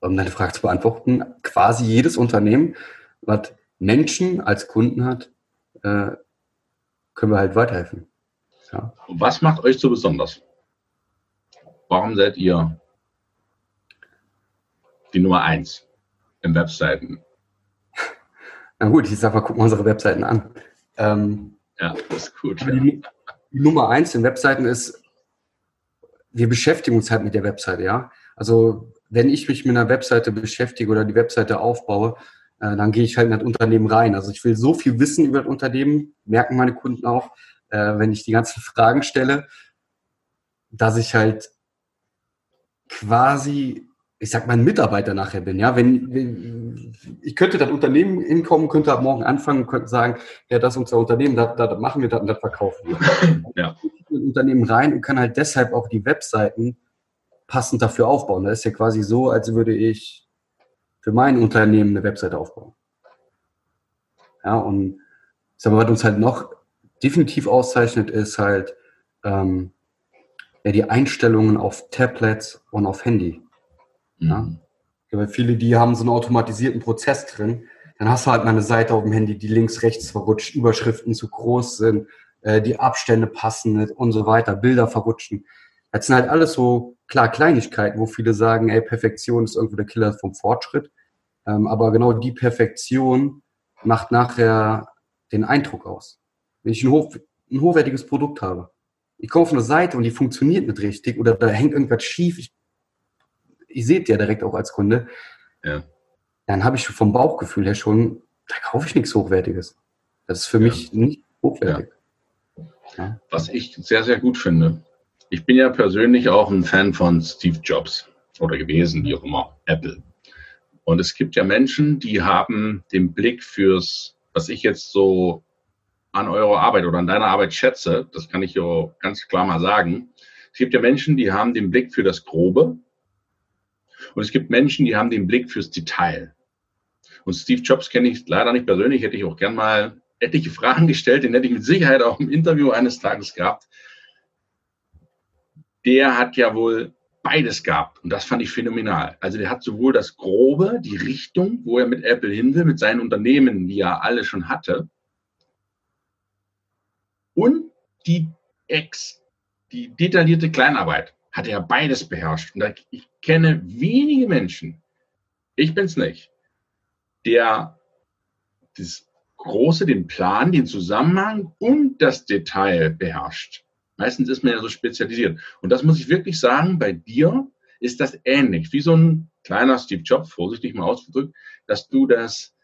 um 0.00 0.16
deine 0.16 0.30
Frage 0.30 0.54
zu 0.54 0.62
beantworten, 0.62 1.22
quasi 1.42 1.84
jedes 1.84 2.16
Unternehmen, 2.16 2.74
was 3.20 3.52
Menschen 3.84 4.40
als 4.40 4.68
Kunden 4.68 5.04
hat, 5.04 5.30
äh, 5.82 6.12
können 7.14 7.32
wir 7.32 7.38
halt 7.38 7.54
weiterhelfen. 7.54 8.08
Ja. 8.72 8.92
Was 9.08 9.42
macht 9.42 9.62
euch 9.64 9.78
so 9.78 9.90
besonders? 9.90 10.42
warum 11.88 12.16
seid 12.16 12.36
ihr 12.36 12.78
die 15.12 15.20
Nummer 15.20 15.42
eins 15.42 15.86
im 16.42 16.54
Webseiten? 16.54 17.22
Na 18.78 18.88
gut, 18.88 19.06
ich 19.06 19.18
sag 19.18 19.34
mal, 19.34 19.40
gucken 19.40 19.58
wir 19.58 19.64
unsere 19.64 19.84
Webseiten 19.84 20.24
an. 20.24 20.50
Ähm, 20.96 21.56
ja, 21.78 21.94
das 22.08 22.28
ist 22.28 22.40
gut. 22.40 22.60
Ja. 22.62 22.70
Die, 22.70 23.02
die, 23.52 23.60
Nummer 23.60 23.88
eins 23.88 24.14
in 24.14 24.24
Webseiten 24.24 24.64
ist, 24.64 25.00
wir 26.32 26.48
beschäftigen 26.48 26.96
uns 26.96 27.10
halt 27.10 27.22
mit 27.22 27.34
der 27.34 27.44
Webseite, 27.44 27.84
ja. 27.84 28.10
Also 28.34 28.92
wenn 29.10 29.28
ich 29.28 29.48
mich 29.48 29.64
mit 29.64 29.76
einer 29.76 29.88
Webseite 29.88 30.32
beschäftige 30.32 30.90
oder 30.90 31.04
die 31.04 31.14
Webseite 31.14 31.60
aufbaue, 31.60 32.16
äh, 32.64 32.76
dann 32.76 32.92
gehe 32.92 33.04
ich 33.04 33.16
halt 33.16 33.26
in 33.26 33.38
das 33.38 33.42
Unternehmen 33.42 33.86
rein. 33.86 34.14
Also 34.14 34.30
ich 34.30 34.42
will 34.44 34.56
so 34.56 34.74
viel 34.74 34.98
wissen 34.98 35.26
über 35.26 35.40
das 35.40 35.48
Unternehmen, 35.48 36.14
merken 36.24 36.56
meine 36.56 36.74
Kunden 36.74 37.04
auch, 37.04 37.30
äh, 37.68 37.98
wenn 37.98 38.12
ich 38.12 38.24
die 38.24 38.32
ganzen 38.32 38.60
Fragen 38.62 39.02
stelle, 39.02 39.46
dass 40.70 40.96
ich 40.96 41.14
halt 41.14 41.50
quasi, 42.88 43.86
ich 44.18 44.30
sag 44.30 44.46
mal, 44.46 44.54
ein 44.54 44.64
Mitarbeiter 44.64 45.14
nachher 45.14 45.40
bin. 45.40 45.58
Ja, 45.58 45.76
wenn, 45.76 46.12
wenn 46.12 46.96
ich 47.22 47.36
könnte 47.36 47.58
das 47.58 47.70
Unternehmen 47.70 48.20
hinkommen, 48.20 48.68
könnte 48.68 48.92
ab 48.92 49.02
morgen 49.02 49.24
anfangen, 49.24 49.66
könnte 49.66 49.88
sagen, 49.88 50.20
ja, 50.48 50.58
das 50.58 50.74
ist 50.74 50.78
unser 50.78 50.98
Unternehmen, 50.98 51.36
da, 51.36 51.54
da 51.54 51.78
machen 51.78 52.02
wir 52.02 52.08
das 52.08 52.20
und 52.20 52.28
das 52.28 52.38
verkaufen 52.38 52.88
wir. 52.88 52.98
Ja. 53.56 53.76
Ich 53.82 54.10
in 54.10 54.26
Unternehmen 54.28 54.64
rein 54.64 54.92
und 54.94 55.00
kann 55.00 55.18
halt 55.18 55.36
deshalb 55.36 55.72
auch 55.72 55.88
die 55.88 56.04
Webseiten 56.04 56.76
passend 57.46 57.82
dafür 57.82 58.08
aufbauen. 58.08 58.44
Das 58.44 58.58
ist 58.58 58.64
ja 58.64 58.70
quasi 58.72 59.02
so, 59.02 59.30
als 59.30 59.54
würde 59.54 59.74
ich 59.74 60.23
für 61.04 61.12
mein 61.12 61.36
Unternehmen 61.36 61.90
eine 61.90 62.02
Webseite 62.02 62.38
aufbauen. 62.38 62.72
Ja, 64.42 64.56
und 64.56 65.00
sag 65.58 65.74
mal, 65.74 65.84
was 65.84 65.90
uns 65.90 66.02
halt 66.02 66.18
noch 66.18 66.50
definitiv 67.02 67.46
auszeichnet, 67.46 68.08
ist 68.08 68.38
halt 68.38 68.74
ähm, 69.22 69.72
ja, 70.64 70.72
die 70.72 70.84
Einstellungen 70.84 71.58
auf 71.58 71.90
Tablets 71.90 72.64
und 72.70 72.86
auf 72.86 73.04
Handy. 73.04 73.42
Mhm. 74.18 74.28
Ja? 74.28 74.48
Weil 75.12 75.28
viele, 75.28 75.56
die 75.56 75.76
haben 75.76 75.94
so 75.94 76.04
einen 76.04 76.08
automatisierten 76.08 76.80
Prozess 76.80 77.26
drin. 77.26 77.68
Dann 77.98 78.08
hast 78.08 78.26
du 78.26 78.30
halt 78.30 78.44
mal 78.44 78.52
eine 78.52 78.62
Seite 78.62 78.94
auf 78.94 79.02
dem 79.02 79.12
Handy, 79.12 79.36
die 79.36 79.48
links, 79.48 79.82
rechts 79.82 80.10
verrutscht, 80.10 80.54
Überschriften 80.54 81.12
zu 81.12 81.28
groß 81.28 81.76
sind, 81.76 82.08
äh, 82.40 82.62
die 82.62 82.80
Abstände 82.80 83.26
passen 83.26 83.76
nicht 83.76 83.90
und 83.90 84.12
so 84.12 84.24
weiter, 84.24 84.56
Bilder 84.56 84.88
verrutschen. 84.88 85.44
Das 85.92 86.06
sind 86.06 86.14
halt 86.14 86.30
alles 86.30 86.54
so, 86.54 86.96
klar, 87.14 87.30
Kleinigkeiten, 87.30 88.00
wo 88.00 88.06
viele 88.06 88.34
sagen, 88.34 88.70
ey, 88.70 88.80
Perfektion 88.80 89.44
ist 89.44 89.54
irgendwo 89.54 89.76
der 89.76 89.86
Killer 89.86 90.14
vom 90.14 90.34
Fortschritt. 90.34 90.90
Ähm, 91.46 91.68
aber 91.68 91.92
genau 91.92 92.12
die 92.12 92.32
Perfektion 92.32 93.44
macht 93.84 94.10
nachher 94.10 94.88
den 95.30 95.44
Eindruck 95.44 95.86
aus. 95.86 96.18
Wenn 96.64 96.72
ich 96.72 96.82
ein, 96.82 96.90
hoch, 96.90 97.14
ein 97.52 97.60
hochwertiges 97.60 98.04
Produkt 98.04 98.42
habe, 98.42 98.72
ich 99.16 99.30
komme 99.30 99.44
auf 99.44 99.52
eine 99.52 99.60
Seite 99.60 99.96
und 99.96 100.02
die 100.02 100.10
funktioniert 100.10 100.66
nicht 100.66 100.80
richtig 100.80 101.16
oder 101.16 101.34
da 101.34 101.46
hängt 101.46 101.72
irgendwas 101.72 102.02
schief, 102.02 102.36
ich, 102.40 102.52
ich 103.68 103.86
sehe 103.86 104.02
es 104.02 104.08
ja 104.08 104.16
direkt 104.16 104.42
auch 104.42 104.54
als 104.54 104.72
Kunde, 104.72 105.06
ja. 105.62 105.84
dann 106.46 106.64
habe 106.64 106.74
ich 106.74 106.88
vom 106.88 107.12
Bauchgefühl 107.12 107.66
her 107.66 107.76
schon, 107.76 108.22
da 108.48 108.56
kaufe 108.60 108.88
ich 108.88 108.96
nichts 108.96 109.14
Hochwertiges. 109.14 109.76
Das 110.26 110.40
ist 110.40 110.46
für 110.46 110.58
ja. 110.58 110.64
mich 110.64 110.92
nicht 110.92 111.22
hochwertig. 111.44 111.92
Ja. 112.98 113.20
Was 113.30 113.48
ich 113.50 113.76
sehr, 113.76 114.02
sehr 114.02 114.18
gut 114.18 114.36
finde. 114.36 114.82
Ich 115.30 115.44
bin 115.44 115.56
ja 115.56 115.70
persönlich 115.70 116.28
auch 116.28 116.50
ein 116.50 116.64
Fan 116.64 116.92
von 116.92 117.20
Steve 117.20 117.58
Jobs 117.62 118.08
oder 118.40 118.56
gewesen, 118.56 119.04
wie 119.04 119.14
auch 119.14 119.24
immer, 119.24 119.56
Apple. 119.66 120.02
Und 120.84 121.00
es 121.00 121.14
gibt 121.14 121.34
ja 121.34 121.44
Menschen, 121.44 121.98
die 121.98 122.22
haben 122.22 122.84
den 122.92 123.12
Blick 123.14 123.42
fürs, 123.42 124.16
was 124.32 124.48
ich 124.48 124.62
jetzt 124.62 124.92
so 124.92 125.42
an 126.12 126.28
eurer 126.28 126.60
Arbeit 126.60 126.84
oder 126.84 126.98
an 126.98 127.06
deiner 127.06 127.26
Arbeit 127.26 127.52
schätze, 127.52 128.08
das 128.12 128.28
kann 128.28 128.42
ich 128.42 128.54
ja 128.54 128.90
ganz 129.00 129.26
klar 129.26 129.44
mal 129.44 129.60
sagen. 129.60 130.10
Es 130.52 130.58
gibt 130.58 130.74
ja 130.74 130.80
Menschen, 130.80 131.16
die 131.16 131.32
haben 131.32 131.54
den 131.54 131.70
Blick 131.70 131.92
für 131.92 132.04
das 132.04 132.24
Grobe 132.24 132.78
und 134.14 134.22
es 134.22 134.30
gibt 134.30 134.50
Menschen, 134.50 134.84
die 134.86 134.94
haben 134.94 135.10
den 135.10 135.26
Blick 135.26 135.50
fürs 135.50 135.70
Detail. 135.70 136.34
Und 137.24 137.32
Steve 137.32 137.62
Jobs 137.62 137.90
kenne 137.90 138.08
ich 138.08 138.28
leider 138.28 138.52
nicht 138.52 138.66
persönlich, 138.66 139.02
hätte 139.02 139.16
ich 139.16 139.24
auch 139.24 139.36
gern 139.36 139.54
mal 139.54 140.00
etliche 140.20 140.50
Fragen 140.50 140.86
gestellt, 140.86 141.24
den 141.24 141.34
hätte 141.34 141.46
ich 141.46 141.52
mit 141.52 141.64
Sicherheit 141.64 142.02
auch 142.02 142.20
im 142.20 142.30
Interview 142.30 142.70
eines 142.70 143.00
Tages 143.00 143.34
gehabt. 143.34 143.66
Der 145.84 146.18
hat 146.18 146.36
ja 146.36 146.54
wohl 146.54 146.94
beides 147.22 147.62
gehabt 147.62 148.02
und 148.04 148.10
das 148.10 148.24
fand 148.24 148.42
ich 148.42 148.50
phänomenal. 148.50 149.16
Also 149.20 149.38
der 149.38 149.50
hat 149.50 149.62
sowohl 149.62 149.92
das 149.92 150.16
Grobe, 150.16 150.78
die 150.80 150.96
Richtung, 150.96 151.60
wo 151.64 151.78
er 151.78 151.86
mit 151.86 152.04
Apple 152.04 152.30
hin 152.30 152.54
will, 152.54 152.64
mit 152.64 152.78
seinen 152.78 153.00
Unternehmen, 153.00 153.66
die 153.66 153.80
er 153.80 154.02
alle 154.02 154.24
schon 154.24 154.48
hatte, 154.48 154.88
und 157.34 157.72
die 158.06 158.28
Ex, 158.68 159.22
die 159.72 159.88
detaillierte 159.88 160.50
Kleinarbeit 160.50 161.14
hat 161.32 161.48
er 161.48 161.60
beides 161.60 162.08
beherrscht. 162.08 162.54
Und 162.54 162.86
ich 162.90 163.08
kenne 163.20 163.60
wenige 163.64 164.28
Menschen, 164.28 164.82
ich 165.56 165.74
bin 165.74 165.84
es 165.86 165.96
nicht, 165.96 166.30
der 167.26 167.78
das 168.76 169.06
Große, 169.36 169.84
den 169.84 170.06
Plan, 170.06 170.52
den 170.52 170.66
Zusammenhang 170.66 171.54
und 171.58 172.00
das 172.00 172.24
Detail 172.24 172.90
beherrscht. 172.90 173.63
Meistens 173.96 174.28
ist 174.28 174.42
man 174.42 174.52
ja 174.52 174.60
so 174.60 174.68
spezialisiert. 174.68 175.40
Und 175.60 175.70
das 175.70 175.82
muss 175.82 176.00
ich 176.00 176.08
wirklich 176.08 176.40
sagen, 176.40 176.78
bei 176.78 176.92
dir 176.92 177.46
ist 177.80 178.00
das 178.00 178.18
ähnlich, 178.24 178.72
wie 178.72 178.80
so 178.80 178.96
ein 178.96 179.30
kleiner 179.44 179.78
Steve 179.78 180.02
Jobs, 180.02 180.32
vorsichtig 180.32 180.74
mal 180.74 180.84
ausgedrückt, 180.84 181.34
dass 181.66 181.88
du 181.88 182.06
das 182.06 182.54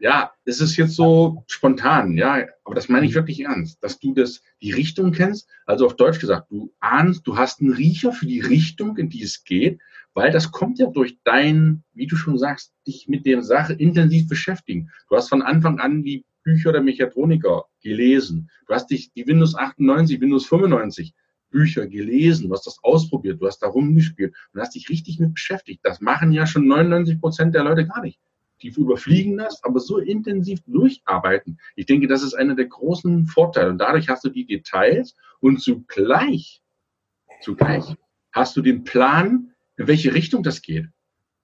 ja, 0.00 0.32
es 0.46 0.60
ist 0.60 0.76
jetzt 0.76 0.96
so 0.96 1.44
spontan, 1.46 2.16
ja, 2.16 2.46
aber 2.64 2.74
das 2.74 2.88
meine 2.88 3.04
ich 3.04 3.12
mhm. 3.12 3.16
wirklich 3.16 3.40
ernst, 3.40 3.82
dass 3.84 4.00
du 4.00 4.14
das, 4.14 4.42
die 4.62 4.72
Richtung 4.72 5.12
kennst, 5.12 5.48
also 5.66 5.86
auf 5.86 5.94
Deutsch 5.94 6.18
gesagt, 6.18 6.50
du 6.50 6.72
ahnst, 6.80 7.26
du 7.26 7.36
hast 7.36 7.60
einen 7.60 7.72
Riecher 7.72 8.12
für 8.12 8.26
die 8.26 8.40
Richtung, 8.40 8.96
in 8.96 9.10
die 9.10 9.22
es 9.22 9.44
geht, 9.44 9.78
weil 10.14 10.32
das 10.32 10.50
kommt 10.50 10.78
ja 10.78 10.86
durch 10.86 11.18
dein, 11.22 11.84
wie 11.92 12.06
du 12.06 12.16
schon 12.16 12.38
sagst, 12.38 12.72
dich 12.86 13.08
mit 13.08 13.26
der 13.26 13.42
Sache 13.42 13.74
intensiv 13.74 14.26
beschäftigen. 14.26 14.90
Du 15.08 15.16
hast 15.16 15.28
von 15.28 15.42
Anfang 15.42 15.78
an 15.78 16.02
die 16.02 16.24
Bücher 16.42 16.72
der 16.72 16.82
Mechatroniker 16.82 17.66
gelesen. 17.82 18.50
Du 18.66 18.74
hast 18.74 18.90
dich 18.90 19.12
die 19.12 19.26
Windows 19.26 19.54
98, 19.54 20.20
Windows 20.20 20.46
95 20.46 21.14
Bücher 21.50 21.86
gelesen, 21.86 22.48
du 22.48 22.54
hast 22.54 22.66
das 22.66 22.78
ausprobiert, 22.82 23.40
du 23.40 23.46
hast 23.46 23.58
da 23.58 23.66
rumgespielt 23.66 24.34
und 24.52 24.60
hast 24.60 24.74
dich 24.74 24.88
richtig 24.88 25.18
mit 25.18 25.34
beschäftigt. 25.34 25.80
Das 25.82 26.00
machen 26.00 26.32
ja 26.32 26.46
schon 26.46 26.66
99 26.66 27.20
Prozent 27.20 27.54
der 27.54 27.64
Leute 27.64 27.86
gar 27.86 28.02
nicht 28.02 28.20
die 28.62 28.68
überfliegen 28.68 29.36
das, 29.36 29.62
aber 29.64 29.80
so 29.80 29.98
intensiv 29.98 30.60
durcharbeiten. 30.66 31.58
Ich 31.76 31.86
denke, 31.86 32.06
das 32.06 32.22
ist 32.22 32.34
einer 32.34 32.54
der 32.54 32.66
großen 32.66 33.26
Vorteile. 33.26 33.70
Und 33.70 33.78
dadurch 33.78 34.08
hast 34.08 34.24
du 34.24 34.28
die 34.28 34.46
Details 34.46 35.16
und 35.40 35.60
zugleich, 35.60 36.62
zugleich 37.42 37.84
hast 38.32 38.56
du 38.56 38.62
den 38.62 38.84
Plan, 38.84 39.52
in 39.76 39.86
welche 39.86 40.14
Richtung 40.14 40.42
das 40.42 40.62
geht. 40.62 40.86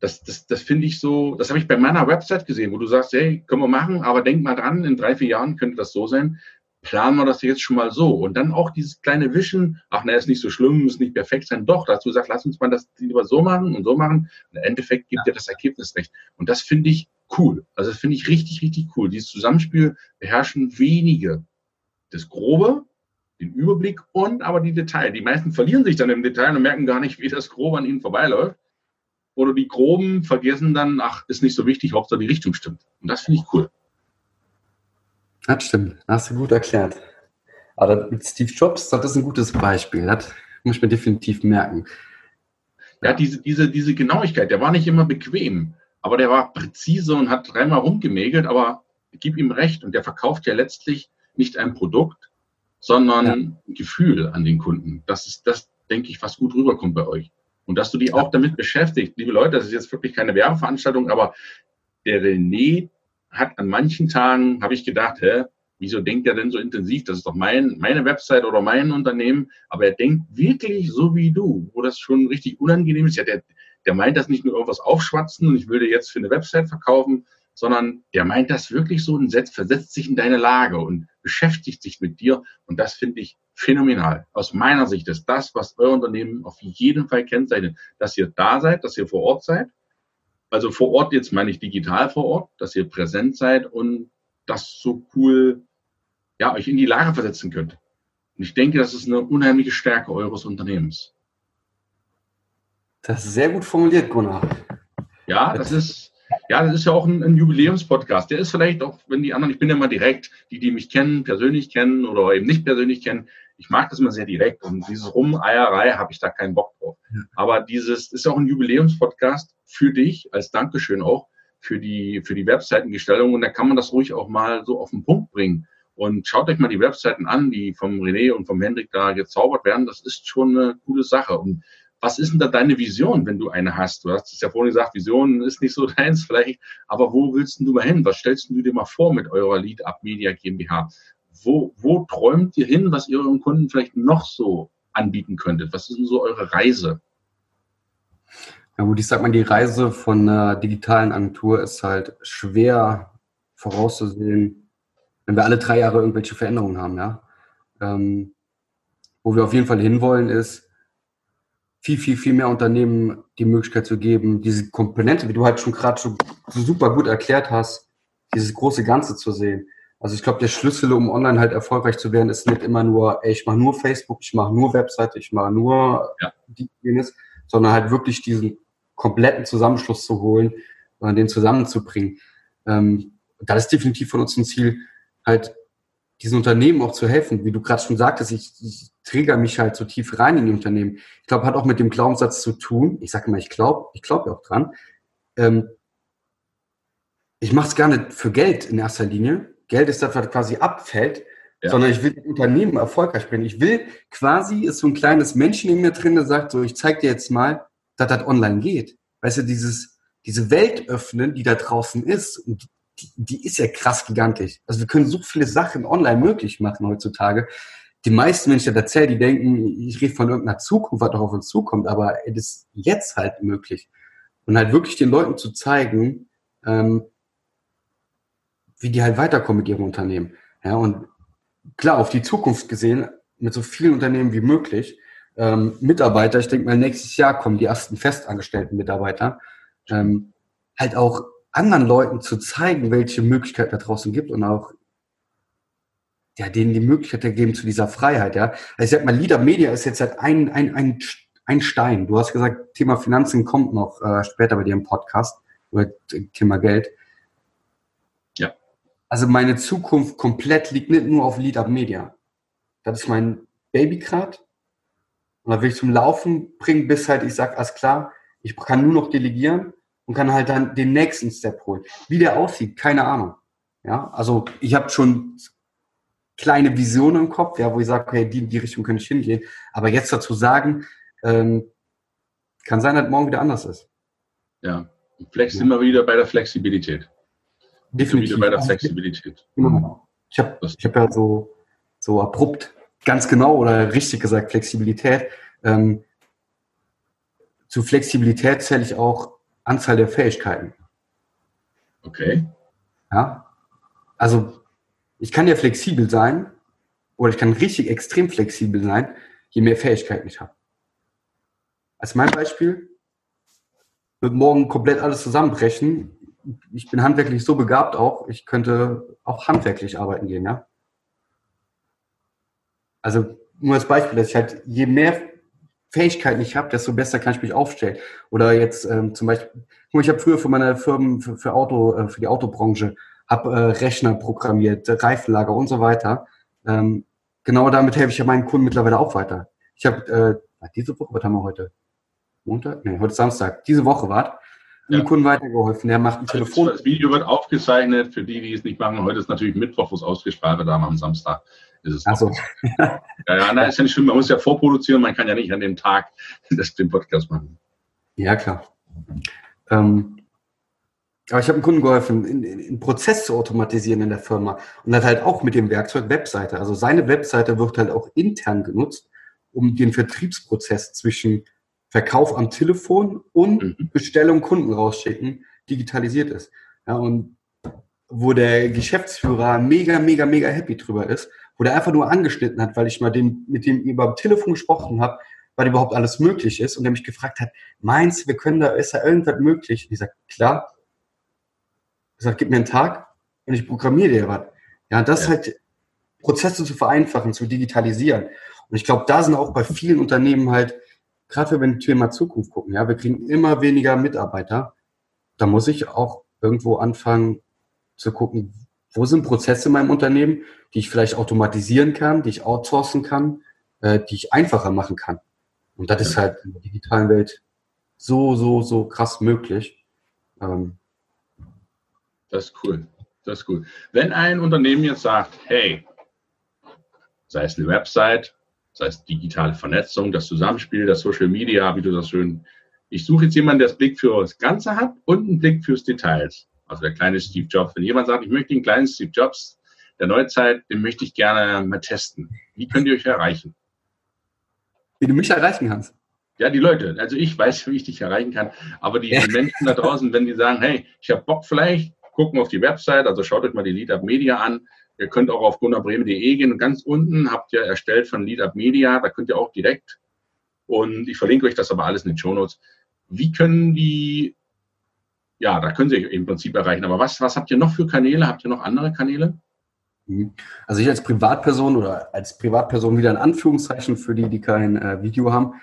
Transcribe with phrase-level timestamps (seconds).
[0.00, 2.86] Das, das, das finde ich so, das habe ich bei meiner Website gesehen, wo du
[2.86, 5.92] sagst, hey, können wir machen, aber denk mal dran, in drei, vier Jahren könnte das
[5.92, 6.38] so sein.
[6.82, 8.14] Planen wir das jetzt schon mal so.
[8.14, 11.48] Und dann auch dieses kleine Wischen, ach, na, ist nicht so schlimm, muss nicht perfekt
[11.48, 11.66] sein.
[11.66, 14.30] Doch, dazu sagt, lass uns mal das lieber so machen und so machen.
[14.50, 15.32] Und im Endeffekt gibt ja.
[15.32, 16.12] dir das Ergebnis recht.
[16.36, 17.66] Und das finde ich cool.
[17.74, 19.08] Also das finde ich richtig, richtig cool.
[19.08, 21.44] Dieses Zusammenspiel beherrschen wenige.
[22.10, 22.84] Das Grobe,
[23.40, 25.12] den Überblick und aber die Details.
[25.12, 27.86] Die meisten verlieren sich dann im Detail und merken gar nicht, wie das Grobe an
[27.86, 28.58] ihnen vorbeiläuft.
[29.36, 32.84] Oder die Groben vergessen dann, ach, ist nicht so wichtig, Hauptsache die Richtung stimmt.
[33.00, 33.70] Und das finde ich cool.
[35.46, 35.96] Das stimmt.
[36.08, 36.96] hast du gut erklärt.
[37.76, 40.06] Aber mit Steve Jobs, das ist ein gutes Beispiel.
[40.06, 40.34] Das
[40.64, 41.84] muss mir definitiv merken.
[43.02, 45.76] Ja, diese, diese, diese Genauigkeit, der war nicht immer bequem
[46.06, 50.46] aber der war präzise und hat dreimal rumgemägelt, aber gib ihm recht und der verkauft
[50.46, 52.30] ja letztlich nicht ein Produkt,
[52.78, 53.32] sondern ja.
[53.32, 55.02] ein Gefühl an den Kunden.
[55.06, 57.32] Das ist das, denke ich, was gut rüberkommt bei euch.
[57.66, 59.18] Und dass du dich auch damit beschäftigt.
[59.18, 61.34] Liebe Leute, das ist jetzt wirklich keine Werbeveranstaltung, aber
[62.04, 62.88] der René
[63.30, 65.44] hat an manchen Tagen, habe ich gedacht, hä,
[65.78, 67.04] wieso denkt er denn so intensiv?
[67.04, 69.50] Das ist doch mein, meine Website oder mein Unternehmen.
[69.68, 73.16] Aber er denkt wirklich so wie du, wo das schon richtig unangenehm ist.
[73.16, 73.42] Ja, der,
[73.84, 77.26] der meint das nicht nur irgendwas aufschwatzen und ich dir jetzt für eine Website verkaufen,
[77.54, 81.82] sondern der meint das wirklich so und setzt, versetzt sich in deine Lage und beschäftigt
[81.82, 82.42] sich mit dir.
[82.66, 84.26] Und das finde ich phänomenal.
[84.32, 88.60] Aus meiner Sicht ist das, was euer Unternehmen auf jeden Fall kennzeichnet, dass ihr da
[88.60, 89.68] seid, dass ihr vor Ort seid.
[90.50, 94.10] Also vor Ort, jetzt meine ich digital vor Ort, dass ihr präsent seid und
[94.44, 95.62] das so cool,
[96.38, 97.78] ja, euch in die Lage versetzen könnt.
[98.36, 101.14] Und ich denke, das ist eine unheimliche Stärke eures Unternehmens.
[103.02, 104.48] Das ist sehr gut formuliert, Gunnar.
[105.26, 106.12] Ja, das ist,
[106.48, 108.30] ja, das ist ja auch ein, ein Jubiläumspodcast.
[108.30, 110.90] Der ist vielleicht auch, wenn die anderen, ich bin ja mal direkt, die, die mich
[110.90, 113.28] kennen, persönlich kennen oder eben nicht persönlich kennen,
[113.58, 116.98] ich mag das immer sehr direkt und dieses Rumeierei habe ich da keinen Bock drauf.
[117.34, 121.28] Aber dieses ist auch ein Jubiläumspodcast für dich als Dankeschön auch
[121.60, 124.90] für die, für die Webseitengestaltung und da kann man das ruhig auch mal so auf
[124.90, 125.66] den Punkt bringen.
[125.94, 129.64] Und schaut euch mal die Webseiten an, die vom René und vom Hendrik da gezaubert
[129.64, 129.86] werden.
[129.86, 131.38] Das ist schon eine coole Sache.
[131.38, 131.64] Und
[132.00, 134.04] was ist denn da deine Vision, wenn du eine hast?
[134.04, 137.60] Du hast es ja vorhin gesagt, Vision ist nicht so deins vielleicht, aber wo willst
[137.60, 138.04] du mal hin?
[138.04, 140.88] Was stellst du dir mal vor mit eurer Lead Up Media GmbH?
[141.46, 145.72] Wo, wo träumt ihr hin, was ihr euren Kunden vielleicht noch so anbieten könntet?
[145.72, 147.00] Was ist denn so eure Reise?
[148.76, 153.12] Ja gut, ich sag mal, die Reise von einer digitalen Agentur ist halt schwer
[153.54, 154.68] vorauszusehen,
[155.24, 157.22] wenn wir alle drei Jahre irgendwelche Veränderungen haben, ja.
[157.80, 158.34] Ähm,
[159.22, 160.68] wo wir auf jeden Fall hinwollen, ist,
[161.80, 165.72] viel, viel, viel mehr Unternehmen die Möglichkeit zu geben, diese Komponente, wie du halt schon
[165.72, 166.18] gerade schon
[166.48, 167.88] super gut erklärt hast,
[168.34, 169.68] dieses große Ganze zu sehen.
[169.98, 173.24] Also ich glaube, der Schlüssel, um online halt erfolgreich zu werden, ist nicht immer nur,
[173.24, 176.32] ey, ich mache nur Facebook, ich mache nur Webseite, ich mache nur ja.
[176.82, 177.14] jenes,
[177.46, 178.58] sondern halt wirklich diesen
[178.94, 180.52] kompletten Zusammenschluss zu holen
[180.98, 182.18] und den zusammenzubringen.
[182.66, 184.78] Ähm, das ist definitiv von uns ein Ziel,
[185.24, 185.54] halt
[186.22, 187.44] diesen Unternehmen auch zu helfen.
[187.44, 190.52] Wie du gerade schon sagtest, ich, ich träger mich halt so tief rein in die
[190.52, 190.96] Unternehmen.
[191.20, 192.98] Ich glaube, hat auch mit dem Glaubenssatz zu tun.
[193.00, 194.72] Ich sage immer, ich glaube, ich glaube auch dran.
[195.36, 195.68] Ähm,
[197.40, 199.54] ich mache es gar nicht für Geld in erster Linie.
[199.68, 201.24] Geld ist das, was quasi abfällt,
[201.62, 201.70] ja.
[201.70, 203.44] sondern ich will das Unternehmen erfolgreich bringen.
[203.44, 206.76] Ich will quasi, ist so ein kleines Männchen in mir drin, der sagt so, ich
[206.76, 208.96] zeig dir jetzt mal, dass das online geht.
[209.22, 213.66] Weißt du, dieses, diese Welt öffnen, die da draußen ist, und die, die ist ja
[213.68, 214.60] krass gigantisch.
[214.66, 217.48] Also wir können so viele Sachen online möglich machen heutzutage.
[218.04, 221.20] Die meisten, wenn ich das erzähle, die denken, ich rede von irgendeiner Zukunft, was doch
[221.20, 223.88] auf uns zukommt, aber es ist jetzt halt möglich.
[224.44, 226.28] Und halt wirklich den Leuten zu zeigen,
[226.64, 227.04] ähm,
[228.78, 230.34] wie die halt weiterkommen mit ihrem Unternehmen.
[230.62, 231.06] Ja, und
[231.76, 233.08] klar, auf die Zukunft gesehen,
[233.38, 234.98] mit so vielen Unternehmen wie möglich,
[235.36, 239.40] ähm, Mitarbeiter, ich denke mal, nächstes Jahr kommen die ersten festangestellten Mitarbeiter,
[239.90, 240.32] ähm,
[240.78, 244.72] halt auch anderen Leuten zu zeigen, welche Möglichkeiten da draußen gibt und auch
[246.38, 248.52] ja, denen die Möglichkeit geben zu dieser Freiheit, ja.
[248.76, 250.98] Also ich sag mal, Leader Media ist jetzt halt ein, ein, ein,
[251.46, 252.06] ein Stein.
[252.06, 255.38] Du hast gesagt, Thema Finanzen kommt noch äh, später bei dir im Podcast
[255.70, 255.90] oder
[256.34, 256.88] Thema Geld.
[259.06, 259.10] Ja.
[259.10, 262.16] Also meine Zukunft komplett liegt nicht nur auf Lead Up Media.
[262.82, 264.04] Das ist mein Baby.
[265.42, 268.82] Und da will ich zum Laufen bringen, bis halt ich sag, alles klar, ich kann
[268.82, 269.72] nur noch delegieren
[270.06, 271.82] und kann halt dann den nächsten Step holen.
[272.08, 273.34] Wie der aussieht, keine Ahnung.
[273.82, 275.36] Ja, also ich habe schon
[276.36, 279.08] kleine Visionen im Kopf, ja, wo ich sage, okay, die in die Richtung könnte ich
[279.08, 279.42] hingehen.
[279.72, 280.86] Aber jetzt dazu sagen,
[281.22, 281.70] ähm,
[282.64, 283.88] kann sein, dass morgen wieder anders ist.
[284.62, 284.88] Ja,
[285.30, 287.08] vielleicht sind wir wieder bei der Flexibilität.
[287.96, 288.36] Definitiv.
[288.36, 289.46] Wieder bei der Flexibilität.
[289.54, 290.06] Genau.
[290.28, 291.54] Ich habe ich hab ja so,
[291.98, 292.74] so abrupt,
[293.04, 295.28] ganz genau oder richtig gesagt, Flexibilität.
[295.62, 296.04] Ähm,
[297.68, 300.74] zu Flexibilität zähle ich auch Anzahl der Fähigkeiten.
[302.02, 302.44] Okay.
[303.10, 303.46] Ja.
[304.16, 304.60] Also
[305.18, 306.50] ich kann ja flexibel sein
[307.16, 309.14] oder ich kann richtig extrem flexibel sein,
[309.50, 310.52] je mehr Fähigkeiten ich habe.
[311.98, 312.90] Als mein Beispiel
[314.20, 316.15] wird morgen komplett alles zusammenbrechen.
[316.72, 320.66] Ich bin handwerklich so begabt auch, ich könnte auch handwerklich arbeiten gehen, ja.
[323.02, 325.20] Also nur als Beispiel, dass ich halt je mehr
[325.90, 327.96] Fähigkeiten ich habe, desto besser kann ich mich aufstellen.
[328.30, 332.08] Oder jetzt ähm, zum Beispiel, ich habe früher für meine Firmen, für, für Auto, äh,
[332.08, 332.94] für die Autobranche,
[333.28, 336.26] habe äh, Rechner programmiert, Reifenlager und so weiter.
[336.66, 337.04] Ähm,
[337.44, 339.48] genau damit helfe ich ja meinen Kunden mittlerweile auch weiter.
[339.74, 341.72] Ich habe äh, diese Woche, was haben wir heute?
[342.44, 342.84] Montag?
[342.84, 343.64] Nee, heute Samstag.
[343.64, 344.40] Diese Woche war
[344.88, 344.98] ja.
[344.98, 345.88] dem Kunden weitergeholfen.
[345.88, 346.66] Der macht ein Telefon.
[346.66, 348.14] Das Video wird aufgezeichnet.
[348.14, 350.96] Für die, die es nicht machen, heute ist natürlich Mittwoch, wo es ausgestrahlt wird, am
[350.96, 351.42] Samstag
[351.82, 352.06] ist es.
[352.06, 352.30] Ach so.
[352.78, 354.06] ja, ja, nein, ist ja nicht schlimm.
[354.06, 355.02] Man muss ja vorproduzieren.
[355.02, 356.08] Man kann ja nicht an dem Tag
[356.50, 357.58] das, den Podcast machen.
[358.16, 358.64] Ja, klar.
[359.70, 360.16] Ähm,
[361.30, 365.04] aber ich habe einem Kunden geholfen, einen Prozess zu automatisieren in der Firma und hat
[365.04, 366.58] halt auch mit dem Werkzeug Webseite.
[366.58, 369.08] Also seine Webseite wird halt auch intern genutzt,
[369.52, 371.44] um den Vertriebsprozess zwischen
[371.96, 373.90] Verkauf am Telefon und mhm.
[373.90, 376.52] Bestellung Kunden rausschicken digitalisiert ist.
[376.86, 377.38] Ja, und
[378.10, 382.76] wo der Geschäftsführer mega, mega, mega happy drüber ist, wo der einfach nur angeschnitten hat,
[382.76, 385.18] weil ich mal dem, mit dem über dem Telefon gesprochen habe,
[385.56, 387.48] was überhaupt alles möglich ist und der mich gefragt hat,
[387.80, 389.86] meinst du, wir können da, ist da irgendwas möglich?
[389.86, 390.70] Und ich sage, klar.
[392.18, 393.06] Ich sage, gib mir einen Tag
[393.46, 394.42] und ich programmiere dir was.
[394.90, 395.28] Ja, das ja.
[395.30, 395.58] halt
[396.20, 398.24] Prozesse zu vereinfachen, zu digitalisieren.
[398.68, 400.78] Und ich glaube, da sind auch bei vielen Unternehmen halt,
[401.28, 404.74] gerade wenn wir in Thema Zukunft gucken, ja, wir kriegen immer weniger Mitarbeiter.
[405.36, 407.42] Da muss ich auch irgendwo anfangen
[407.96, 408.52] zu gucken,
[408.92, 413.42] wo sind Prozesse in meinem Unternehmen, die ich vielleicht automatisieren kann, die ich outsourcen kann,
[413.80, 415.20] äh, die ich einfacher machen kann.
[415.76, 417.42] Und das ist halt in der digitalen Welt
[417.96, 419.84] so, so, so krass möglich.
[420.40, 420.78] Ähm,
[422.30, 422.86] das ist cool.
[423.24, 423.66] Das ist cool.
[423.92, 425.86] Wenn ein Unternehmen jetzt sagt, hey,
[427.26, 428.34] sei es eine Website,
[428.76, 432.44] sei es digitale Vernetzung, das Zusammenspiel, das Social Media, wie du das schön,
[432.90, 435.82] ich suche jetzt jemanden, der das Blick für das Ganze hat und einen Blick fürs
[435.82, 436.46] Details.
[436.66, 437.74] Also der kleine Steve Jobs.
[437.74, 439.58] Wenn jemand sagt, ich möchte den kleinen Steve Jobs
[439.98, 442.28] der Neuzeit, den möchte ich gerne mal testen.
[442.54, 443.54] Wie könnt ihr euch erreichen?
[445.00, 445.94] Wie du mich erreichen kannst.
[446.38, 446.96] Ja, die Leute.
[446.98, 448.50] Also ich weiß, wie ich dich erreichen kann.
[448.80, 449.26] Aber die, ja.
[449.30, 453.06] Menschen da draußen, wenn die sagen, hey, ich habe Bock vielleicht, gucken auf die Website,
[453.06, 454.68] also schaut euch mal die Lead Up Media an.
[454.98, 458.98] Ihr könnt auch auf gunnerbreme.de gehen und ganz unten habt ihr erstellt von Lead Media,
[459.00, 459.98] da könnt ihr auch direkt
[460.66, 462.58] und ich verlinke euch das aber alles in den Show Notes.
[463.08, 464.36] Wie können die,
[465.38, 466.84] ja, da können sie im Prinzip erreichen.
[466.84, 468.26] Aber was, was habt ihr noch für Kanäle?
[468.26, 469.38] Habt ihr noch andere Kanäle?
[470.06, 470.32] Mhm.
[470.66, 475.02] Also ich als Privatperson oder als Privatperson wieder in Anführungszeichen für die, die kein äh,
[475.02, 475.54] Video haben.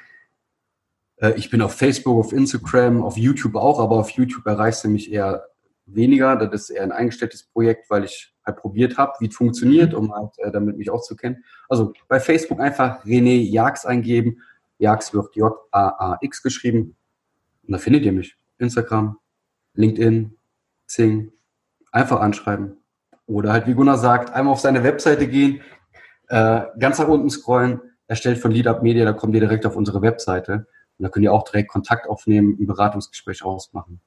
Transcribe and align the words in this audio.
Äh, 1.18 1.34
ich 1.36 1.50
bin 1.50 1.62
auf 1.62 1.76
Facebook, 1.76 2.26
auf 2.26 2.34
Instagram, 2.34 3.04
auf 3.04 3.18
YouTube 3.18 3.56
auch, 3.56 3.80
aber 3.80 3.98
auf 3.98 4.12
YouTube 4.12 4.46
erreichst 4.46 4.86
du 4.86 4.90
mich 4.90 5.12
eher 5.12 5.46
weniger. 5.86 6.36
Das 6.36 6.64
ist 6.64 6.70
eher 6.70 6.84
ein 6.84 6.92
eingestelltes 6.92 7.44
Projekt, 7.44 7.90
weil 7.90 8.04
ich 8.04 8.34
halt 8.46 8.58
probiert 8.58 8.98
habe, 8.98 9.14
wie 9.20 9.28
es 9.28 9.36
funktioniert, 9.36 9.94
um 9.94 10.14
halt 10.14 10.32
äh, 10.38 10.52
damit 10.52 10.78
mich 10.78 10.90
auch 10.90 11.02
zu 11.02 11.16
kennen. 11.16 11.44
Also 11.70 11.94
bei 12.08 12.20
Facebook 12.20 12.60
einfach 12.60 13.06
René 13.06 13.50
Jax 13.50 13.86
eingeben. 13.86 14.42
Jax 14.80 15.14
wird 15.14 15.36
J-A-A-X 15.36 16.44
geschrieben. 16.44 16.96
Und 17.66 17.72
da 17.72 17.78
findet 17.78 18.04
ihr 18.04 18.12
mich. 18.12 18.38
Instagram, 18.58 19.18
LinkedIn, 19.76 20.38
Zing. 20.88 21.32
Einfach 21.92 22.20
anschreiben. 22.20 22.78
Oder 23.26 23.54
halt, 23.54 23.68
wie 23.68 23.74
Gunnar 23.74 23.98
sagt, 23.98 24.34
einmal 24.34 24.54
auf 24.54 24.60
seine 24.60 24.84
Webseite 24.84 25.28
gehen, 25.28 25.62
äh, 26.28 26.64
ganz 26.80 27.00
nach 27.00 27.08
unten 27.08 27.30
scrollen, 27.30 27.80
erstellt 28.08 28.40
von 28.40 28.52
Lead 28.52 28.68
Up 28.68 28.84
Media, 28.84 29.06
da 29.06 29.14
kommt 29.14 29.34
ihr 29.36 29.40
direkt 29.40 29.66
auf 29.66 29.76
unsere 29.76 30.02
Webseite. 30.02 30.68
Und 30.98 31.04
da 31.04 31.10
könnt 31.10 31.24
ihr 31.24 31.34
auch 31.34 31.44
direkt 31.44 31.70
Kontakt 31.70 32.08
aufnehmen, 32.10 32.58
ein 32.60 32.68
Beratungsgespräch 32.68 33.44
ausmachen. 33.44 34.02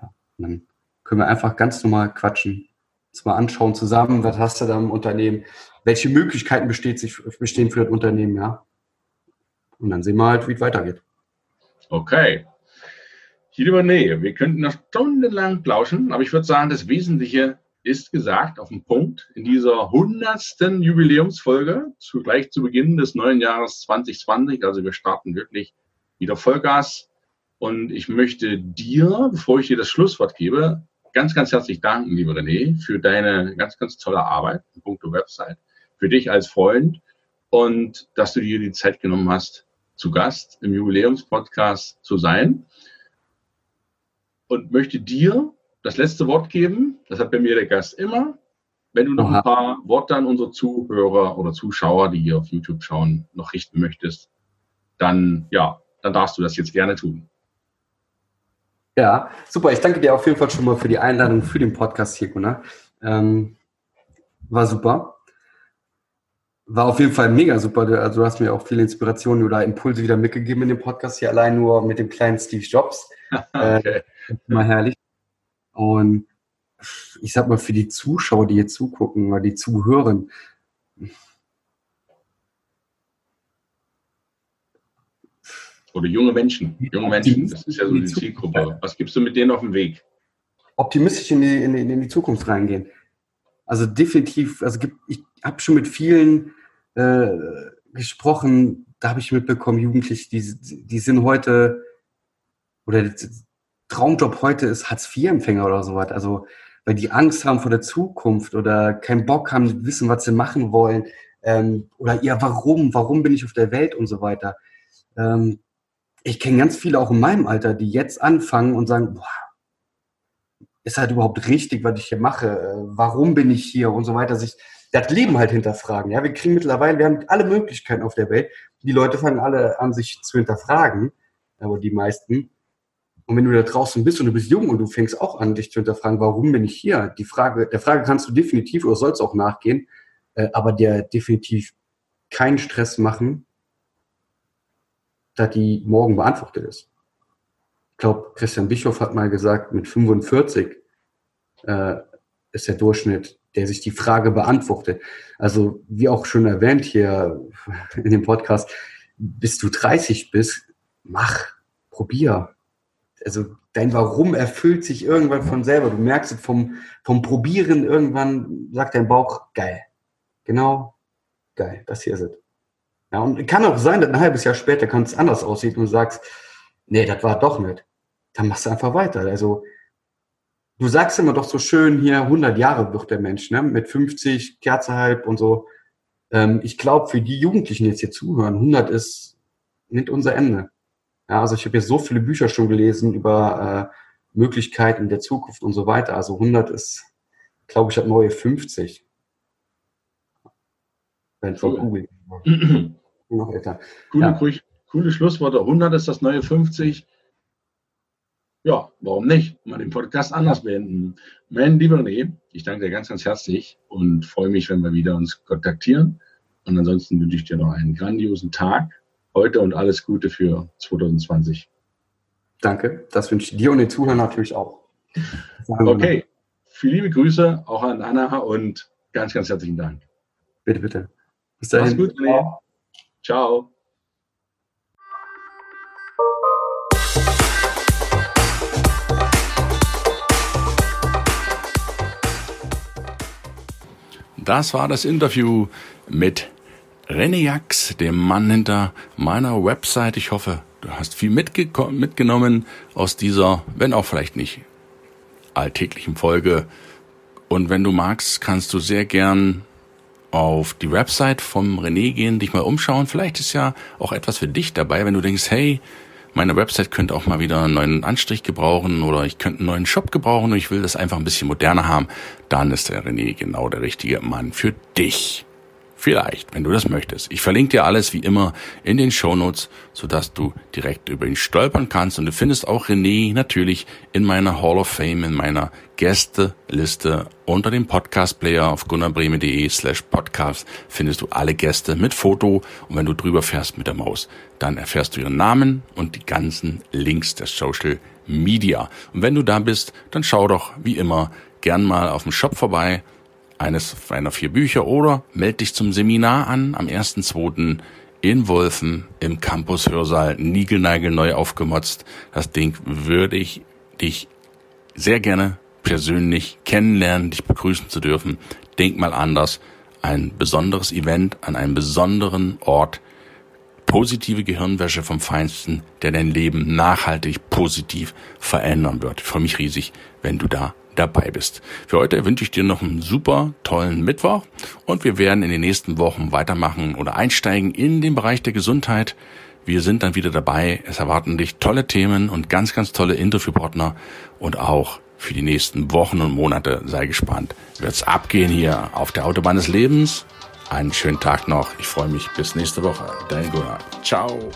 Ja, 0.00 0.14
und 0.38 0.42
dann 0.42 0.66
können 1.04 1.20
wir 1.20 1.28
einfach 1.28 1.56
ganz 1.56 1.84
normal 1.84 2.12
quatschen, 2.12 2.68
uns 3.12 3.24
mal 3.24 3.36
anschauen 3.36 3.74
zusammen, 3.74 4.24
was 4.24 4.38
hast 4.38 4.60
du 4.60 4.66
da 4.66 4.76
im 4.76 4.90
Unternehmen, 4.90 5.44
welche 5.84 6.08
Möglichkeiten 6.08 6.66
besteht 6.66 6.98
sich, 6.98 7.16
bestehen 7.38 7.70
für 7.70 7.84
das 7.84 7.92
Unternehmen, 7.92 8.36
ja. 8.36 8.64
Und 9.78 9.90
dann 9.90 10.02
sehen 10.02 10.16
wir 10.16 10.26
halt, 10.26 10.48
wie 10.48 10.54
es 10.54 10.60
weitergeht. 10.60 11.02
Okay. 11.90 12.46
Hier 13.50 13.68
über 13.68 13.82
Nähe. 13.82 14.22
Wir 14.22 14.34
könnten 14.34 14.62
noch 14.62 14.74
stundenlang 14.88 15.62
plauschen, 15.62 16.12
aber 16.12 16.22
ich 16.22 16.32
würde 16.32 16.46
sagen, 16.46 16.70
das 16.70 16.88
Wesentliche 16.88 17.58
ist 17.84 18.10
gesagt 18.10 18.58
auf 18.58 18.70
den 18.70 18.82
Punkt 18.82 19.30
in 19.34 19.44
dieser 19.44 19.90
hundertsten 19.90 20.82
Jubiläumsfolge, 20.82 21.92
zugleich 21.98 22.50
zu 22.50 22.62
Beginn 22.62 22.96
des 22.96 23.14
neuen 23.14 23.40
Jahres 23.40 23.80
2020. 23.82 24.64
Also 24.64 24.82
wir 24.82 24.94
starten 24.94 25.34
wirklich 25.34 25.74
wieder 26.18 26.34
Vollgas. 26.34 27.10
Und 27.58 27.92
ich 27.92 28.08
möchte 28.08 28.58
dir, 28.58 29.28
bevor 29.30 29.60
ich 29.60 29.68
dir 29.68 29.76
das 29.76 29.90
Schlusswort 29.90 30.34
gebe, 30.34 30.86
ganz, 31.14 31.34
ganz 31.34 31.52
herzlich 31.52 31.80
danken, 31.80 32.14
liebe 32.14 32.32
René, 32.32 32.78
für 32.84 32.98
deine 32.98 33.56
ganz, 33.56 33.78
ganz 33.78 33.96
tolle 33.96 34.22
Arbeit 34.22 34.62
in 34.74 34.82
puncto 34.82 35.10
Website, 35.12 35.56
für 35.96 36.08
dich 36.08 36.30
als 36.30 36.48
Freund 36.48 37.00
und 37.50 38.08
dass 38.16 38.34
du 38.34 38.40
dir 38.40 38.58
die 38.58 38.72
Zeit 38.72 39.00
genommen 39.00 39.30
hast, 39.30 39.66
zu 39.94 40.10
Gast 40.10 40.58
im 40.60 40.74
Jubiläumspodcast 40.74 42.04
zu 42.04 42.18
sein. 42.18 42.66
Und 44.48 44.72
möchte 44.72 45.00
dir 45.00 45.54
das 45.82 45.96
letzte 45.96 46.26
Wort 46.26 46.50
geben. 46.50 46.98
Das 47.08 47.18
hat 47.20 47.30
bei 47.30 47.38
mir 47.38 47.54
der 47.54 47.66
Gast 47.66 47.94
immer. 47.94 48.36
Wenn 48.92 49.06
du 49.06 49.14
noch 49.14 49.30
ein 49.30 49.42
paar 49.42 49.78
Worte 49.84 50.14
an 50.14 50.26
unsere 50.26 50.50
Zuhörer 50.50 51.38
oder 51.38 51.52
Zuschauer, 51.52 52.10
die 52.10 52.18
hier 52.18 52.38
auf 52.38 52.48
YouTube 52.48 52.82
schauen, 52.82 53.26
noch 53.32 53.52
richten 53.52 53.80
möchtest, 53.80 54.30
dann 54.98 55.46
ja, 55.50 55.80
dann 56.02 56.12
darfst 56.12 56.38
du 56.38 56.42
das 56.42 56.56
jetzt 56.56 56.72
gerne 56.72 56.94
tun. 56.94 57.28
Ja, 58.96 59.30
super. 59.48 59.72
Ich 59.72 59.80
danke 59.80 60.00
dir 60.00 60.14
auf 60.14 60.24
jeden 60.26 60.38
Fall 60.38 60.50
schon 60.50 60.64
mal 60.64 60.76
für 60.76 60.88
die 60.88 60.98
Einladung 60.98 61.42
für 61.42 61.58
den 61.58 61.72
Podcast 61.72 62.16
hier, 62.16 62.28
Gunnar. 62.28 62.62
Ähm, 63.02 63.56
war 64.48 64.66
super. 64.66 65.16
War 66.66 66.86
auf 66.86 67.00
jeden 67.00 67.12
Fall 67.12 67.28
mega 67.28 67.58
super. 67.58 67.88
Also 68.00 68.20
du 68.20 68.26
hast 68.26 68.40
mir 68.40 68.52
auch 68.52 68.66
viele 68.66 68.82
Inspirationen 68.82 69.44
oder 69.44 69.64
Impulse 69.64 70.02
wieder 70.02 70.16
mitgegeben 70.16 70.62
in 70.62 70.68
dem 70.68 70.80
Podcast 70.80 71.18
hier, 71.18 71.30
allein 71.30 71.56
nur 71.56 71.82
mit 71.82 71.98
dem 71.98 72.08
kleinen 72.08 72.38
Steve 72.38 72.64
Jobs. 72.64 73.10
okay. 73.52 74.02
Äh, 74.28 74.34
mal 74.46 74.64
herrlich. 74.64 74.94
Und 75.72 76.28
ich 77.20 77.32
sag 77.32 77.48
mal, 77.48 77.58
für 77.58 77.72
die 77.72 77.88
Zuschauer, 77.88 78.46
die 78.46 78.54
hier 78.54 78.66
zugucken 78.66 79.32
oder 79.32 79.40
die 79.40 79.54
zuhören, 79.54 80.30
Oder 85.94 86.08
junge 86.08 86.32
Menschen. 86.32 86.76
Junge 86.92 87.08
Menschen, 87.08 87.48
das 87.48 87.62
ist 87.62 87.78
ja 87.78 87.86
so 87.86 87.94
die 87.94 88.04
Zielgruppe. 88.04 88.78
Was 88.80 88.96
gibst 88.96 89.14
du 89.14 89.20
mit 89.20 89.36
denen 89.36 89.52
auf 89.52 89.60
den 89.60 89.72
Weg? 89.72 90.04
Optimistisch 90.76 91.30
in 91.30 91.40
die, 91.40 91.62
in 91.62 91.72
die, 91.72 91.80
in 91.80 92.00
die 92.00 92.08
Zukunft 92.08 92.46
reingehen. 92.48 92.90
Also 93.64 93.86
definitiv, 93.86 94.60
also 94.62 94.78
ich 95.06 95.22
habe 95.42 95.60
schon 95.60 95.76
mit 95.76 95.86
vielen 95.86 96.52
äh, 96.96 97.28
gesprochen, 97.92 98.86
da 98.98 99.10
habe 99.10 99.20
ich 99.20 99.30
mitbekommen, 99.30 99.78
Jugendliche, 99.78 100.28
die, 100.28 100.84
die 100.84 100.98
sind 100.98 101.22
heute, 101.22 101.82
oder 102.86 103.08
Traumjob 103.88 104.42
heute 104.42 104.66
ist 104.66 104.90
Hartz-IV-Empfänger 104.90 105.64
oder 105.64 105.84
sowas. 105.84 106.10
Also, 106.10 106.46
weil 106.84 106.96
die 106.96 107.12
Angst 107.12 107.44
haben 107.44 107.60
vor 107.60 107.70
der 107.70 107.80
Zukunft 107.80 108.54
oder 108.54 108.94
keinen 108.94 109.26
Bock 109.26 109.52
haben, 109.52 109.86
wissen, 109.86 110.08
was 110.08 110.24
sie 110.24 110.32
machen 110.32 110.72
wollen. 110.72 111.06
Ähm, 111.42 111.88
oder 111.98 112.22
ja, 112.24 112.40
warum? 112.42 112.92
Warum 112.92 113.22
bin 113.22 113.32
ich 113.32 113.44
auf 113.44 113.52
der 113.52 113.70
Welt 113.70 113.94
und 113.94 114.06
so 114.08 114.20
weiter. 114.20 114.56
Ähm, 115.16 115.60
ich 116.24 116.40
kenne 116.40 116.58
ganz 116.58 116.76
viele 116.76 116.98
auch 116.98 117.10
in 117.10 117.20
meinem 117.20 117.46
Alter, 117.46 117.74
die 117.74 117.90
jetzt 117.90 118.20
anfangen 118.20 118.74
und 118.74 118.86
sagen, 118.86 119.14
boah, 119.14 119.28
ist 120.82 120.96
halt 120.96 121.10
überhaupt 121.10 121.46
richtig, 121.48 121.84
was 121.84 122.00
ich 122.00 122.06
hier 122.06 122.18
mache? 122.18 122.82
Warum 122.86 123.34
bin 123.34 123.50
ich 123.50 123.64
hier 123.64 123.92
und 123.92 124.04
so 124.04 124.14
weiter? 124.14 124.36
Sich 124.36 124.56
das 124.90 125.10
Leben 125.10 125.38
halt 125.38 125.50
hinterfragen. 125.50 126.10
Ja, 126.12 126.22
wir 126.22 126.32
kriegen 126.32 126.54
mittlerweile, 126.54 126.98
wir 126.98 127.06
haben 127.06 127.24
alle 127.28 127.44
Möglichkeiten 127.44 128.02
auf 128.02 128.14
der 128.14 128.30
Welt. 128.30 128.50
Die 128.82 128.92
Leute 128.92 129.18
fangen 129.18 129.38
alle 129.38 129.80
an, 129.80 129.92
sich 129.92 130.20
zu 130.22 130.38
hinterfragen, 130.38 131.12
aber 131.58 131.78
die 131.78 131.90
meisten. 131.90 132.50
Und 133.26 133.36
wenn 133.36 133.44
du 133.44 133.52
da 133.52 133.62
draußen 133.62 134.04
bist 134.04 134.20
und 134.20 134.26
du 134.26 134.32
bist 134.32 134.50
jung 134.50 134.68
und 134.68 134.78
du 134.78 134.86
fängst 134.86 135.20
auch 135.20 135.40
an, 135.40 135.54
dich 135.54 135.72
zu 135.72 135.80
hinterfragen, 135.80 136.20
warum 136.20 136.52
bin 136.52 136.64
ich 136.64 136.76
hier? 136.76 137.14
Die 137.18 137.24
Frage, 137.24 137.66
der 137.66 137.80
Frage 137.80 138.02
kannst 138.02 138.28
du 138.28 138.32
definitiv 138.32 138.84
oder 138.84 138.96
sollst 138.96 139.20
auch 139.20 139.34
nachgehen, 139.34 139.88
äh, 140.34 140.48
aber 140.52 140.72
der 140.72 141.02
definitiv 141.02 141.72
keinen 142.30 142.58
Stress 142.58 142.98
machen, 142.98 143.46
da 145.34 145.46
die 145.46 145.82
morgen 145.86 146.16
beantwortet 146.16 146.64
ist. 146.64 146.90
Ich 147.92 147.98
glaube, 147.98 148.32
Christian 148.34 148.68
Bischof 148.68 149.00
hat 149.00 149.14
mal 149.14 149.30
gesagt, 149.30 149.72
mit 149.72 149.86
45 149.86 150.76
äh, 151.64 151.96
ist 152.52 152.68
der 152.68 152.74
Durchschnitt, 152.74 153.38
der 153.54 153.66
sich 153.66 153.80
die 153.80 153.90
Frage 153.90 154.30
beantwortet. 154.30 155.02
Also 155.38 155.82
wie 155.88 156.08
auch 156.08 156.26
schon 156.26 156.46
erwähnt 156.46 156.84
hier 156.84 157.40
in 157.96 158.10
dem 158.10 158.22
Podcast, 158.22 158.70
bis 159.16 159.58
du 159.58 159.68
30 159.68 160.30
bist, 160.30 160.72
mach, 161.02 161.54
probier. 161.90 162.54
Also 163.24 163.56
dein 163.72 163.92
Warum 163.92 164.34
erfüllt 164.34 164.84
sich 164.84 165.04
irgendwann 165.04 165.42
von 165.42 165.64
selber. 165.64 165.90
Du 165.90 165.96
merkst 165.96 166.32
es 166.32 166.40
vom, 166.40 166.76
vom 167.04 167.22
Probieren 167.22 167.84
irgendwann, 167.84 168.68
sagt 168.72 168.94
dein 168.94 169.08
Bauch, 169.08 169.52
geil. 169.54 169.82
Genau, 170.44 170.94
geil, 171.54 171.82
das 171.86 172.02
hier 172.02 172.14
ist 172.14 172.20
es. 172.20 172.43
Ja, 173.14 173.20
und 173.20 173.46
kann 173.46 173.64
auch 173.64 173.78
sein, 173.78 174.00
dass 174.00 174.10
ein 174.10 174.18
halbes 174.18 174.42
Jahr 174.42 174.56
später 174.56 174.88
kann 174.88 175.04
es 175.04 175.14
anders 175.16 175.44
aussehen 175.44 175.76
und 175.76 175.82
du 175.82 175.86
sagst, 175.86 176.20
nee, 176.86 177.06
das 177.06 177.22
war 177.22 177.38
doch 177.38 177.60
nicht. 177.60 177.86
Dann 178.32 178.48
machst 178.48 178.66
du 178.66 178.70
einfach 178.70 178.92
weiter. 178.92 179.20
Also, 179.20 179.62
du 180.80 180.88
sagst 180.88 181.20
immer 181.20 181.32
doch 181.32 181.44
so 181.44 181.60
schön 181.60 182.00
hier, 182.00 182.22
100 182.22 182.58
Jahre 182.58 182.92
wird 182.92 183.12
der 183.12 183.20
Mensch, 183.20 183.52
ne? 183.52 183.62
mit 183.62 183.86
50, 183.86 184.58
Kerze 184.58 184.94
halb 184.94 185.28
und 185.28 185.36
so. 185.36 185.68
Ähm, 186.32 186.58
ich 186.64 186.76
glaube, 186.76 187.06
für 187.06 187.20
die 187.20 187.38
Jugendlichen, 187.38 187.84
die 187.84 187.90
jetzt 187.90 188.00
hier 188.00 188.10
zuhören, 188.10 188.54
100 188.54 188.90
ist 188.90 189.38
nicht 189.88 190.10
unser 190.10 190.34
Ende. 190.34 190.70
Ja, 191.30 191.40
also 191.40 191.54
ich 191.54 191.64
habe 191.66 191.76
jetzt 191.76 191.86
so 191.86 192.00
viele 192.00 192.18
Bücher 192.18 192.48
schon 192.48 192.68
gelesen 192.68 193.14
über 193.14 193.92
äh, 193.92 193.96
Möglichkeiten 194.32 195.08
der 195.08 195.20
Zukunft 195.20 195.62
und 195.62 195.72
so 195.72 195.86
weiter. 195.86 196.16
Also 196.16 196.34
100 196.34 196.68
ist, 196.70 197.04
glaube 197.68 197.92
ich, 197.92 197.94
das 197.94 198.06
neue 198.06 198.30
50. 198.30 199.06
Wenn 201.40 201.54
von 201.54 201.76
Google. 201.78 202.08
Noch 203.36 203.52
älter. 203.52 203.80
Coole, 204.10 204.26
ja. 204.26 204.60
coole 204.86 205.10
Schlussworte. 205.10 205.60
100 205.60 205.94
ist 205.94 206.08
das 206.08 206.22
neue 206.22 206.42
50. 206.42 207.06
Ja, 208.62 208.90
warum 209.00 209.26
nicht? 209.26 209.64
Mal 209.66 209.78
den 209.78 209.90
Podcast 209.90 210.32
anders 210.32 210.62
beenden. 210.62 211.16
Mein 211.50 211.78
lieber 211.78 211.98
René, 211.98 212.32
ich 212.52 212.62
danke 212.62 212.86
dir 212.86 212.90
ganz, 212.90 213.08
ganz 213.08 213.24
herzlich 213.24 213.78
und 213.88 214.24
freue 214.24 214.48
mich, 214.48 214.70
wenn 214.70 214.80
wir 214.80 214.92
wieder 214.92 215.16
uns 215.16 215.44
kontaktieren. 215.44 216.20
Und 216.64 216.78
ansonsten 216.78 217.20
wünsche 217.20 217.36
ich 217.36 217.44
dir 217.44 217.58
noch 217.58 217.72
einen 217.72 217.94
grandiosen 217.94 218.50
Tag 218.50 218.90
heute 219.34 219.60
und 219.60 219.74
alles 219.74 220.04
Gute 220.04 220.30
für 220.30 220.70
2020. 220.78 221.68
Danke, 222.62 223.06
das 223.10 223.30
wünsche 223.30 223.52
ich 223.52 223.58
dir 223.58 223.70
und 223.70 223.78
den 223.78 223.90
Zuhörern 223.90 224.16
natürlich 224.16 224.54
auch. 224.54 224.80
Okay, 225.68 226.24
viele 226.64 226.94
liebe 226.94 227.10
Grüße 227.10 227.64
auch 227.66 227.82
an 227.82 228.00
Anna 228.00 228.38
und 228.38 228.90
ganz, 229.12 229.34
ganz 229.34 229.50
herzlichen 229.50 229.76
Dank. 229.76 230.02
Bitte, 230.64 230.80
bitte. 230.80 231.10
Bis 231.60 231.68
dahin. 231.68 231.88
Mach's 231.88 231.96
gut, 231.96 232.16
Ciao. 232.16 232.63
Ciao. 233.24 233.70
Das 244.36 244.74
war 244.74 244.88
das 244.88 245.06
Interview 245.06 245.68
mit 246.06 246.50
René 247.08 247.36
Jax, 247.36 247.96
dem 247.96 248.14
Mann 248.18 248.50
hinter 248.50 248.92
meiner 249.16 249.64
Website. 249.64 250.18
Ich 250.18 250.30
hoffe, 250.30 250.62
du 250.82 250.90
hast 250.90 251.14
viel 251.14 251.30
mitgenommen 251.30 252.66
aus 252.92 253.16
dieser, 253.16 253.64
wenn 253.74 253.94
auch 253.94 254.04
vielleicht 254.04 254.36
nicht 254.36 254.60
alltäglichen 255.54 256.16
Folge. 256.16 256.66
Und 257.48 257.70
wenn 257.70 257.84
du 257.84 257.90
magst, 257.90 258.42
kannst 258.42 258.74
du 258.74 258.80
sehr 258.80 259.06
gern 259.06 259.64
auf 260.34 260.74
die 260.74 260.90
Website 260.90 261.40
vom 261.40 261.78
René 261.78 262.12
gehen, 262.12 262.38
dich 262.38 262.52
mal 262.52 262.60
umschauen. 262.60 263.06
Vielleicht 263.06 263.40
ist 263.40 263.52
ja 263.52 263.74
auch 263.98 264.12
etwas 264.12 264.38
für 264.38 264.48
dich 264.48 264.72
dabei, 264.72 265.04
wenn 265.04 265.14
du 265.14 265.20
denkst, 265.20 265.50
hey, 265.50 265.80
meine 266.34 266.56
Website 266.56 266.90
könnte 266.90 267.14
auch 267.14 267.26
mal 267.26 267.38
wieder 267.38 267.62
einen 267.62 267.74
neuen 267.74 268.04
Anstrich 268.04 268.42
gebrauchen 268.42 269.02
oder 269.02 269.24
ich 269.24 269.38
könnte 269.38 269.60
einen 269.60 269.66
neuen 269.66 269.86
Shop 269.86 270.10
gebrauchen 270.10 270.50
und 270.52 270.58
ich 270.58 270.70
will 270.70 270.82
das 270.82 270.96
einfach 270.96 271.16
ein 271.16 271.24
bisschen 271.24 271.48
moderner 271.48 271.86
haben, 271.86 272.08
dann 272.48 272.72
ist 272.72 272.88
der 272.88 273.04
René 273.04 273.34
genau 273.34 273.68
der 273.68 273.82
richtige 273.82 274.20
Mann 274.20 274.52
für 274.52 274.74
dich. 274.96 275.46
Vielleicht, 276.04 276.54
wenn 276.54 276.64
du 276.64 276.70
das 276.70 276.86
möchtest. 276.86 277.32
Ich 277.32 277.40
verlinke 277.40 277.70
dir 277.70 277.84
alles 277.86 278.12
wie 278.12 278.18
immer 278.18 278.52
in 278.82 278.98
den 278.98 279.10
Shownotes, 279.10 279.70
sodass 279.94 280.34
du 280.34 280.52
direkt 280.76 281.08
über 281.08 281.24
ihn 281.24 281.34
stolpern 281.34 281.88
kannst. 281.88 282.18
Und 282.18 282.26
du 282.26 282.32
findest 282.32 282.68
auch 282.68 282.88
René 282.88 283.32
natürlich 283.32 283.86
in 284.12 284.22
meiner 284.22 284.60
Hall 284.60 284.76
of 284.76 284.86
Fame, 284.86 285.24
in 285.24 285.32
meiner 285.32 285.72
Gästeliste 285.96 287.30
unter 287.46 287.70
dem 287.70 287.86
Podcast-Player 287.86 288.70
auf 288.70 288.86
gunnarbreme.de 288.86 289.66
slash 289.70 290.02
podcast 290.02 290.68
findest 290.90 291.22
du 291.22 291.28
alle 291.30 291.54
Gäste 291.54 291.96
mit 291.96 292.12
Foto. 292.12 292.60
Und 292.90 292.96
wenn 292.96 293.06
du 293.06 293.14
drüber 293.14 293.40
fährst 293.40 293.78
mit 293.78 293.86
der 293.86 293.94
Maus, 293.94 294.28
dann 294.58 294.76
erfährst 294.76 295.16
du 295.16 295.22
ihren 295.22 295.38
Namen 295.38 295.84
und 295.94 296.16
die 296.16 296.26
ganzen 296.26 296.82
Links 296.92 297.34
der 297.34 297.46
Social 297.46 297.98
Media. 298.26 298.90
Und 299.14 299.22
wenn 299.22 299.34
du 299.34 299.42
da 299.42 299.58
bist, 299.58 299.94
dann 300.10 300.22
schau 300.22 300.48
doch 300.48 300.72
wie 300.82 300.98
immer 300.98 301.30
gern 301.62 301.82
mal 301.82 302.10
auf 302.10 302.24
dem 302.24 302.32
Shop 302.32 302.54
vorbei 302.58 303.02
eines 303.58 303.96
einer 304.10 304.30
vier 304.30 304.50
Bücher 304.50 304.86
oder 304.86 305.24
melde 305.32 305.58
dich 305.58 305.74
zum 305.74 305.92
Seminar 305.92 306.46
an 306.46 306.74
am 306.74 306.86
1.2. 306.86 307.78
in 308.20 308.48
Wolfen 308.48 309.06
im 309.20 309.40
Campus 309.40 309.88
Hörsaal 309.88 310.36
Nigelnagel 310.36 311.10
neu 311.10 311.34
aufgemotzt. 311.34 312.04
Das 312.32 312.50
Ding 312.50 312.76
würde 312.84 313.36
ich 313.36 313.62
dich 314.00 314.28
sehr 314.94 315.20
gerne 315.20 315.58
persönlich 315.82 316.58
kennenlernen, 316.64 317.30
dich 317.30 317.44
begrüßen 317.44 317.88
zu 317.88 318.00
dürfen. 318.00 318.38
Denk 318.78 318.98
mal 318.98 319.12
anders. 319.12 319.60
Ein 320.02 320.32
besonderes 320.36 320.92
Event 320.92 321.38
an 321.42 321.56
einem 321.56 321.74
besonderen 321.74 322.58
Ort. 322.60 323.00
Positive 323.86 324.44
Gehirnwäsche 324.44 325.02
vom 325.02 325.20
Feinsten, 325.20 325.82
der 326.02 326.10
dein 326.10 326.30
Leben 326.30 326.74
nachhaltig 326.74 327.48
positiv 327.50 328.14
verändern 328.38 329.02
wird. 329.02 329.20
Ich 329.20 329.26
freue 329.26 329.42
mich 329.42 329.58
riesig, 329.58 329.92
wenn 330.22 330.38
du 330.38 330.48
da 330.48 330.74
dabei 330.94 331.30
bist. 331.30 331.62
Für 331.86 331.98
heute 331.98 332.24
wünsche 332.24 332.44
ich 332.44 332.50
dir 332.50 332.64
noch 332.64 332.82
einen 332.82 333.02
super 333.02 333.52
tollen 333.62 334.02
Mittwoch 334.02 334.44
und 334.86 335.04
wir 335.04 335.18
werden 335.18 335.42
in 335.42 335.50
den 335.50 335.60
nächsten 335.60 335.98
Wochen 335.98 336.32
weitermachen 336.32 336.94
oder 336.94 337.16
einsteigen 337.16 337.72
in 337.72 338.00
den 338.00 338.14
Bereich 338.14 338.42
der 338.42 338.52
Gesundheit. 338.52 339.16
Wir 339.64 339.80
sind 339.80 340.02
dann 340.02 340.14
wieder 340.14 340.30
dabei. 340.30 340.82
Es 340.86 340.98
erwarten 340.98 341.38
dich 341.38 341.56
tolle 341.56 341.86
Themen 341.86 342.28
und 342.28 342.50
ganz, 342.50 342.74
ganz 342.74 342.92
tolle 342.92 343.14
Interviewpartner 343.14 343.96
und 344.38 344.58
auch 344.58 345.00
für 345.16 345.32
die 345.32 345.42
nächsten 345.42 345.90
Wochen 345.92 346.20
und 346.20 346.32
Monate. 346.32 346.82
Sei 346.84 347.06
gespannt. 347.06 347.54
Wird's 347.78 348.02
abgehen 348.02 348.50
hier 348.50 348.90
auf 348.92 349.12
der 349.12 349.24
Autobahn 349.24 349.56
des 349.56 349.68
Lebens. 349.68 350.26
Einen 350.68 350.92
schönen 350.92 351.20
Tag 351.20 351.48
noch. 351.48 351.70
Ich 351.78 351.86
freue 351.86 352.08
mich. 352.08 352.28
Bis 352.36 352.54
nächste 352.54 352.82
Woche. 352.82 353.06
Dein 353.28 353.50
Gunnar. 353.50 353.78
Ciao. 354.02 354.50